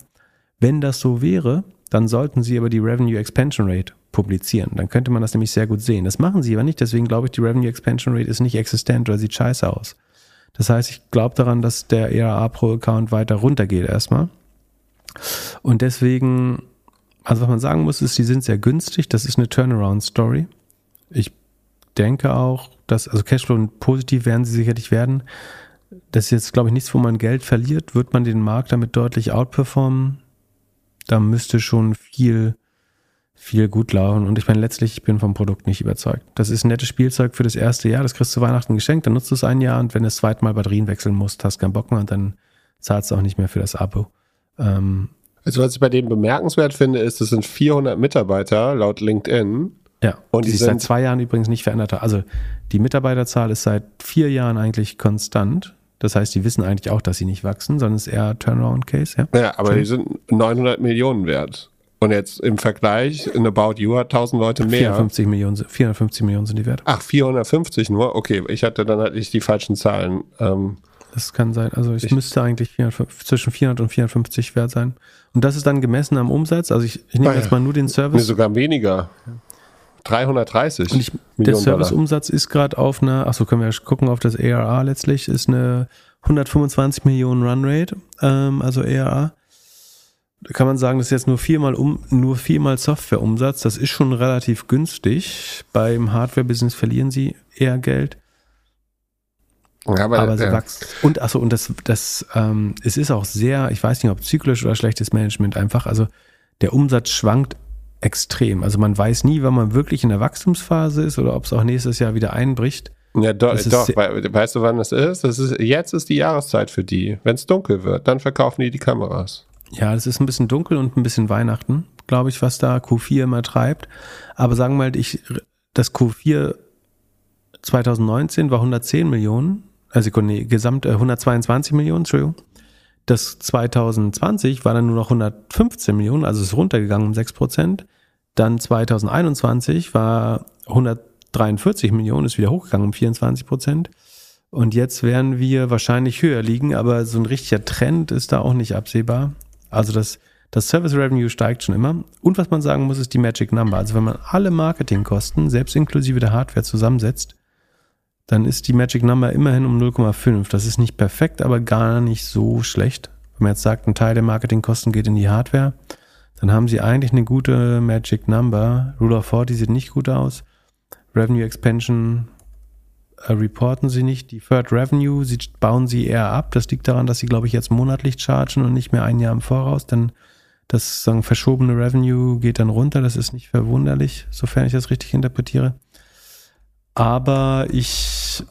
[0.59, 1.63] Wenn das so wäre,
[1.93, 4.71] dann sollten sie aber die Revenue Expansion Rate publizieren.
[4.73, 6.05] Dann könnte man das nämlich sehr gut sehen.
[6.05, 9.07] Das machen sie aber nicht, deswegen glaube ich, die Revenue Expansion Rate ist nicht existent
[9.09, 9.95] oder sieht scheiße aus.
[10.53, 14.29] Das heißt, ich glaube daran, dass der ERA pro Account weiter runtergeht erstmal.
[15.61, 16.63] Und deswegen,
[17.23, 19.07] also was man sagen muss, ist, die sind sehr günstig.
[19.07, 20.47] Das ist eine Turnaround-Story.
[21.11, 21.31] Ich
[21.95, 25.21] denke auch, dass, also Cashflow positiv werden sie sicherlich werden.
[26.11, 27.93] Das ist jetzt, glaube ich, nichts, wo man Geld verliert.
[27.93, 30.22] Wird man den Markt damit deutlich outperformen?
[31.07, 32.55] Da müsste schon viel,
[33.35, 34.27] viel gut laufen.
[34.27, 36.25] Und ich meine, letztlich, ich bin vom Produkt nicht überzeugt.
[36.35, 39.13] Das ist ein nettes Spielzeug für das erste Jahr, das kriegst du Weihnachten geschenkt, dann
[39.13, 41.59] nutzt du es ein Jahr und wenn du das zweite Mal Batterien wechseln musst, hast
[41.59, 42.35] keinen Bock mehr und dann
[42.79, 44.07] zahlst du auch nicht mehr für das Abo.
[44.59, 45.09] Ähm,
[45.45, 49.71] also was ich bei dem bemerkenswert finde, ist, es sind 400 Mitarbeiter laut LinkedIn.
[50.01, 52.01] Ja, und die, die sich seit zwei Jahren übrigens nicht verändert hat.
[52.01, 52.23] Also
[52.71, 55.75] die Mitarbeiterzahl ist seit vier Jahren eigentlich konstant.
[56.03, 59.25] Das heißt, die wissen eigentlich auch, dass sie nicht wachsen, sondern es ist eher Turnaround-Case.
[59.33, 61.69] Ja, ja aber die sind 900 Millionen wert.
[61.99, 64.79] Und jetzt im Vergleich, in About You hat 1000 Leute mehr.
[64.79, 66.81] 450 Millionen, 450 Millionen sind die wert.
[66.83, 68.17] Ach, 450 nur?
[68.17, 70.25] Okay, ich hatte dann halt nicht die falschen Zahlen.
[70.41, 70.75] Ähm,
[71.13, 71.71] Das kann sein.
[71.71, 74.95] Also es müsste eigentlich 450, zwischen 400 und 450 wert sein.
[75.33, 76.69] Und das ist dann gemessen am Umsatz.
[76.69, 77.39] Also ich, ich nehme Ah ja.
[77.39, 78.27] jetzt mal nur den nee, Service.
[78.27, 79.09] sogar weniger.
[80.03, 81.77] 330 Und ich, der Millionen Dollar.
[81.85, 85.47] Serviceumsatz ist gerade auf einer, achso, können wir ja gucken auf das ARA letztlich, ist
[85.47, 85.87] eine
[86.23, 89.33] 125 Millionen Runrate, ähm, also ARA.
[90.41, 93.61] Da kann man sagen, das ist jetzt nur viermal um, nur viermal Softwareumsatz.
[93.61, 95.63] Das ist schon relativ günstig.
[95.71, 98.17] Beim Hardware-Business verlieren sie eher Geld,
[99.87, 100.51] Ja, aber, aber sie ja.
[100.51, 100.85] wachsen.
[101.01, 104.65] Und achso, und das, das, ähm, es ist auch sehr, ich weiß nicht, ob zyklisch
[104.65, 105.85] oder schlechtes Management einfach.
[105.85, 106.07] Also
[106.59, 107.55] der Umsatz schwankt
[108.03, 108.63] extrem.
[108.63, 111.63] Also man weiß nie, wann man wirklich in der Wachstumsphase ist oder ob es auch
[111.63, 112.91] nächstes Jahr wieder einbricht.
[113.15, 113.53] Ja, doch.
[113.95, 115.23] Wei- Weißt du, wann das ist?
[115.23, 115.59] Das ist?
[115.61, 117.19] Jetzt ist die Jahreszeit für die.
[117.23, 119.45] Wenn es dunkel wird, dann verkaufen die die Kameras.
[119.71, 123.23] Ja, es ist ein bisschen dunkel und ein bisschen Weihnachten, glaube ich, was da Q4
[123.23, 123.87] immer treibt.
[124.35, 125.21] Aber sagen wir mal, ich,
[125.73, 126.55] das Q4
[127.61, 132.35] 2019 war 110 Millionen, also nee, gesamt äh, 122 Millionen, Entschuldigung.
[133.05, 137.85] Das 2020 war dann nur noch 115 Millionen, also ist runtergegangen um 6 Prozent.
[138.35, 143.89] Dann 2021 war 143 Millionen, ist wieder hochgegangen um 24 Prozent.
[144.49, 148.53] Und jetzt werden wir wahrscheinlich höher liegen, aber so ein richtiger Trend ist da auch
[148.53, 149.33] nicht absehbar.
[149.69, 150.19] Also das,
[150.51, 152.03] das Service Revenue steigt schon immer.
[152.21, 153.77] Und was man sagen muss, ist die Magic Number.
[153.77, 157.35] Also wenn man alle Marketingkosten, selbst inklusive der Hardware, zusammensetzt,
[158.27, 160.49] dann ist die Magic Number immerhin um 0,5.
[160.49, 163.09] Das ist nicht perfekt, aber gar nicht so schlecht.
[163.37, 165.73] Wenn man jetzt sagt, ein Teil der Marketingkosten geht in die Hardware,
[166.39, 168.95] dann haben sie eigentlich eine gute Magic Number.
[168.99, 170.43] Rule of 40 sieht nicht gut aus.
[171.15, 172.27] Revenue Expansion
[173.27, 174.31] äh, reporten sie nicht.
[174.31, 176.51] Deferred Revenue sie bauen sie eher ab.
[176.51, 179.33] Das liegt daran, dass sie, glaube ich, jetzt monatlich chargen und nicht mehr ein Jahr
[179.33, 179.85] im Voraus.
[179.85, 180.11] Denn
[180.67, 183.01] das sagen, verschobene Revenue geht dann runter.
[183.01, 185.75] Das ist nicht verwunderlich, sofern ich das richtig interpretiere.
[186.95, 188.43] Aber ich,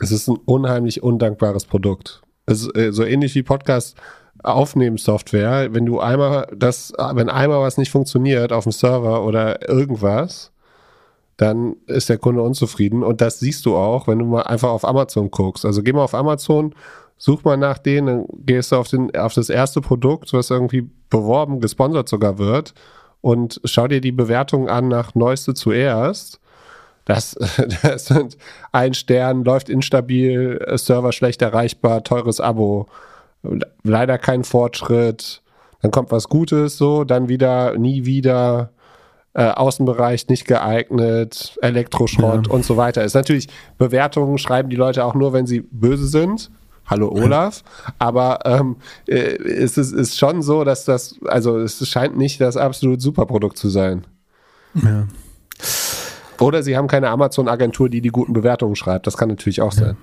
[0.00, 2.22] Es ist ein unheimlich undankbares Produkt.
[2.46, 3.96] Es ist äh, so ähnlich wie Podcast
[4.42, 5.74] Aufnehmenssoftware.
[5.74, 10.52] Wenn du einmal das, wenn einmal was nicht funktioniert auf dem Server oder irgendwas,
[11.36, 13.02] dann ist der Kunde unzufrieden.
[13.02, 15.64] Und das siehst du auch, wenn du mal einfach auf Amazon guckst.
[15.64, 16.74] Also geh mal auf Amazon,
[17.16, 20.88] such mal nach denen, dann gehst du auf, den, auf das erste Produkt, was irgendwie
[21.10, 22.74] beworben, gesponsert sogar wird,
[23.20, 26.40] und schau dir die Bewertungen an nach Neueste zuerst.
[27.08, 27.34] Das,
[27.82, 28.36] das sind
[28.70, 32.86] ein Stern, läuft instabil, Server schlecht erreichbar, teures Abo,
[33.82, 35.42] leider kein Fortschritt.
[35.80, 38.70] Dann kommt was Gutes, so, dann wieder, nie wieder,
[39.32, 42.52] äh, Außenbereich nicht geeignet, Elektroschrott Ja.
[42.52, 43.04] und so weiter.
[43.04, 43.48] Ist natürlich,
[43.78, 46.50] Bewertungen schreiben die Leute auch nur, wenn sie böse sind.
[46.86, 47.62] Hallo Olaf.
[47.98, 52.56] Aber ähm, äh, es ist, ist schon so, dass das, also es scheint nicht das
[52.56, 54.06] absolut super Produkt zu sein.
[54.74, 55.06] ja.
[56.40, 59.06] Oder sie haben keine Amazon-Agentur, die die guten Bewertungen schreibt.
[59.06, 59.96] Das kann natürlich auch sein.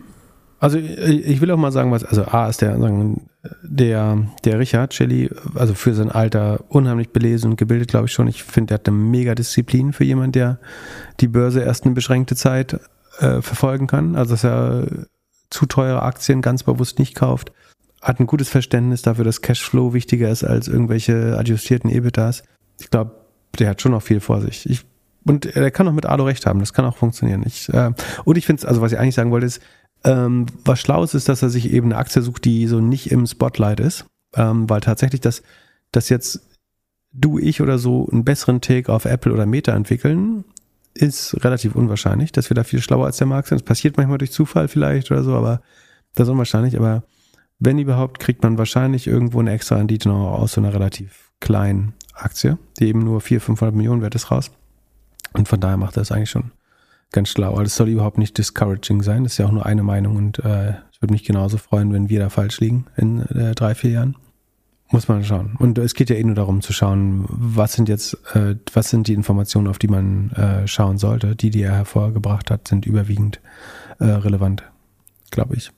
[0.60, 2.78] Also ich ich will auch mal sagen, was, also A ist der,
[3.62, 8.28] der, der Richard Shelley, also für sein Alter unheimlich belesen und gebildet, glaube ich schon.
[8.28, 10.60] Ich finde, der hat eine mega Disziplin für jemanden, der
[11.20, 12.80] die Börse erst eine beschränkte Zeit
[13.20, 14.16] äh, verfolgen kann.
[14.16, 14.88] Also dass er
[15.50, 17.52] zu teure Aktien ganz bewusst nicht kauft.
[18.02, 22.44] Hat ein gutes Verständnis dafür, dass Cashflow wichtiger ist als irgendwelche adjustierten EBITDAs.
[22.80, 23.12] Ich glaube,
[23.60, 24.70] der hat schon noch viel vor sich.
[24.70, 24.86] Ich,
[25.26, 27.44] und er kann auch mit Alo recht haben, das kann auch funktionieren.
[27.46, 27.92] Ich, äh,
[28.24, 29.62] und ich finde es, also was ich eigentlich sagen wollte, ist,
[30.04, 33.12] ähm, was schlau ist, ist, dass er sich eben eine Aktie sucht, die so nicht
[33.12, 34.06] im Spotlight ist,
[34.36, 35.42] ähm, weil tatsächlich das,
[35.92, 36.42] dass jetzt
[37.12, 40.44] du, ich oder so einen besseren Take auf Apple oder Meta entwickeln,
[40.94, 43.60] ist relativ unwahrscheinlich, dass wir da viel schlauer als der Markt sind.
[43.60, 45.62] Das passiert manchmal durch Zufall vielleicht oder so, aber
[46.14, 46.78] das ist unwahrscheinlich.
[46.78, 47.04] Aber
[47.60, 51.94] wenn überhaupt, kriegt man wahrscheinlich irgendwo eine extra Rendite noch aus so einer relativ kleinen
[52.14, 54.52] Aktie, die eben nur 400, 500 Millionen wert ist, raus.
[55.38, 56.52] Und von daher macht er das eigentlich schon
[57.12, 57.54] ganz schlau.
[57.54, 59.24] Aber das soll überhaupt nicht discouraging sein.
[59.24, 62.10] Das ist ja auch nur eine Meinung und äh, ich würde mich genauso freuen, wenn
[62.10, 64.16] wir da falsch liegen in äh, drei, vier Jahren.
[64.92, 65.56] Muss man schauen.
[65.58, 69.08] Und es geht ja eh nur darum zu schauen, was sind jetzt, äh, was sind
[69.08, 71.36] die Informationen, auf die man äh, schauen sollte.
[71.36, 73.42] Die, die er hervorgebracht hat, sind überwiegend
[74.00, 74.64] äh, relevant,
[75.32, 75.72] glaube ich.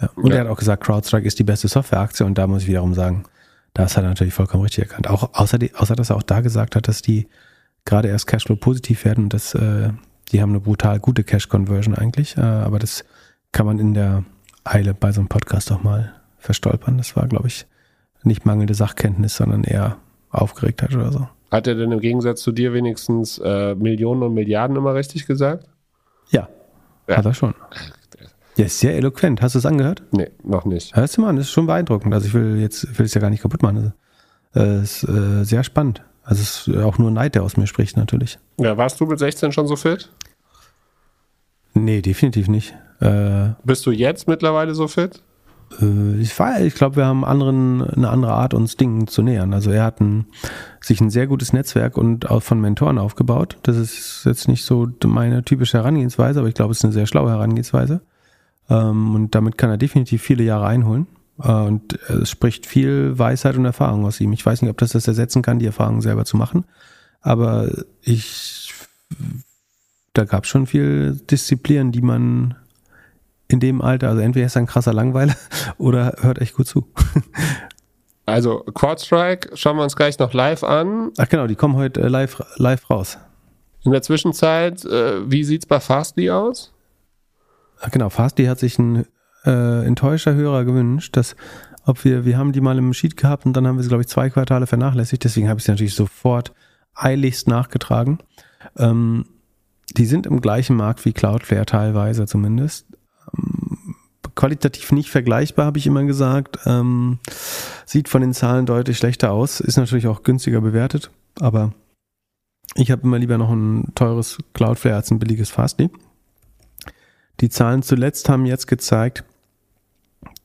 [0.00, 0.10] Ja.
[0.16, 0.36] Und Ja.
[0.36, 3.24] er hat auch gesagt, CrowdStrike ist die beste Softwareaktie und da muss ich wiederum sagen,
[3.72, 5.08] das hat er natürlich vollkommen richtig erkannt.
[5.08, 7.28] Auch außer, die, außer dass er auch da gesagt hat, dass die
[7.84, 9.90] gerade erst Cashflow positiv werden und dass äh,
[10.32, 13.04] die haben eine brutal gute Cash Conversion eigentlich, äh, aber das
[13.52, 14.24] kann man in der
[14.64, 16.96] Eile bei so einem Podcast auch mal verstolpern.
[16.98, 17.66] Das war, glaube ich,
[18.22, 19.98] nicht mangelnde Sachkenntnis, sondern eher
[20.30, 21.28] Aufgeregtheit oder so.
[21.50, 25.68] Hat er denn im Gegensatz zu dir wenigstens äh, Millionen und Milliarden immer richtig gesagt?
[26.30, 26.48] Ja,
[27.06, 27.18] Ja.
[27.18, 27.54] hat er schon.
[28.56, 29.42] Ja, ist sehr eloquent.
[29.42, 30.02] Hast du es angehört?
[30.12, 30.96] Nee, noch nicht.
[30.96, 32.14] Hörst du mal, an, das ist schon beeindruckend.
[32.14, 33.92] Also ich will jetzt, will es ja gar nicht kaputt machen.
[34.54, 36.02] Also, äh, ist äh, sehr spannend.
[36.24, 38.38] Also es ist auch nur Neid, der aus mir spricht, natürlich.
[38.58, 40.10] Ja, warst du mit 16 schon so fit?
[41.74, 42.74] Nee, definitiv nicht.
[43.00, 45.22] Äh, Bist du jetzt mittlerweile so fit?
[45.80, 49.52] äh, ich war, ich glaube, wir haben anderen, eine andere Art, uns Dingen zu nähern.
[49.52, 50.26] Also er hat ein,
[50.80, 53.58] sich ein sehr gutes Netzwerk und auch von Mentoren aufgebaut.
[53.62, 57.06] Das ist jetzt nicht so meine typische Herangehensweise, aber ich glaube, es ist eine sehr
[57.06, 58.00] schlaue Herangehensweise.
[58.70, 61.06] Ähm, und damit kann er definitiv viele Jahre einholen.
[61.36, 64.32] Und es spricht viel Weisheit und Erfahrung aus ihm.
[64.32, 66.64] Ich weiß nicht, ob das das ersetzen kann, die Erfahrung selber zu machen.
[67.20, 67.68] Aber
[68.02, 68.72] ich,
[70.12, 72.54] da gab es schon viel Disziplin, die man
[73.48, 75.34] in dem Alter, also entweder ist er ein krasser Langweiler
[75.78, 76.86] oder hört echt gut zu.
[78.26, 81.12] Also Quadstrike schauen wir uns gleich noch live an.
[81.18, 83.18] Ach genau, die kommen heute äh, live, live raus.
[83.82, 86.72] In der Zwischenzeit, äh, wie sieht's bei Fastly aus?
[87.80, 89.04] Ach genau, Fastly hat sich ein
[89.44, 91.36] äh, enttäuschter Hörer gewünscht, dass
[91.86, 94.02] ob wir, wir haben die mal im Sheet gehabt und dann haben wir sie, glaube
[94.02, 96.52] ich, zwei Quartale vernachlässigt, deswegen habe ich sie natürlich sofort
[96.94, 98.18] eiligst nachgetragen.
[98.76, 99.26] Ähm,
[99.96, 102.86] die sind im gleichen Markt wie Cloudflare teilweise zumindest.
[103.36, 103.96] Ähm,
[104.34, 106.58] qualitativ nicht vergleichbar, habe ich immer gesagt.
[106.64, 107.18] Ähm,
[107.84, 111.72] sieht von den Zahlen deutlich schlechter aus, ist natürlich auch günstiger bewertet, aber
[112.74, 115.90] ich habe immer lieber noch ein teures Cloudflare als ein billiges Fastly.
[117.40, 119.24] Die Zahlen zuletzt haben jetzt gezeigt,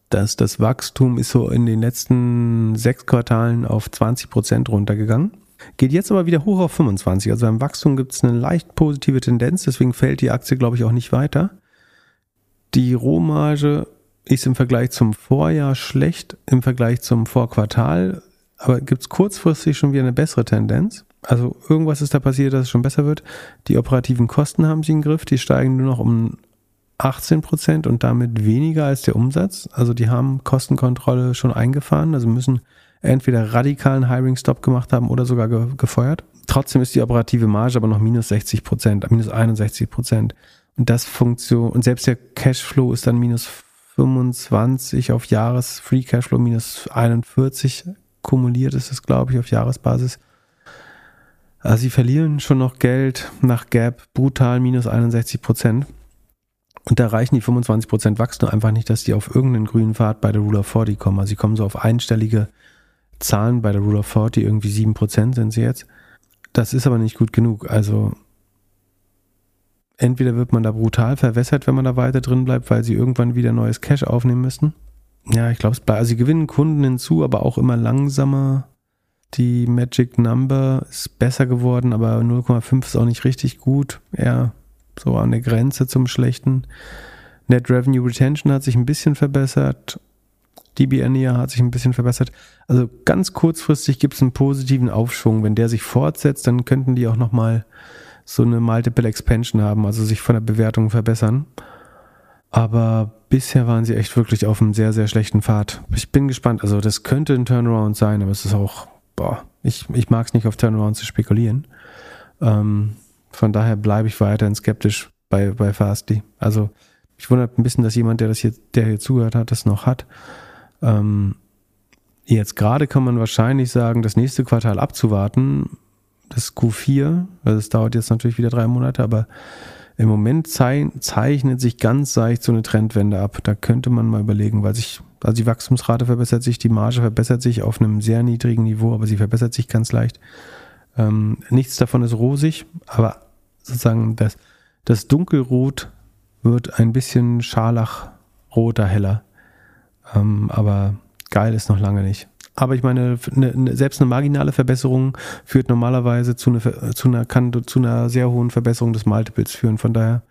[0.10, 5.32] dass das Wachstum ist so in den letzten sechs Quartalen auf 20 Prozent runtergegangen.
[5.78, 7.32] Geht jetzt aber wieder hoch auf 25.
[7.32, 10.84] Also beim Wachstum gibt es eine leicht positive Tendenz, deswegen fällt die Aktie, glaube ich,
[10.84, 11.52] auch nicht weiter.
[12.74, 13.88] Die Rohmarge
[14.26, 18.22] ist im Vergleich zum Vorjahr schlecht, im Vergleich zum Vorquartal,
[18.58, 21.06] aber gibt es kurzfristig schon wieder eine bessere Tendenz.
[21.22, 23.24] Also irgendwas ist da passiert, dass es schon besser wird.
[23.68, 26.38] Die operativen Kosten haben sie im Griff, die steigen nur noch um
[27.00, 29.68] 18 Prozent und damit weniger als der Umsatz.
[29.72, 32.62] Also die haben Kostenkontrolle schon eingefahren, also müssen
[33.02, 36.24] entweder radikalen Hiring-Stop gemacht haben oder sogar ge gefeuert.
[36.46, 40.36] Trotzdem ist die operative Marge aber noch minus 60 Prozent, minus 61 Prozent.
[40.78, 43.48] Und das Funktion, und selbst der Cashflow ist dann minus
[43.96, 47.86] 25 auf Jahres, Free Cashflow minus 41
[48.22, 50.20] kumuliert ist es, glaube ich, auf Jahresbasis.
[51.60, 55.86] Also sie verlieren schon noch Geld nach Gap, brutal minus 61 Prozent.
[56.90, 60.32] Und da reichen die 25% Wachstum einfach nicht, dass die auf irgendeinen grünen Pfad bei
[60.32, 61.20] der Rule of 40 kommen.
[61.20, 62.50] Also sie kommen so auf einstellige
[63.20, 65.86] Zahlen bei der Rule of 40, irgendwie 7% sind sie jetzt.
[66.52, 67.70] Das ist aber nicht gut genug.
[67.70, 68.14] Also
[69.98, 73.36] entweder wird man da brutal verwässert, wenn man da weiter drin bleibt, weil sie irgendwann
[73.36, 74.74] wieder neues Cash aufnehmen müssen.
[75.32, 75.78] Ja, ich glaube.
[75.86, 78.68] Also sie gewinnen Kunden hinzu, aber auch immer langsamer.
[79.36, 84.02] Die Magic Number ist besser geworden, aber 0,5 ist auch nicht richtig gut.
[84.12, 84.54] Eher
[85.00, 86.64] so an der Grenze zum Schlechten.
[87.48, 90.00] Net Revenue Retention hat sich ein bisschen verbessert.
[90.78, 92.32] DBNER hat sich ein bisschen verbessert.
[92.68, 95.44] Also ganz kurzfristig gibt es einen positiven Aufschwung.
[95.44, 97.66] Wenn der sich fortsetzt, dann könnten die auch nochmal
[98.24, 101.48] so eine Multiple Expansion haben, also sich von der Bewertung verbessern.
[102.52, 105.82] Aber bisher waren sie echt wirklich auf einem sehr, sehr schlechten Pfad.
[105.96, 106.62] Ich bin gespannt.
[106.62, 110.34] Also das könnte ein Turnaround sein, aber es ist auch, boah, ich, ich mag es
[110.34, 111.68] nicht auf Turnaround zu spekulieren.
[112.42, 112.96] Ähm,
[113.40, 116.24] von daher bleibe ich weiterhin skeptisch bei, bei Fastly.
[116.40, 116.72] Also
[117.18, 119.86] ich wundert ein bisschen, dass jemand, der das hier, der hier zugehört hat, das noch
[119.86, 120.06] hat.
[120.82, 121.36] Ähm,
[122.26, 125.78] jetzt gerade kann man wahrscheinlich sagen, das nächste Quartal abzuwarten,
[126.28, 129.26] das Q4, also es dauert jetzt natürlich wieder drei Monate, aber
[129.96, 133.40] im Moment zeichnet sich ganz leicht so eine Trendwende ab.
[133.44, 137.42] Da könnte man mal überlegen, weil sich, also die Wachstumsrate verbessert sich, die Marge verbessert
[137.42, 140.20] sich auf einem sehr niedrigen Niveau, aber sie verbessert sich ganz leicht.
[140.98, 143.29] Ähm, nichts davon ist rosig, aber
[143.62, 144.38] sozusagen das,
[144.86, 145.92] das Dunkelrot
[146.42, 149.24] wird ein bisschen scharlachroter heller.
[150.16, 150.96] Ähm, aber
[151.30, 152.28] geil ist noch lange nicht.
[152.56, 157.26] Aber ich meine, eine, eine, selbst eine marginale Verbesserung führt normalerweise zu einer, zu einer,
[157.26, 159.78] kann zu einer sehr hohen Verbesserung des Multiples führen.
[159.78, 160.24] Von daher,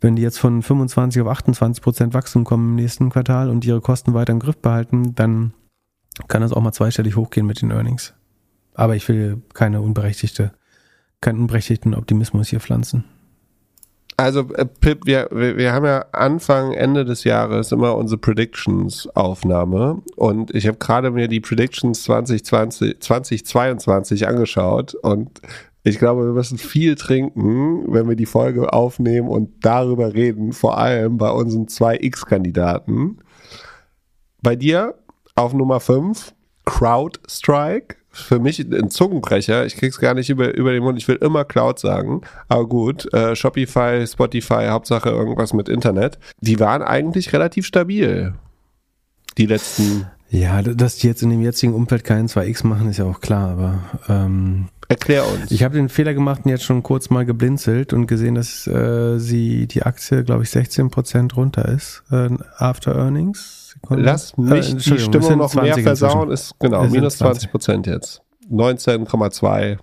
[0.00, 3.80] wenn die jetzt von 25 auf 28 Prozent Wachstum kommen im nächsten Quartal und ihre
[3.80, 5.52] Kosten weiter im Griff behalten, dann
[6.26, 8.14] kann das auch mal zweistellig hochgehen mit den Earnings.
[8.74, 10.52] Aber ich will keine unberechtigte,
[11.20, 13.04] keinen unberechtigten Optimismus hier pflanzen.
[14.16, 20.52] Also, äh, Pip, wir, wir haben ja Anfang, Ende des Jahres immer unsere Predictions-Aufnahme und
[20.54, 25.40] ich habe gerade mir die Predictions 2020, 2022 angeschaut und
[25.84, 30.78] ich glaube, wir müssen viel trinken, wenn wir die Folge aufnehmen und darüber reden, vor
[30.78, 33.18] allem bei unseren zwei X-Kandidaten.
[34.42, 34.96] Bei dir
[35.36, 36.34] auf Nummer 5
[36.64, 39.64] CrowdStrike für mich ein Zungenbrecher.
[39.66, 40.98] Ich krieg's gar nicht über, über den Mund.
[40.98, 42.22] Ich will immer Cloud sagen.
[42.48, 46.18] Aber gut, äh, Shopify, Spotify, Hauptsache irgendwas mit Internet.
[46.40, 48.34] Die waren eigentlich relativ stabil.
[49.36, 50.06] Die letzten.
[50.30, 53.50] Ja, dass die jetzt in dem jetzigen Umfeld keinen 2X machen, ist ja auch klar,
[53.50, 53.78] aber
[54.08, 55.50] ähm Erklär uns.
[55.50, 59.18] Ich habe den Fehler gemacht und jetzt schon kurz mal geblinzelt und gesehen, dass äh,
[59.18, 63.74] sie die Aktie, glaube ich, 16% runter ist äh, after Earnings.
[63.74, 64.02] Sekunde.
[64.04, 66.30] Lass mich Äh, die Stimmung noch mehr 20 versauen.
[66.30, 66.32] inzwischen.
[66.32, 68.22] Ist genau minus 20 Prozent jetzt.
[68.50, 69.76] 19,2.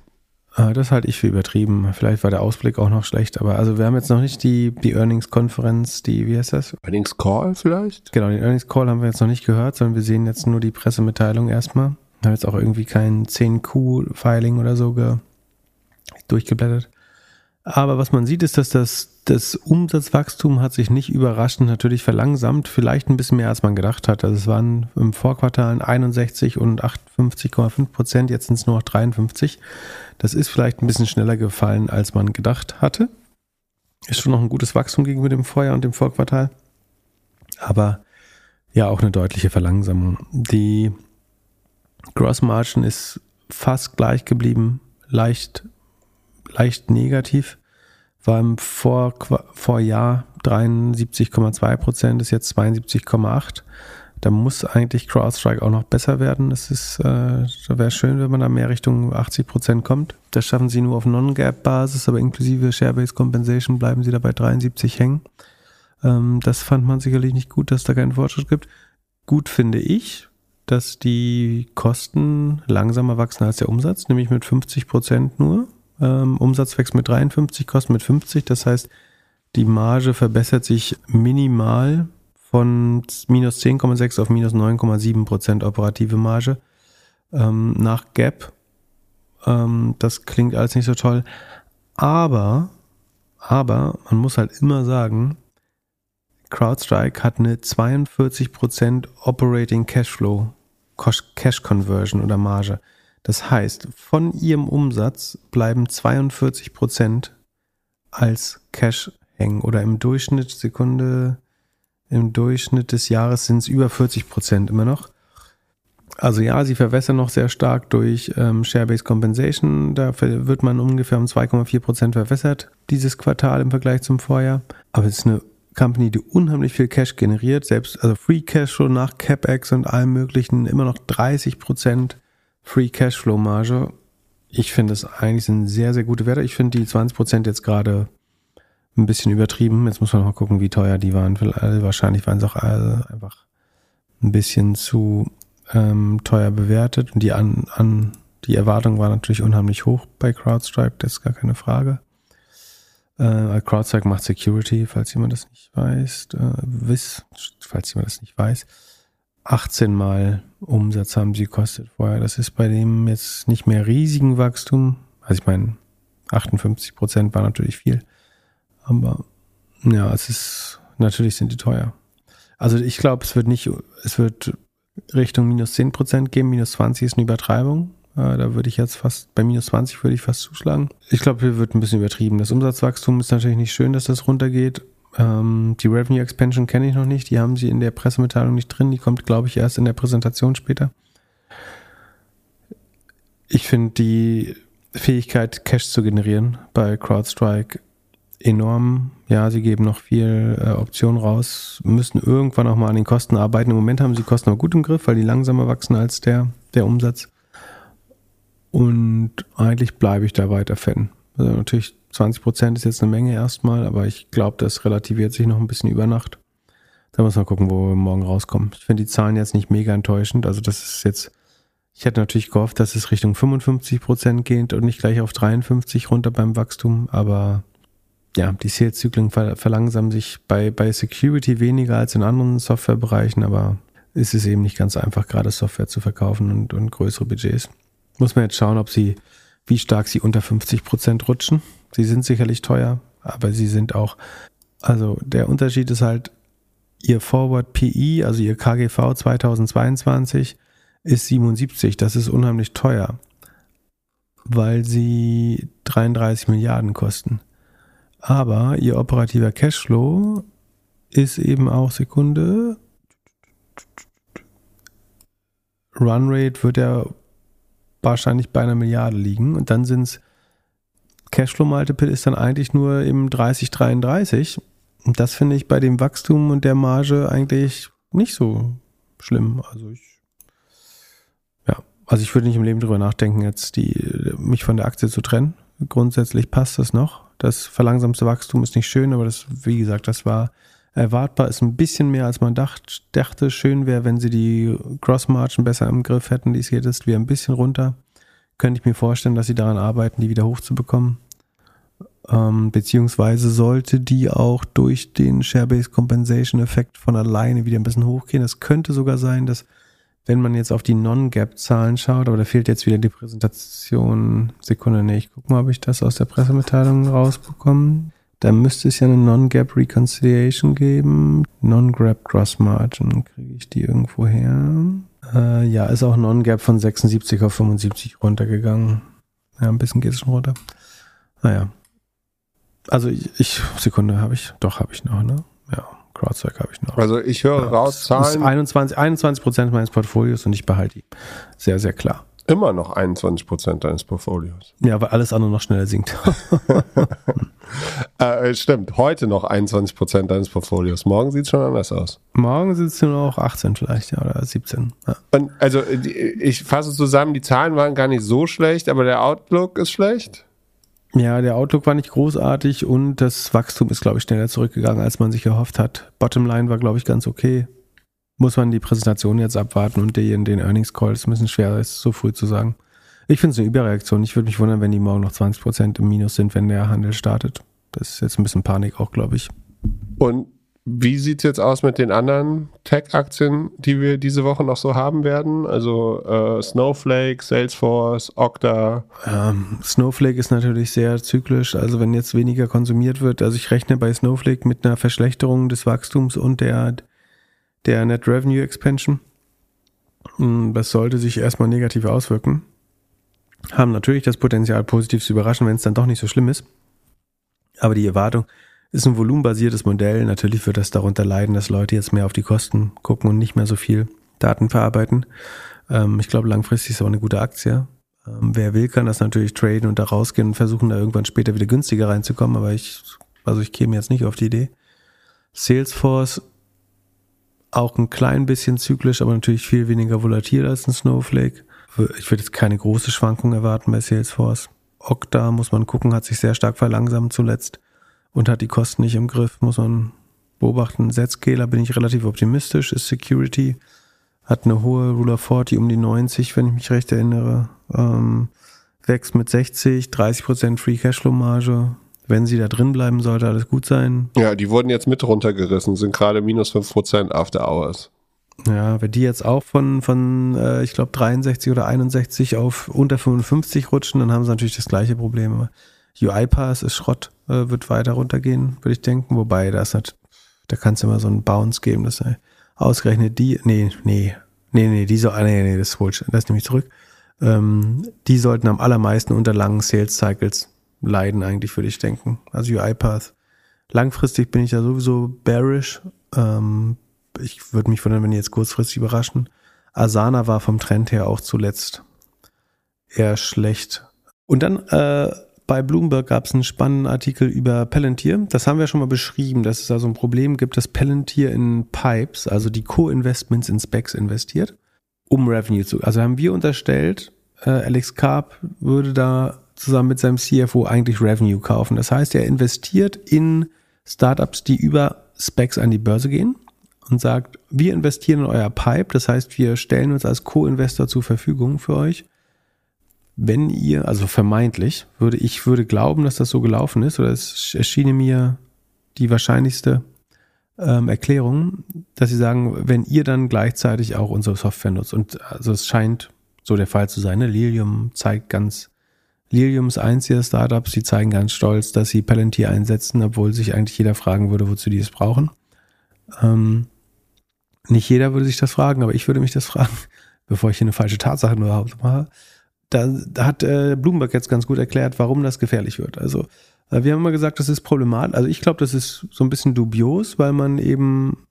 [0.58, 1.90] Ah, das halte ich für übertrieben.
[1.94, 4.72] Vielleicht war der Ausblick auch noch schlecht, aber also wir haben jetzt noch nicht die,
[4.72, 6.78] die Earnings-Konferenz, die, wie heißt das?
[6.82, 8.14] Earnings Call vielleicht?
[8.14, 10.62] Genau, den Earnings Call haben wir jetzt noch nicht gehört, sondern wir sehen jetzt nur
[10.62, 11.90] die Pressemitteilung erstmal.
[12.22, 15.18] Wir haben jetzt auch irgendwie kein 10Q-Filing oder so ge
[16.30, 16.90] durchgeblättert.
[17.68, 22.68] Aber was man sieht, ist, dass das, das Umsatzwachstum hat sich nicht überraschend natürlich verlangsamt,
[22.68, 24.24] vielleicht ein bisschen mehr als man gedacht hat.
[24.24, 29.60] Also es waren im Vorquartalen 61 und 58,5 Prozent, jetzt sind es nur noch 53.
[30.20, 33.10] Das ist vielleicht ein bisschen schneller gefallen, als man gedacht hatte.
[34.08, 36.52] Ist schon noch ein gutes Wachstum gegenüber dem Vorjahr und dem Vorquartal.
[37.58, 38.04] Aber
[38.74, 40.20] ja, auch eine deutliche Verlangsamung.
[40.32, 40.92] Die
[42.14, 45.64] Gross Margin ist fast gleich geblieben, leicht,
[46.56, 47.58] leicht negativ.
[48.24, 49.14] War im Vor
[49.54, 53.64] Vorjahr 73,2 Prozent, ist jetzt 72,8.
[54.22, 56.52] Da muss eigentlich CrowdStrike auch noch besser werden.
[56.52, 60.16] Es ist, äh, wäre schön, wenn man da mehr Richtung 80 Prozent kommt.
[60.32, 65.00] Das schaffen sie nur auf Non-Gap-Basis, aber inklusive Share-Based Compensation bleiben sie da bei 73
[65.00, 65.22] hängen.
[66.04, 68.68] Ähm, das fand man sicherlich nicht gut, dass da keinen Fortschritt gibt.
[69.28, 70.28] Gut finde ich,
[70.66, 75.68] dass die Kosten langsamer wachsen als der Umsatz, nämlich mit 50 Prozent nur.
[76.02, 78.46] Ähm, Umsatz wächst mit 53, Kosten mit 50.
[78.46, 78.90] Das heißt,
[79.56, 86.58] die Marge verbessert sich minimal von minus 10,6 auf minus 9,7 Prozent operative Marge.
[87.32, 88.54] Ähm, nach Gap,
[89.46, 91.24] ähm, das klingt alles nicht so toll.
[91.96, 92.70] Aber,
[93.40, 95.38] aber man muss halt immer sagen,
[96.50, 100.54] CrowdStrike hat eine 42% Operating Cashflow,
[101.36, 102.80] Cash Conversion oder Marge.
[103.26, 107.32] Das heißt, von ihrem Umsatz bleiben 42%
[108.12, 111.40] als Cash hängen oder im Durchschnitt Sekunde,
[112.08, 115.10] im Durchschnitt des Jahres sind es über 40% immer noch.
[116.18, 119.96] Also ja, sie verwässern noch sehr stark durch ähm, Share-Based Compensation.
[119.96, 124.62] Da wird man ungefähr um 2,4% verwässert dieses Quartal im Vergleich zum Vorjahr.
[124.92, 125.42] Aber es ist eine
[125.76, 130.68] Company, die unheimlich viel Cash generiert, selbst also Free Cashflow nach CapEx und allem möglichen
[130.68, 131.58] immer noch 30
[132.66, 133.94] Free Cashflow Marge.
[134.50, 136.42] Ich finde es eigentlich sind sehr, sehr gute Werte.
[136.42, 138.10] Ich finde die 20% jetzt gerade
[138.98, 139.88] ein bisschen übertrieben.
[139.88, 141.40] Jetzt muss man mal gucken, wie teuer die waren.
[141.40, 143.46] Wahrscheinlich waren sie auch alle einfach
[144.22, 145.32] ein bisschen zu
[145.74, 148.14] ähm, teuer bewertet und die an, an
[148.46, 152.00] die Erwartung war natürlich unheimlich hoch bei CrowdStrike, das ist gar keine Frage.
[153.18, 157.26] Äh, CrowdStrike macht Security, falls jemand das nicht weiß, äh, wiss,
[157.60, 158.66] falls jemand das nicht weiß.
[159.46, 162.20] 18 Mal Umsatz haben sie gekostet vorher.
[162.20, 164.98] Das ist bei dem jetzt nicht mehr riesigen Wachstum.
[165.22, 165.78] Also ich meine,
[166.32, 168.02] 58 Prozent war natürlich viel.
[168.84, 169.24] Aber
[169.84, 171.94] ja, es ist, natürlich sind die teuer.
[172.58, 173.70] Also ich glaube, es wird nicht,
[174.04, 174.58] es wird
[175.14, 176.50] Richtung minus 10 Prozent geben.
[176.50, 177.92] Minus 20 ist eine Übertreibung.
[178.16, 180.90] Äh, Da würde ich jetzt fast, bei minus 20 würde ich fast zuschlagen.
[181.10, 182.40] Ich glaube, hier wird ein bisschen übertrieben.
[182.40, 184.82] Das Umsatzwachstum ist natürlich nicht schön, dass das runtergeht.
[185.18, 187.30] Ähm, die Revenue Expansion kenne ich noch nicht.
[187.30, 188.92] Die haben sie in der Pressemitteilung nicht drin.
[188.92, 190.92] Die kommt, glaube ich, erst in der Präsentation später.
[193.48, 194.56] Ich finde die
[194.92, 197.80] Fähigkeit, Cash zu generieren bei CrowdStrike
[198.40, 199.12] enorm.
[199.28, 203.38] Ja, sie geben noch viel äh, Optionen raus, müssen irgendwann auch mal an den Kosten
[203.38, 203.72] arbeiten.
[203.72, 206.48] Im Moment haben sie Kosten aber gut im Griff, weil die langsamer wachsen als der,
[206.74, 207.30] der Umsatz.
[208.72, 211.10] Und eigentlich bleibe ich da weiter Fan.
[211.38, 215.48] Also natürlich 20 Prozent ist jetzt eine Menge erstmal, aber ich glaube, das relativiert sich
[215.48, 216.40] noch ein bisschen über Nacht.
[217.12, 218.72] Da muss man gucken, wo wir morgen rauskommen.
[218.74, 220.46] Ich finde die Zahlen jetzt nicht mega enttäuschend.
[220.46, 221.32] Also das ist jetzt,
[221.94, 226.10] ich hätte natürlich gehofft, dass es Richtung 55 Prozent geht und nicht gleich auf 53
[226.10, 227.64] runter beim Wachstum, aber
[228.38, 233.78] ja, die Sales-Zyklen ver verlangsamen sich bei, bei Security weniger als in anderen Softwarebereichen, aber
[234.14, 237.70] ist es eben nicht ganz einfach, gerade Software zu verkaufen und, und größere Budgets.
[238.20, 239.16] Muss man jetzt schauen, ob sie,
[239.68, 241.62] wie stark sie unter 50 Prozent rutschen.
[241.96, 244.18] Sie sind sicherlich teuer, aber sie sind auch,
[244.82, 246.30] also der Unterschied ist halt,
[247.02, 250.58] ihr Forward PI, also ihr KGV 2022
[251.04, 251.96] ist 77.
[251.96, 253.18] Das ist unheimlich teuer,
[254.44, 257.40] weil sie 33 Milliarden kosten.
[258.20, 260.44] Aber ihr operativer Cashflow
[261.12, 262.76] ist eben auch Sekunde.
[265.98, 267.06] Runrate wird ja
[268.02, 270.20] wahrscheinlich bei einer Milliarde liegen und dann sind es
[271.32, 274.62] Cashflow Multiple ist dann eigentlich nur im 30, 33.
[275.04, 278.74] Und das finde ich bei dem Wachstum und der Marge eigentlich nicht so
[279.20, 279.62] schlimm.
[279.72, 280.02] Also ich,
[281.68, 285.10] ja, Also ich würde nicht im Leben drüber nachdenken, jetzt die, mich von der Aktie
[285.10, 285.54] zu trennen.
[285.90, 287.26] Grundsätzlich passt das noch.
[287.38, 290.52] Das verlangsamste Wachstum ist nicht schön, aber das, wie gesagt, das war
[290.94, 293.52] erwartbar, ist ein bisschen mehr, als man dacht, dachte.
[293.52, 296.54] Schön wäre, wenn sie die Cross-Margin besser im Griff hätten.
[296.54, 297.96] Die geht jetzt wieder ein bisschen runter.
[298.58, 301.18] Könnte ich mir vorstellen, dass sie daran arbeiten, die wieder hochzubekommen.
[302.30, 308.06] Ähm, beziehungsweise sollte die auch durch den Share-Based Compensation Effekt von alleine wieder ein bisschen
[308.06, 308.44] hochgehen.
[308.44, 309.66] Es könnte sogar sein, dass
[310.26, 314.54] wenn man jetzt auf die Non-Gap-Zahlen schaut, aber da fehlt jetzt wieder die Präsentation.
[314.60, 318.06] Sekunde, nee, ich guck mal, ob ich das aus der Pressemitteilung rausbekomme.
[318.40, 321.44] Da müsste es ja eine Non-Gap Reconciliation geben.
[321.62, 323.24] Non-Gap Gross Margin.
[323.26, 324.74] Kriege ich die irgendwo her?
[325.36, 329.02] Äh, ja, ist auch Non-Gap von 76 auf 75 runtergegangen.
[329.60, 330.54] Ja, ein bisschen geht es schon runter.
[331.42, 331.70] Naja.
[332.88, 335.44] Also ich, ich Sekunde habe ich, doch habe ich noch, ne?
[335.72, 335.86] Ja.
[336.16, 336.98] CrowdStrike habe ich noch.
[336.98, 338.42] Also ich höre ja, raus Zahlen.
[338.42, 341.06] 21, 21 Prozent meines Portfolios und ich behalte die.
[341.58, 342.26] Sehr, sehr klar.
[342.48, 344.76] Immer noch 21 Prozent deines Portfolios.
[344.80, 346.16] Ja, weil alles andere noch schneller sinkt.
[348.20, 351.06] äh, stimmt, heute noch 21 Prozent deines Portfolios.
[351.06, 352.20] Morgen sieht es schon anders aus.
[352.34, 354.94] Morgen sieht es nur noch 18 vielleicht, ja, oder 17.
[355.08, 355.16] Ja.
[355.32, 359.80] Und also ich fasse zusammen, die Zahlen waren gar nicht so schlecht, aber der Outlook
[359.80, 360.46] ist schlecht.
[361.16, 365.18] Ja, der Outlook war nicht großartig und das Wachstum ist, glaube ich, schneller zurückgegangen, als
[365.18, 366.12] man sich erhofft hat.
[366.20, 367.68] Bottomline war, glaube ich, ganz okay.
[368.38, 371.80] Muss man die Präsentation jetzt abwarten und den, den Earnings Call ist ein bisschen schwer,
[371.80, 372.76] ist so früh zu sagen.
[373.28, 374.24] Ich finde es eine Überreaktion.
[374.24, 377.14] Ich würde mich wundern, wenn die morgen noch 20% im Minus sind, wenn der Handel
[377.14, 377.62] startet.
[377.92, 379.48] Das ist jetzt ein bisschen Panik auch, glaube ich.
[380.20, 380.48] Und
[380.88, 384.94] wie sieht es jetzt aus mit den anderen Tech-Aktien, die wir diese Woche noch so
[384.94, 385.66] haben werden?
[385.66, 389.04] Also äh, Snowflake, Salesforce, Okta.
[389.26, 391.76] Ähm, Snowflake ist natürlich sehr zyklisch.
[391.76, 395.88] Also wenn jetzt weniger konsumiert wird, also ich rechne bei Snowflake mit einer Verschlechterung des
[395.88, 396.98] Wachstums und der,
[397.86, 399.20] der Net Revenue Expansion.
[400.38, 402.64] Hm, das sollte sich erstmal negativ auswirken.
[403.72, 406.66] Haben natürlich das Potenzial, positiv zu überraschen, wenn es dann doch nicht so schlimm ist.
[407.80, 408.46] Aber die Erwartung,
[408.96, 410.24] ist ein volumenbasiertes Modell.
[410.26, 413.56] Natürlich wird das darunter leiden, dass Leute jetzt mehr auf die Kosten gucken und nicht
[413.56, 414.08] mehr so viel
[414.40, 415.26] Daten verarbeiten.
[415.90, 417.88] Ähm, ich glaube, langfristig ist es auch eine gute Aktie.
[418.26, 421.54] Ähm, wer will, kann das natürlich traden und da rausgehen und versuchen, da irgendwann später
[421.56, 422.56] wieder günstiger reinzukommen.
[422.56, 423.04] Aber ich,
[423.44, 424.70] also ich käme jetzt nicht auf die Idee.
[425.52, 426.42] Salesforce
[427.76, 431.66] auch ein klein bisschen zyklisch, aber natürlich viel weniger volatil als ein Snowflake.
[432.18, 434.70] Ich würde jetzt keine große Schwankung erwarten bei Salesforce.
[435.00, 437.80] Okta muss man gucken, hat sich sehr stark verlangsamt zuletzt
[438.34, 440.12] und hat die Kosten nicht im Griff, muss man
[440.60, 441.12] beobachten.
[441.12, 443.78] Zscaler bin ich relativ optimistisch, ist Security,
[444.44, 448.50] hat eine hohe Ruler 40 um die 90, wenn ich mich recht erinnere, ähm,
[449.06, 451.96] wächst mit 60, 30% Free Cashflow Marge.
[452.28, 454.30] Wenn sie da drin bleiben, sollte alles gut sein.
[454.36, 458.12] Ja, die wurden jetzt mit runtergerissen, sind gerade minus 5% after hours.
[458.68, 463.18] Ja, wenn die jetzt auch von, von äh, ich glaube, 63 oder 61 auf unter
[463.18, 465.68] 55 rutschen, dann haben sie natürlich das gleiche Problem.
[466.22, 469.36] UiPath ist Schrott, äh, wird weiter runtergehen, würde ich denken.
[469.36, 470.16] Wobei, das hat,
[470.68, 472.36] da kannst du immer so einen Bounce geben, dass äh,
[472.76, 474.36] ausgerechnet die, nee, nee,
[474.72, 476.90] nee, nee, die so, ah, nee, nee, das holt, das nehme ich zurück.
[477.42, 480.75] Ähm, die sollten am allermeisten unter langen Sales Cycles
[481.08, 482.40] leiden, eigentlich, würde ich denken.
[482.52, 483.34] Also UiPath.
[483.92, 486.02] Langfristig bin ich ja sowieso bearish.
[486.36, 486.98] Ähm,
[487.40, 489.50] ich würde mich wundern, wenn die jetzt kurzfristig überraschen.
[489.94, 492.04] Asana war vom Trend her auch zuletzt
[493.10, 494.06] eher schlecht.
[494.46, 495.32] Und dann äh,
[495.68, 498.38] bei Bloomberg gab es einen spannenden Artikel über Palantir.
[498.50, 501.88] Das haben wir schon mal beschrieben, dass es also ein Problem gibt, dass Palantir in
[501.92, 504.78] Pipes, also die Co-Investments in Specs investiert,
[505.28, 506.02] um Revenue zu.
[506.02, 507.32] Also haben wir unterstellt,
[507.64, 511.98] äh, Alex Karp würde da zusammen mit seinem CFO eigentlich Revenue kaufen.
[511.98, 513.68] Das heißt, er investiert in
[514.06, 516.56] Startups, die über Specs an die Börse gehen
[517.10, 519.14] und sagt, wir investieren in euer Pipe.
[519.14, 522.26] Das heißt, wir stellen uns als Co-Investor zur Verfügung für euch
[523.36, 527.76] wenn ihr, also vermeintlich, würde ich würde glauben, dass das so gelaufen ist, oder es
[527.76, 528.58] erschiene mir
[529.18, 530.04] die wahrscheinlichste
[530.78, 531.84] ähm, Erklärung,
[532.16, 535.14] dass sie sagen, wenn ihr dann gleichzeitig auch unsere Software nutzt.
[535.14, 536.30] Und also es scheint
[536.64, 537.40] so der Fall zu sein.
[537.40, 537.48] Ne?
[537.48, 538.90] Lilium zeigt ganz,
[539.52, 543.76] Lilium ist eins ihrer Startups, die zeigen ganz stolz, dass sie Palantir einsetzen, obwohl sich
[543.76, 545.52] eigentlich jeder fragen würde, wozu die es brauchen.
[546.42, 546.88] Ähm,
[547.88, 549.96] nicht jeder würde sich das fragen, aber ich würde mich das fragen,
[550.48, 552.28] bevor ich hier eine falsche Tatsache nur überhaupt mache
[552.90, 556.18] da, da hat äh, Bloomberg jetzt ganz gut erklärt, warum das gefährlich wird.
[556.18, 556.46] Also
[556.92, 558.36] äh, wir haben immer gesagt, das ist problematisch.
[558.36, 561.46] Also ich glaube, das ist so ein bisschen dubios, weil man eben,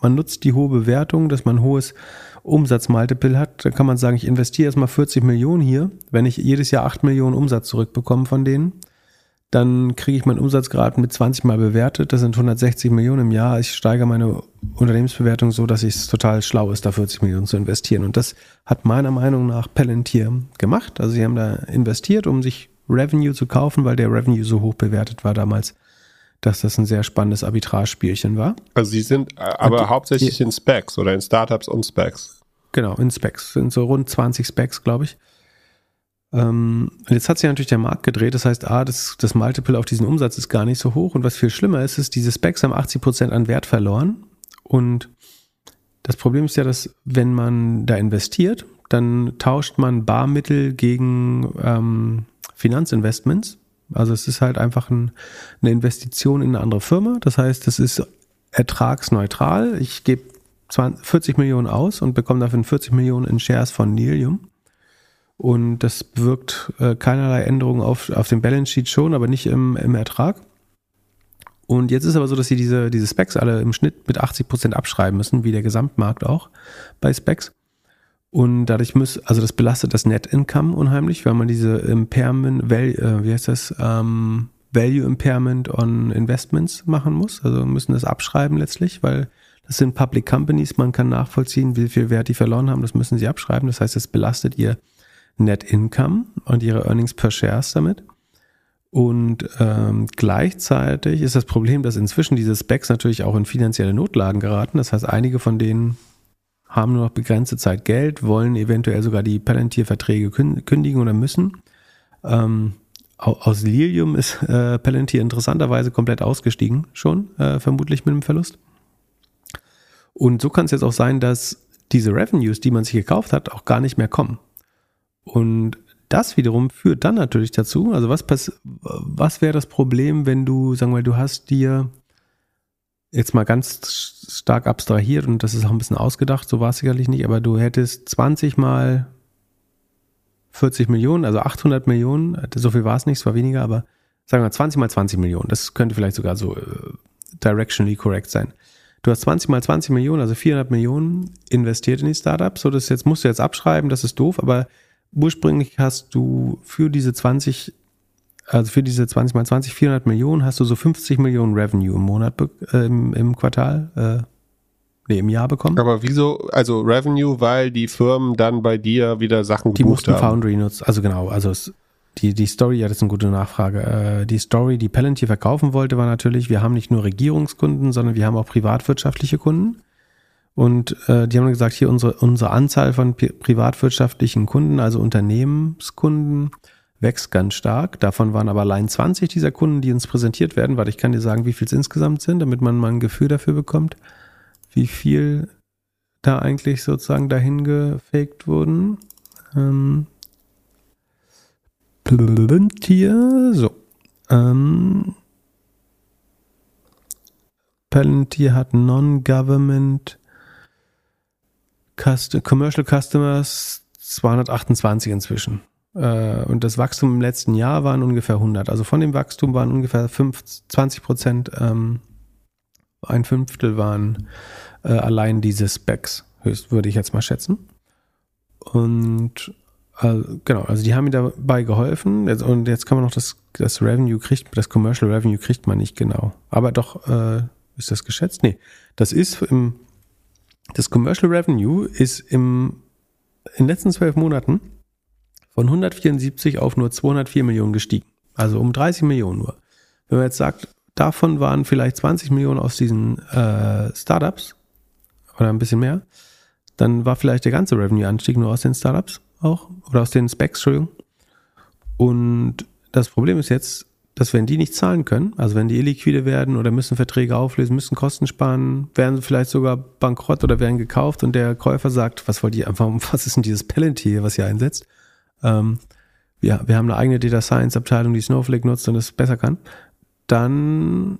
[0.00, 1.94] man nutzt die hohe Bewertung, dass man hohes
[2.42, 3.64] Umsatzmultiple hat.
[3.64, 5.90] Da kann man sagen, ich investiere erstmal 40 Millionen hier.
[6.10, 8.72] Wenn ich jedes Jahr 8 Millionen Umsatz zurückbekomme von denen,
[9.52, 12.12] dann kriege ich meinen Umsatzgrad mit 20 mal bewertet.
[12.12, 13.60] Das sind 160 Millionen im Jahr.
[13.60, 14.42] Ich steigere meine
[14.74, 18.02] Unternehmensbewertung so, dass es total schlau ist, da 40 Millionen zu investieren.
[18.02, 21.00] Und das hat meiner Meinung nach Palantir gemacht.
[21.00, 24.74] Also sie haben da investiert, um sich Revenue zu kaufen, weil der Revenue so hoch
[24.74, 25.74] bewertet war damals,
[26.42, 28.54] dass das ein sehr spannendes Arbitrage-Spielchen war.
[28.74, 32.40] Also sie sind äh, aber die- hauptsächlich in Specs oder in Startups und Specs.
[32.72, 33.54] Genau, in Specs.
[33.54, 35.16] Sind so rund 20 Specs, glaube ich.
[36.32, 38.34] Ähm, und jetzt hat sich natürlich der Markt gedreht.
[38.34, 41.14] Das heißt, A, das, das Multiple auf diesen Umsatz ist gar nicht so hoch.
[41.14, 44.24] Und was viel schlimmer ist, ist, diese Specs haben 80 Prozent an Wert verloren.
[44.64, 45.10] Und
[46.02, 52.24] das Problem ist ja, dass wenn man da investiert, dann tauscht man Barmittel gegen ähm,
[52.54, 53.58] Finanzinvestments.
[53.94, 55.12] Also es ist halt einfach ein,
[55.60, 57.18] eine Investition in eine andere Firma.
[57.20, 58.06] Das heißt, es ist
[58.50, 59.80] ertragsneutral.
[59.80, 60.22] Ich gebe
[60.68, 64.48] 20 40 Millionen aus und bekomme dafür 40 Millionen in Shares von Nilium.
[65.36, 69.76] Und das bewirkt äh, keinerlei Änderungen auf, auf dem Balance Sheet schon, aber nicht im,
[69.76, 70.36] im Ertrag.
[71.66, 74.46] Und jetzt ist aber so, dass sie diese, diese Specs alle im Schnitt mit 80
[74.46, 76.50] Prozent abschreiben müssen, wie der Gesamtmarkt auch
[77.00, 77.52] bei Specs.
[78.32, 82.88] Und dadurch muss, also das belastet das Net Income unheimlich, weil man diese Impairment, Val,
[82.88, 87.44] äh, wie heißt das, ähm, Value Impairment on Investments machen muss.
[87.44, 89.28] Also müssen das abschreiben letztlich, weil
[89.66, 93.18] das sind Public Companies, man kann nachvollziehen, wie viel Wert die verloren haben, das müssen
[93.18, 93.66] sie abschreiben.
[93.66, 94.78] Das heißt, es belastet ihr
[95.36, 98.02] Net Income und ihre Earnings per Shares damit.
[98.88, 104.40] Und ähm, gleichzeitig ist das Problem, dass inzwischen diese Specs natürlich auch in finanzielle Notlagen
[104.40, 104.78] geraten.
[104.78, 105.98] Das heißt, einige von denen
[106.72, 111.52] haben nur noch begrenzte Zeit Geld, wollen eventuell sogar die Palantir-Verträge kün- kündigen oder müssen.
[112.24, 112.72] Ähm,
[113.18, 118.58] au- aus Lilium ist äh, Palantir interessanterweise komplett ausgestiegen, schon, äh, vermutlich mit einem Verlust.
[120.14, 121.58] Und so kann es jetzt auch sein, dass
[121.92, 124.38] diese Revenues, die man sich gekauft hat, auch gar nicht mehr kommen.
[125.24, 125.78] Und
[126.08, 128.24] das wiederum führt dann natürlich dazu, also was,
[128.82, 131.90] was wäre das Problem, wenn du, sagen wir mal, du hast dir
[133.12, 136.78] jetzt mal ganz stark abstrahiert und das ist auch ein bisschen ausgedacht, so war es
[136.78, 139.06] sicherlich nicht, aber du hättest 20 mal
[140.52, 143.84] 40 Millionen, also 800 Millionen, so viel war es nicht, es war weniger, aber
[144.24, 146.60] sagen wir 20 mal 20 Millionen, das könnte vielleicht sogar so äh,
[147.44, 148.52] directionally correct sein.
[149.02, 152.88] Du hast 20 mal 20 Millionen, also 400 Millionen investiert in die Startups, so das
[152.88, 154.68] jetzt musst du jetzt abschreiben, das ist doof, aber
[155.12, 157.74] ursprünglich hast du für diese 20,
[158.52, 162.02] also für diese 20 mal 20, 400 Millionen hast du so 50 Millionen Revenue im
[162.02, 162.34] Monat,
[162.72, 164.24] äh, im, im Quartal, äh,
[165.08, 165.78] nee, im Jahr bekommen.
[165.78, 170.12] Aber wieso, also Revenue, weil die Firmen dann bei dir wieder Sachen Die gebucht mussten
[170.14, 170.20] haben.
[170.20, 171.72] Foundry nutzen, also genau, also es,
[172.18, 173.82] die, die Story, ja, das ist eine gute Nachfrage.
[174.20, 178.14] Äh, die Story, die Palantir verkaufen wollte, war natürlich, wir haben nicht nur Regierungskunden, sondern
[178.14, 179.80] wir haben auch privatwirtschaftliche Kunden.
[180.54, 186.50] Und äh, die haben gesagt, hier unsere, unsere Anzahl von pri- privatwirtschaftlichen Kunden, also Unternehmenskunden,
[187.02, 188.00] wächst ganz stark.
[188.00, 190.76] Davon waren aber allein 20 dieser Kunden, die uns präsentiert werden.
[190.76, 193.28] Warte, ich kann dir sagen, wie viel es insgesamt sind, damit man mal ein Gefühl
[193.28, 193.96] dafür bekommt,
[194.72, 195.48] wie viel
[196.22, 198.98] da eigentlich sozusagen dahin gefaked wurden.
[199.54, 200.06] Ähm,
[202.04, 203.74] Palantir, so.
[204.30, 205.16] Ähm,
[207.90, 210.18] Palantir hat Non-Government
[212.42, 215.60] Commercial Customers 228 inzwischen.
[215.94, 218.70] Äh, und das Wachstum im letzten Jahr waren ungefähr 100.
[218.70, 222.00] Also von dem Wachstum waren ungefähr 5, 20 Prozent, ähm,
[223.02, 224.28] ein Fünftel waren
[224.84, 227.68] äh, allein diese Specs, höchst würde ich jetzt mal schätzen.
[228.60, 229.52] Und
[229.94, 232.28] also, genau, also die haben mir dabei geholfen.
[232.28, 235.78] Jetzt, und jetzt kann man noch das, das Revenue kriegt, das Commercial Revenue kriegt man
[235.78, 236.32] nicht genau.
[236.48, 237.42] Aber doch, äh,
[237.76, 238.42] ist das geschätzt?
[238.42, 238.58] Nee.
[238.96, 239.74] Das ist im,
[240.74, 242.82] das Commercial Revenue ist im,
[243.56, 244.60] in den letzten zwölf Monaten
[245.54, 248.06] von 174 auf nur 204 Millionen gestiegen.
[248.34, 249.56] Also um 30 Millionen nur.
[250.08, 254.54] Wenn man jetzt sagt, davon waren vielleicht 20 Millionen aus diesen äh, Startups
[255.38, 256.02] oder ein bisschen mehr,
[256.76, 260.60] dann war vielleicht der ganze Revenue-Anstieg nur aus den Startups auch oder aus den Specs,
[260.60, 260.88] Entschuldigung.
[261.96, 266.24] Und das Problem ist jetzt, dass wenn die nicht zahlen können, also wenn die illiquide
[266.24, 270.78] werden oder müssen Verträge auflösen, müssen Kosten sparen, werden sie vielleicht sogar bankrott oder werden
[270.78, 274.36] gekauft und der Käufer sagt, was wollt ihr einfach, was ist denn dieses Palantir, was
[274.36, 274.86] ihr einsetzt?
[275.42, 275.78] Ähm,
[276.40, 279.58] ja, wir haben eine eigene Data Science Abteilung, die Snowflake nutzt und das besser kann.
[280.26, 281.18] Dann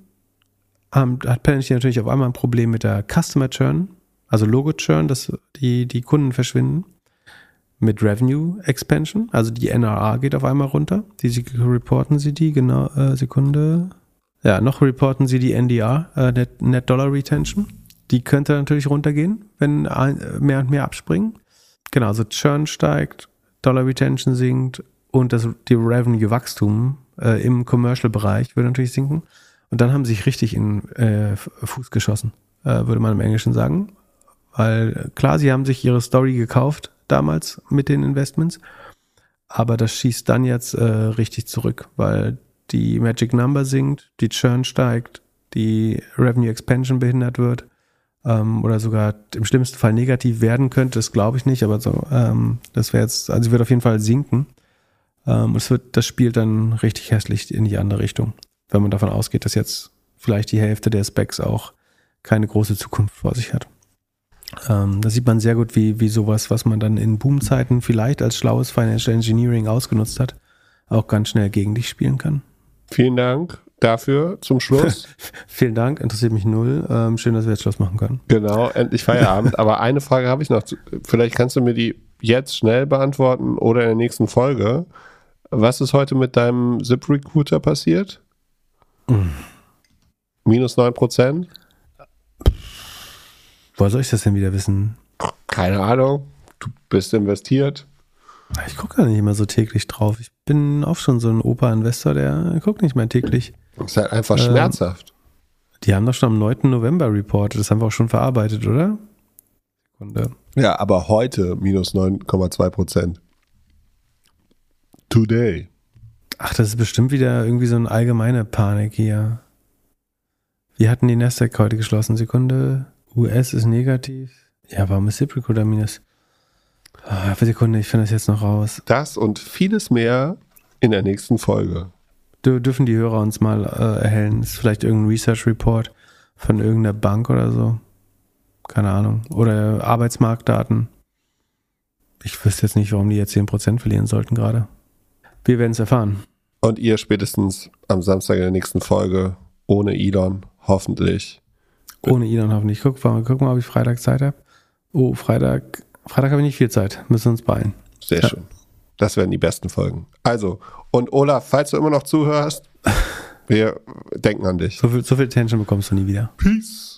[0.92, 3.88] haben, hat Palantir natürlich auf einmal ein Problem mit der Customer Churn,
[4.28, 6.84] also Logo Churn, dass die, die Kunden verschwinden.
[7.78, 11.02] Mit Revenue Expansion, also die NRA geht auf einmal runter.
[11.20, 13.90] Die, reporten sie die, genau, äh, Sekunde.
[14.44, 17.66] Ja, noch reporten sie die NDR, äh, Net, Net Dollar Retention.
[18.12, 19.82] Die könnte natürlich runtergehen, wenn
[20.38, 21.40] mehr und mehr abspringen.
[21.90, 23.28] Genau, also Churn steigt,
[23.62, 29.22] Dollar Retention sinkt und das, die Revenue-Wachstum Äh, Im Commercial-Bereich würde natürlich sinken.
[29.70, 32.32] Und dann haben sie sich richtig in äh, Fuß geschossen,
[32.64, 33.92] äh, würde man im Englischen sagen.
[34.54, 38.60] Weil klar, sie haben sich ihre Story gekauft damals mit den Investments,
[39.48, 42.38] aber das schießt dann jetzt äh, richtig zurück, weil
[42.70, 45.22] die Magic Number sinkt, die Churn steigt,
[45.54, 47.66] die Revenue Expansion behindert wird
[48.24, 52.06] ähm, oder sogar im schlimmsten Fall negativ werden könnte, das glaube ich nicht, aber so,
[52.10, 54.46] ähm, das wäre jetzt, also wird auf jeden Fall sinken.
[55.26, 58.32] Ähm, es wird, das spielt dann richtig hässlich in die andere Richtung,
[58.70, 61.72] wenn man davon ausgeht, dass jetzt vielleicht die Hälfte der Specs auch
[62.22, 63.66] keine große Zukunft vor sich hat.
[64.68, 68.22] Ähm, da sieht man sehr gut, wie, wie sowas, was man dann in Boomzeiten vielleicht
[68.22, 70.36] als schlaues Financial Engineering ausgenutzt hat,
[70.88, 72.42] auch ganz schnell gegen dich spielen kann.
[72.90, 75.08] Vielen Dank dafür zum Schluss.
[75.46, 76.86] Vielen Dank, interessiert mich null.
[76.88, 78.20] Ähm, schön, dass wir jetzt Schluss machen können.
[78.28, 79.58] Genau, endlich Feierabend.
[79.58, 80.62] Aber eine Frage habe ich noch.
[81.04, 84.86] Vielleicht kannst du mir die jetzt schnell beantworten oder in der nächsten Folge.
[85.50, 88.22] Was ist heute mit deinem ZipRecruiter passiert?
[89.08, 89.28] Mm.
[90.44, 91.48] Minus 9 Prozent?
[93.76, 94.96] Woher soll ich das denn wieder wissen?
[95.46, 96.28] Keine Ahnung.
[96.58, 97.86] Du bist investiert.
[98.66, 100.20] Ich gucke da nicht immer so täglich drauf.
[100.20, 103.52] Ich bin auch schon so ein Opa-Investor, der guckt nicht mehr täglich.
[103.82, 105.12] Das ist halt einfach ähm, schmerzhaft.
[105.84, 106.70] Die haben doch schon am 9.
[106.70, 107.60] November reportet.
[107.60, 108.98] Das haben wir auch schon verarbeitet, oder?
[109.92, 110.30] Sekunde.
[110.54, 113.20] Ja, aber heute minus 9,2 Prozent.
[115.08, 115.68] Today.
[116.38, 119.40] Ach, das ist bestimmt wieder irgendwie so eine allgemeine Panik hier.
[120.76, 122.16] Wir hatten die Nasdaq heute geschlossen.
[122.16, 122.86] Sekunde.
[123.14, 124.32] US ist negativ.
[124.68, 126.00] Ja, warum ist ZipRecruiter minus?
[127.06, 128.82] Oh, Sekunde, ich finde das jetzt noch raus.
[128.86, 130.36] Das und vieles mehr
[130.80, 131.90] in der nächsten Folge.
[132.44, 134.42] Dürfen die Hörer uns mal äh, erhellen?
[134.42, 135.92] Ist vielleicht irgendein Research Report
[136.34, 137.78] von irgendeiner Bank oder so?
[138.68, 139.22] Keine Ahnung.
[139.30, 140.88] Oder Arbeitsmarktdaten.
[142.24, 144.68] Ich wüsste jetzt nicht, warum die jetzt 10% verlieren sollten gerade.
[145.44, 146.22] Wir werden es erfahren.
[146.60, 149.36] Und ihr spätestens am Samstag in der nächsten Folge
[149.66, 151.42] ohne Elon, hoffentlich.
[152.02, 152.80] Ohne Elon hoffentlich.
[152.82, 154.36] Guck mal, guck mal ob ich Freitag Zeit habe.
[154.92, 155.84] Oh, Freitag.
[156.06, 157.04] Freitag habe ich nicht viel Zeit.
[157.08, 157.74] Müssen uns beeilen.
[158.00, 158.28] Sehr ja.
[158.28, 158.44] schön.
[158.98, 160.06] Das werden die besten Folgen.
[160.22, 160.60] Also,
[160.92, 162.70] und Olaf, falls du immer noch zuhörst,
[163.48, 163.80] wir
[164.14, 164.78] denken an dich.
[164.78, 166.30] So viel, so viel Tension bekommst du nie wieder.
[166.36, 166.91] Peace.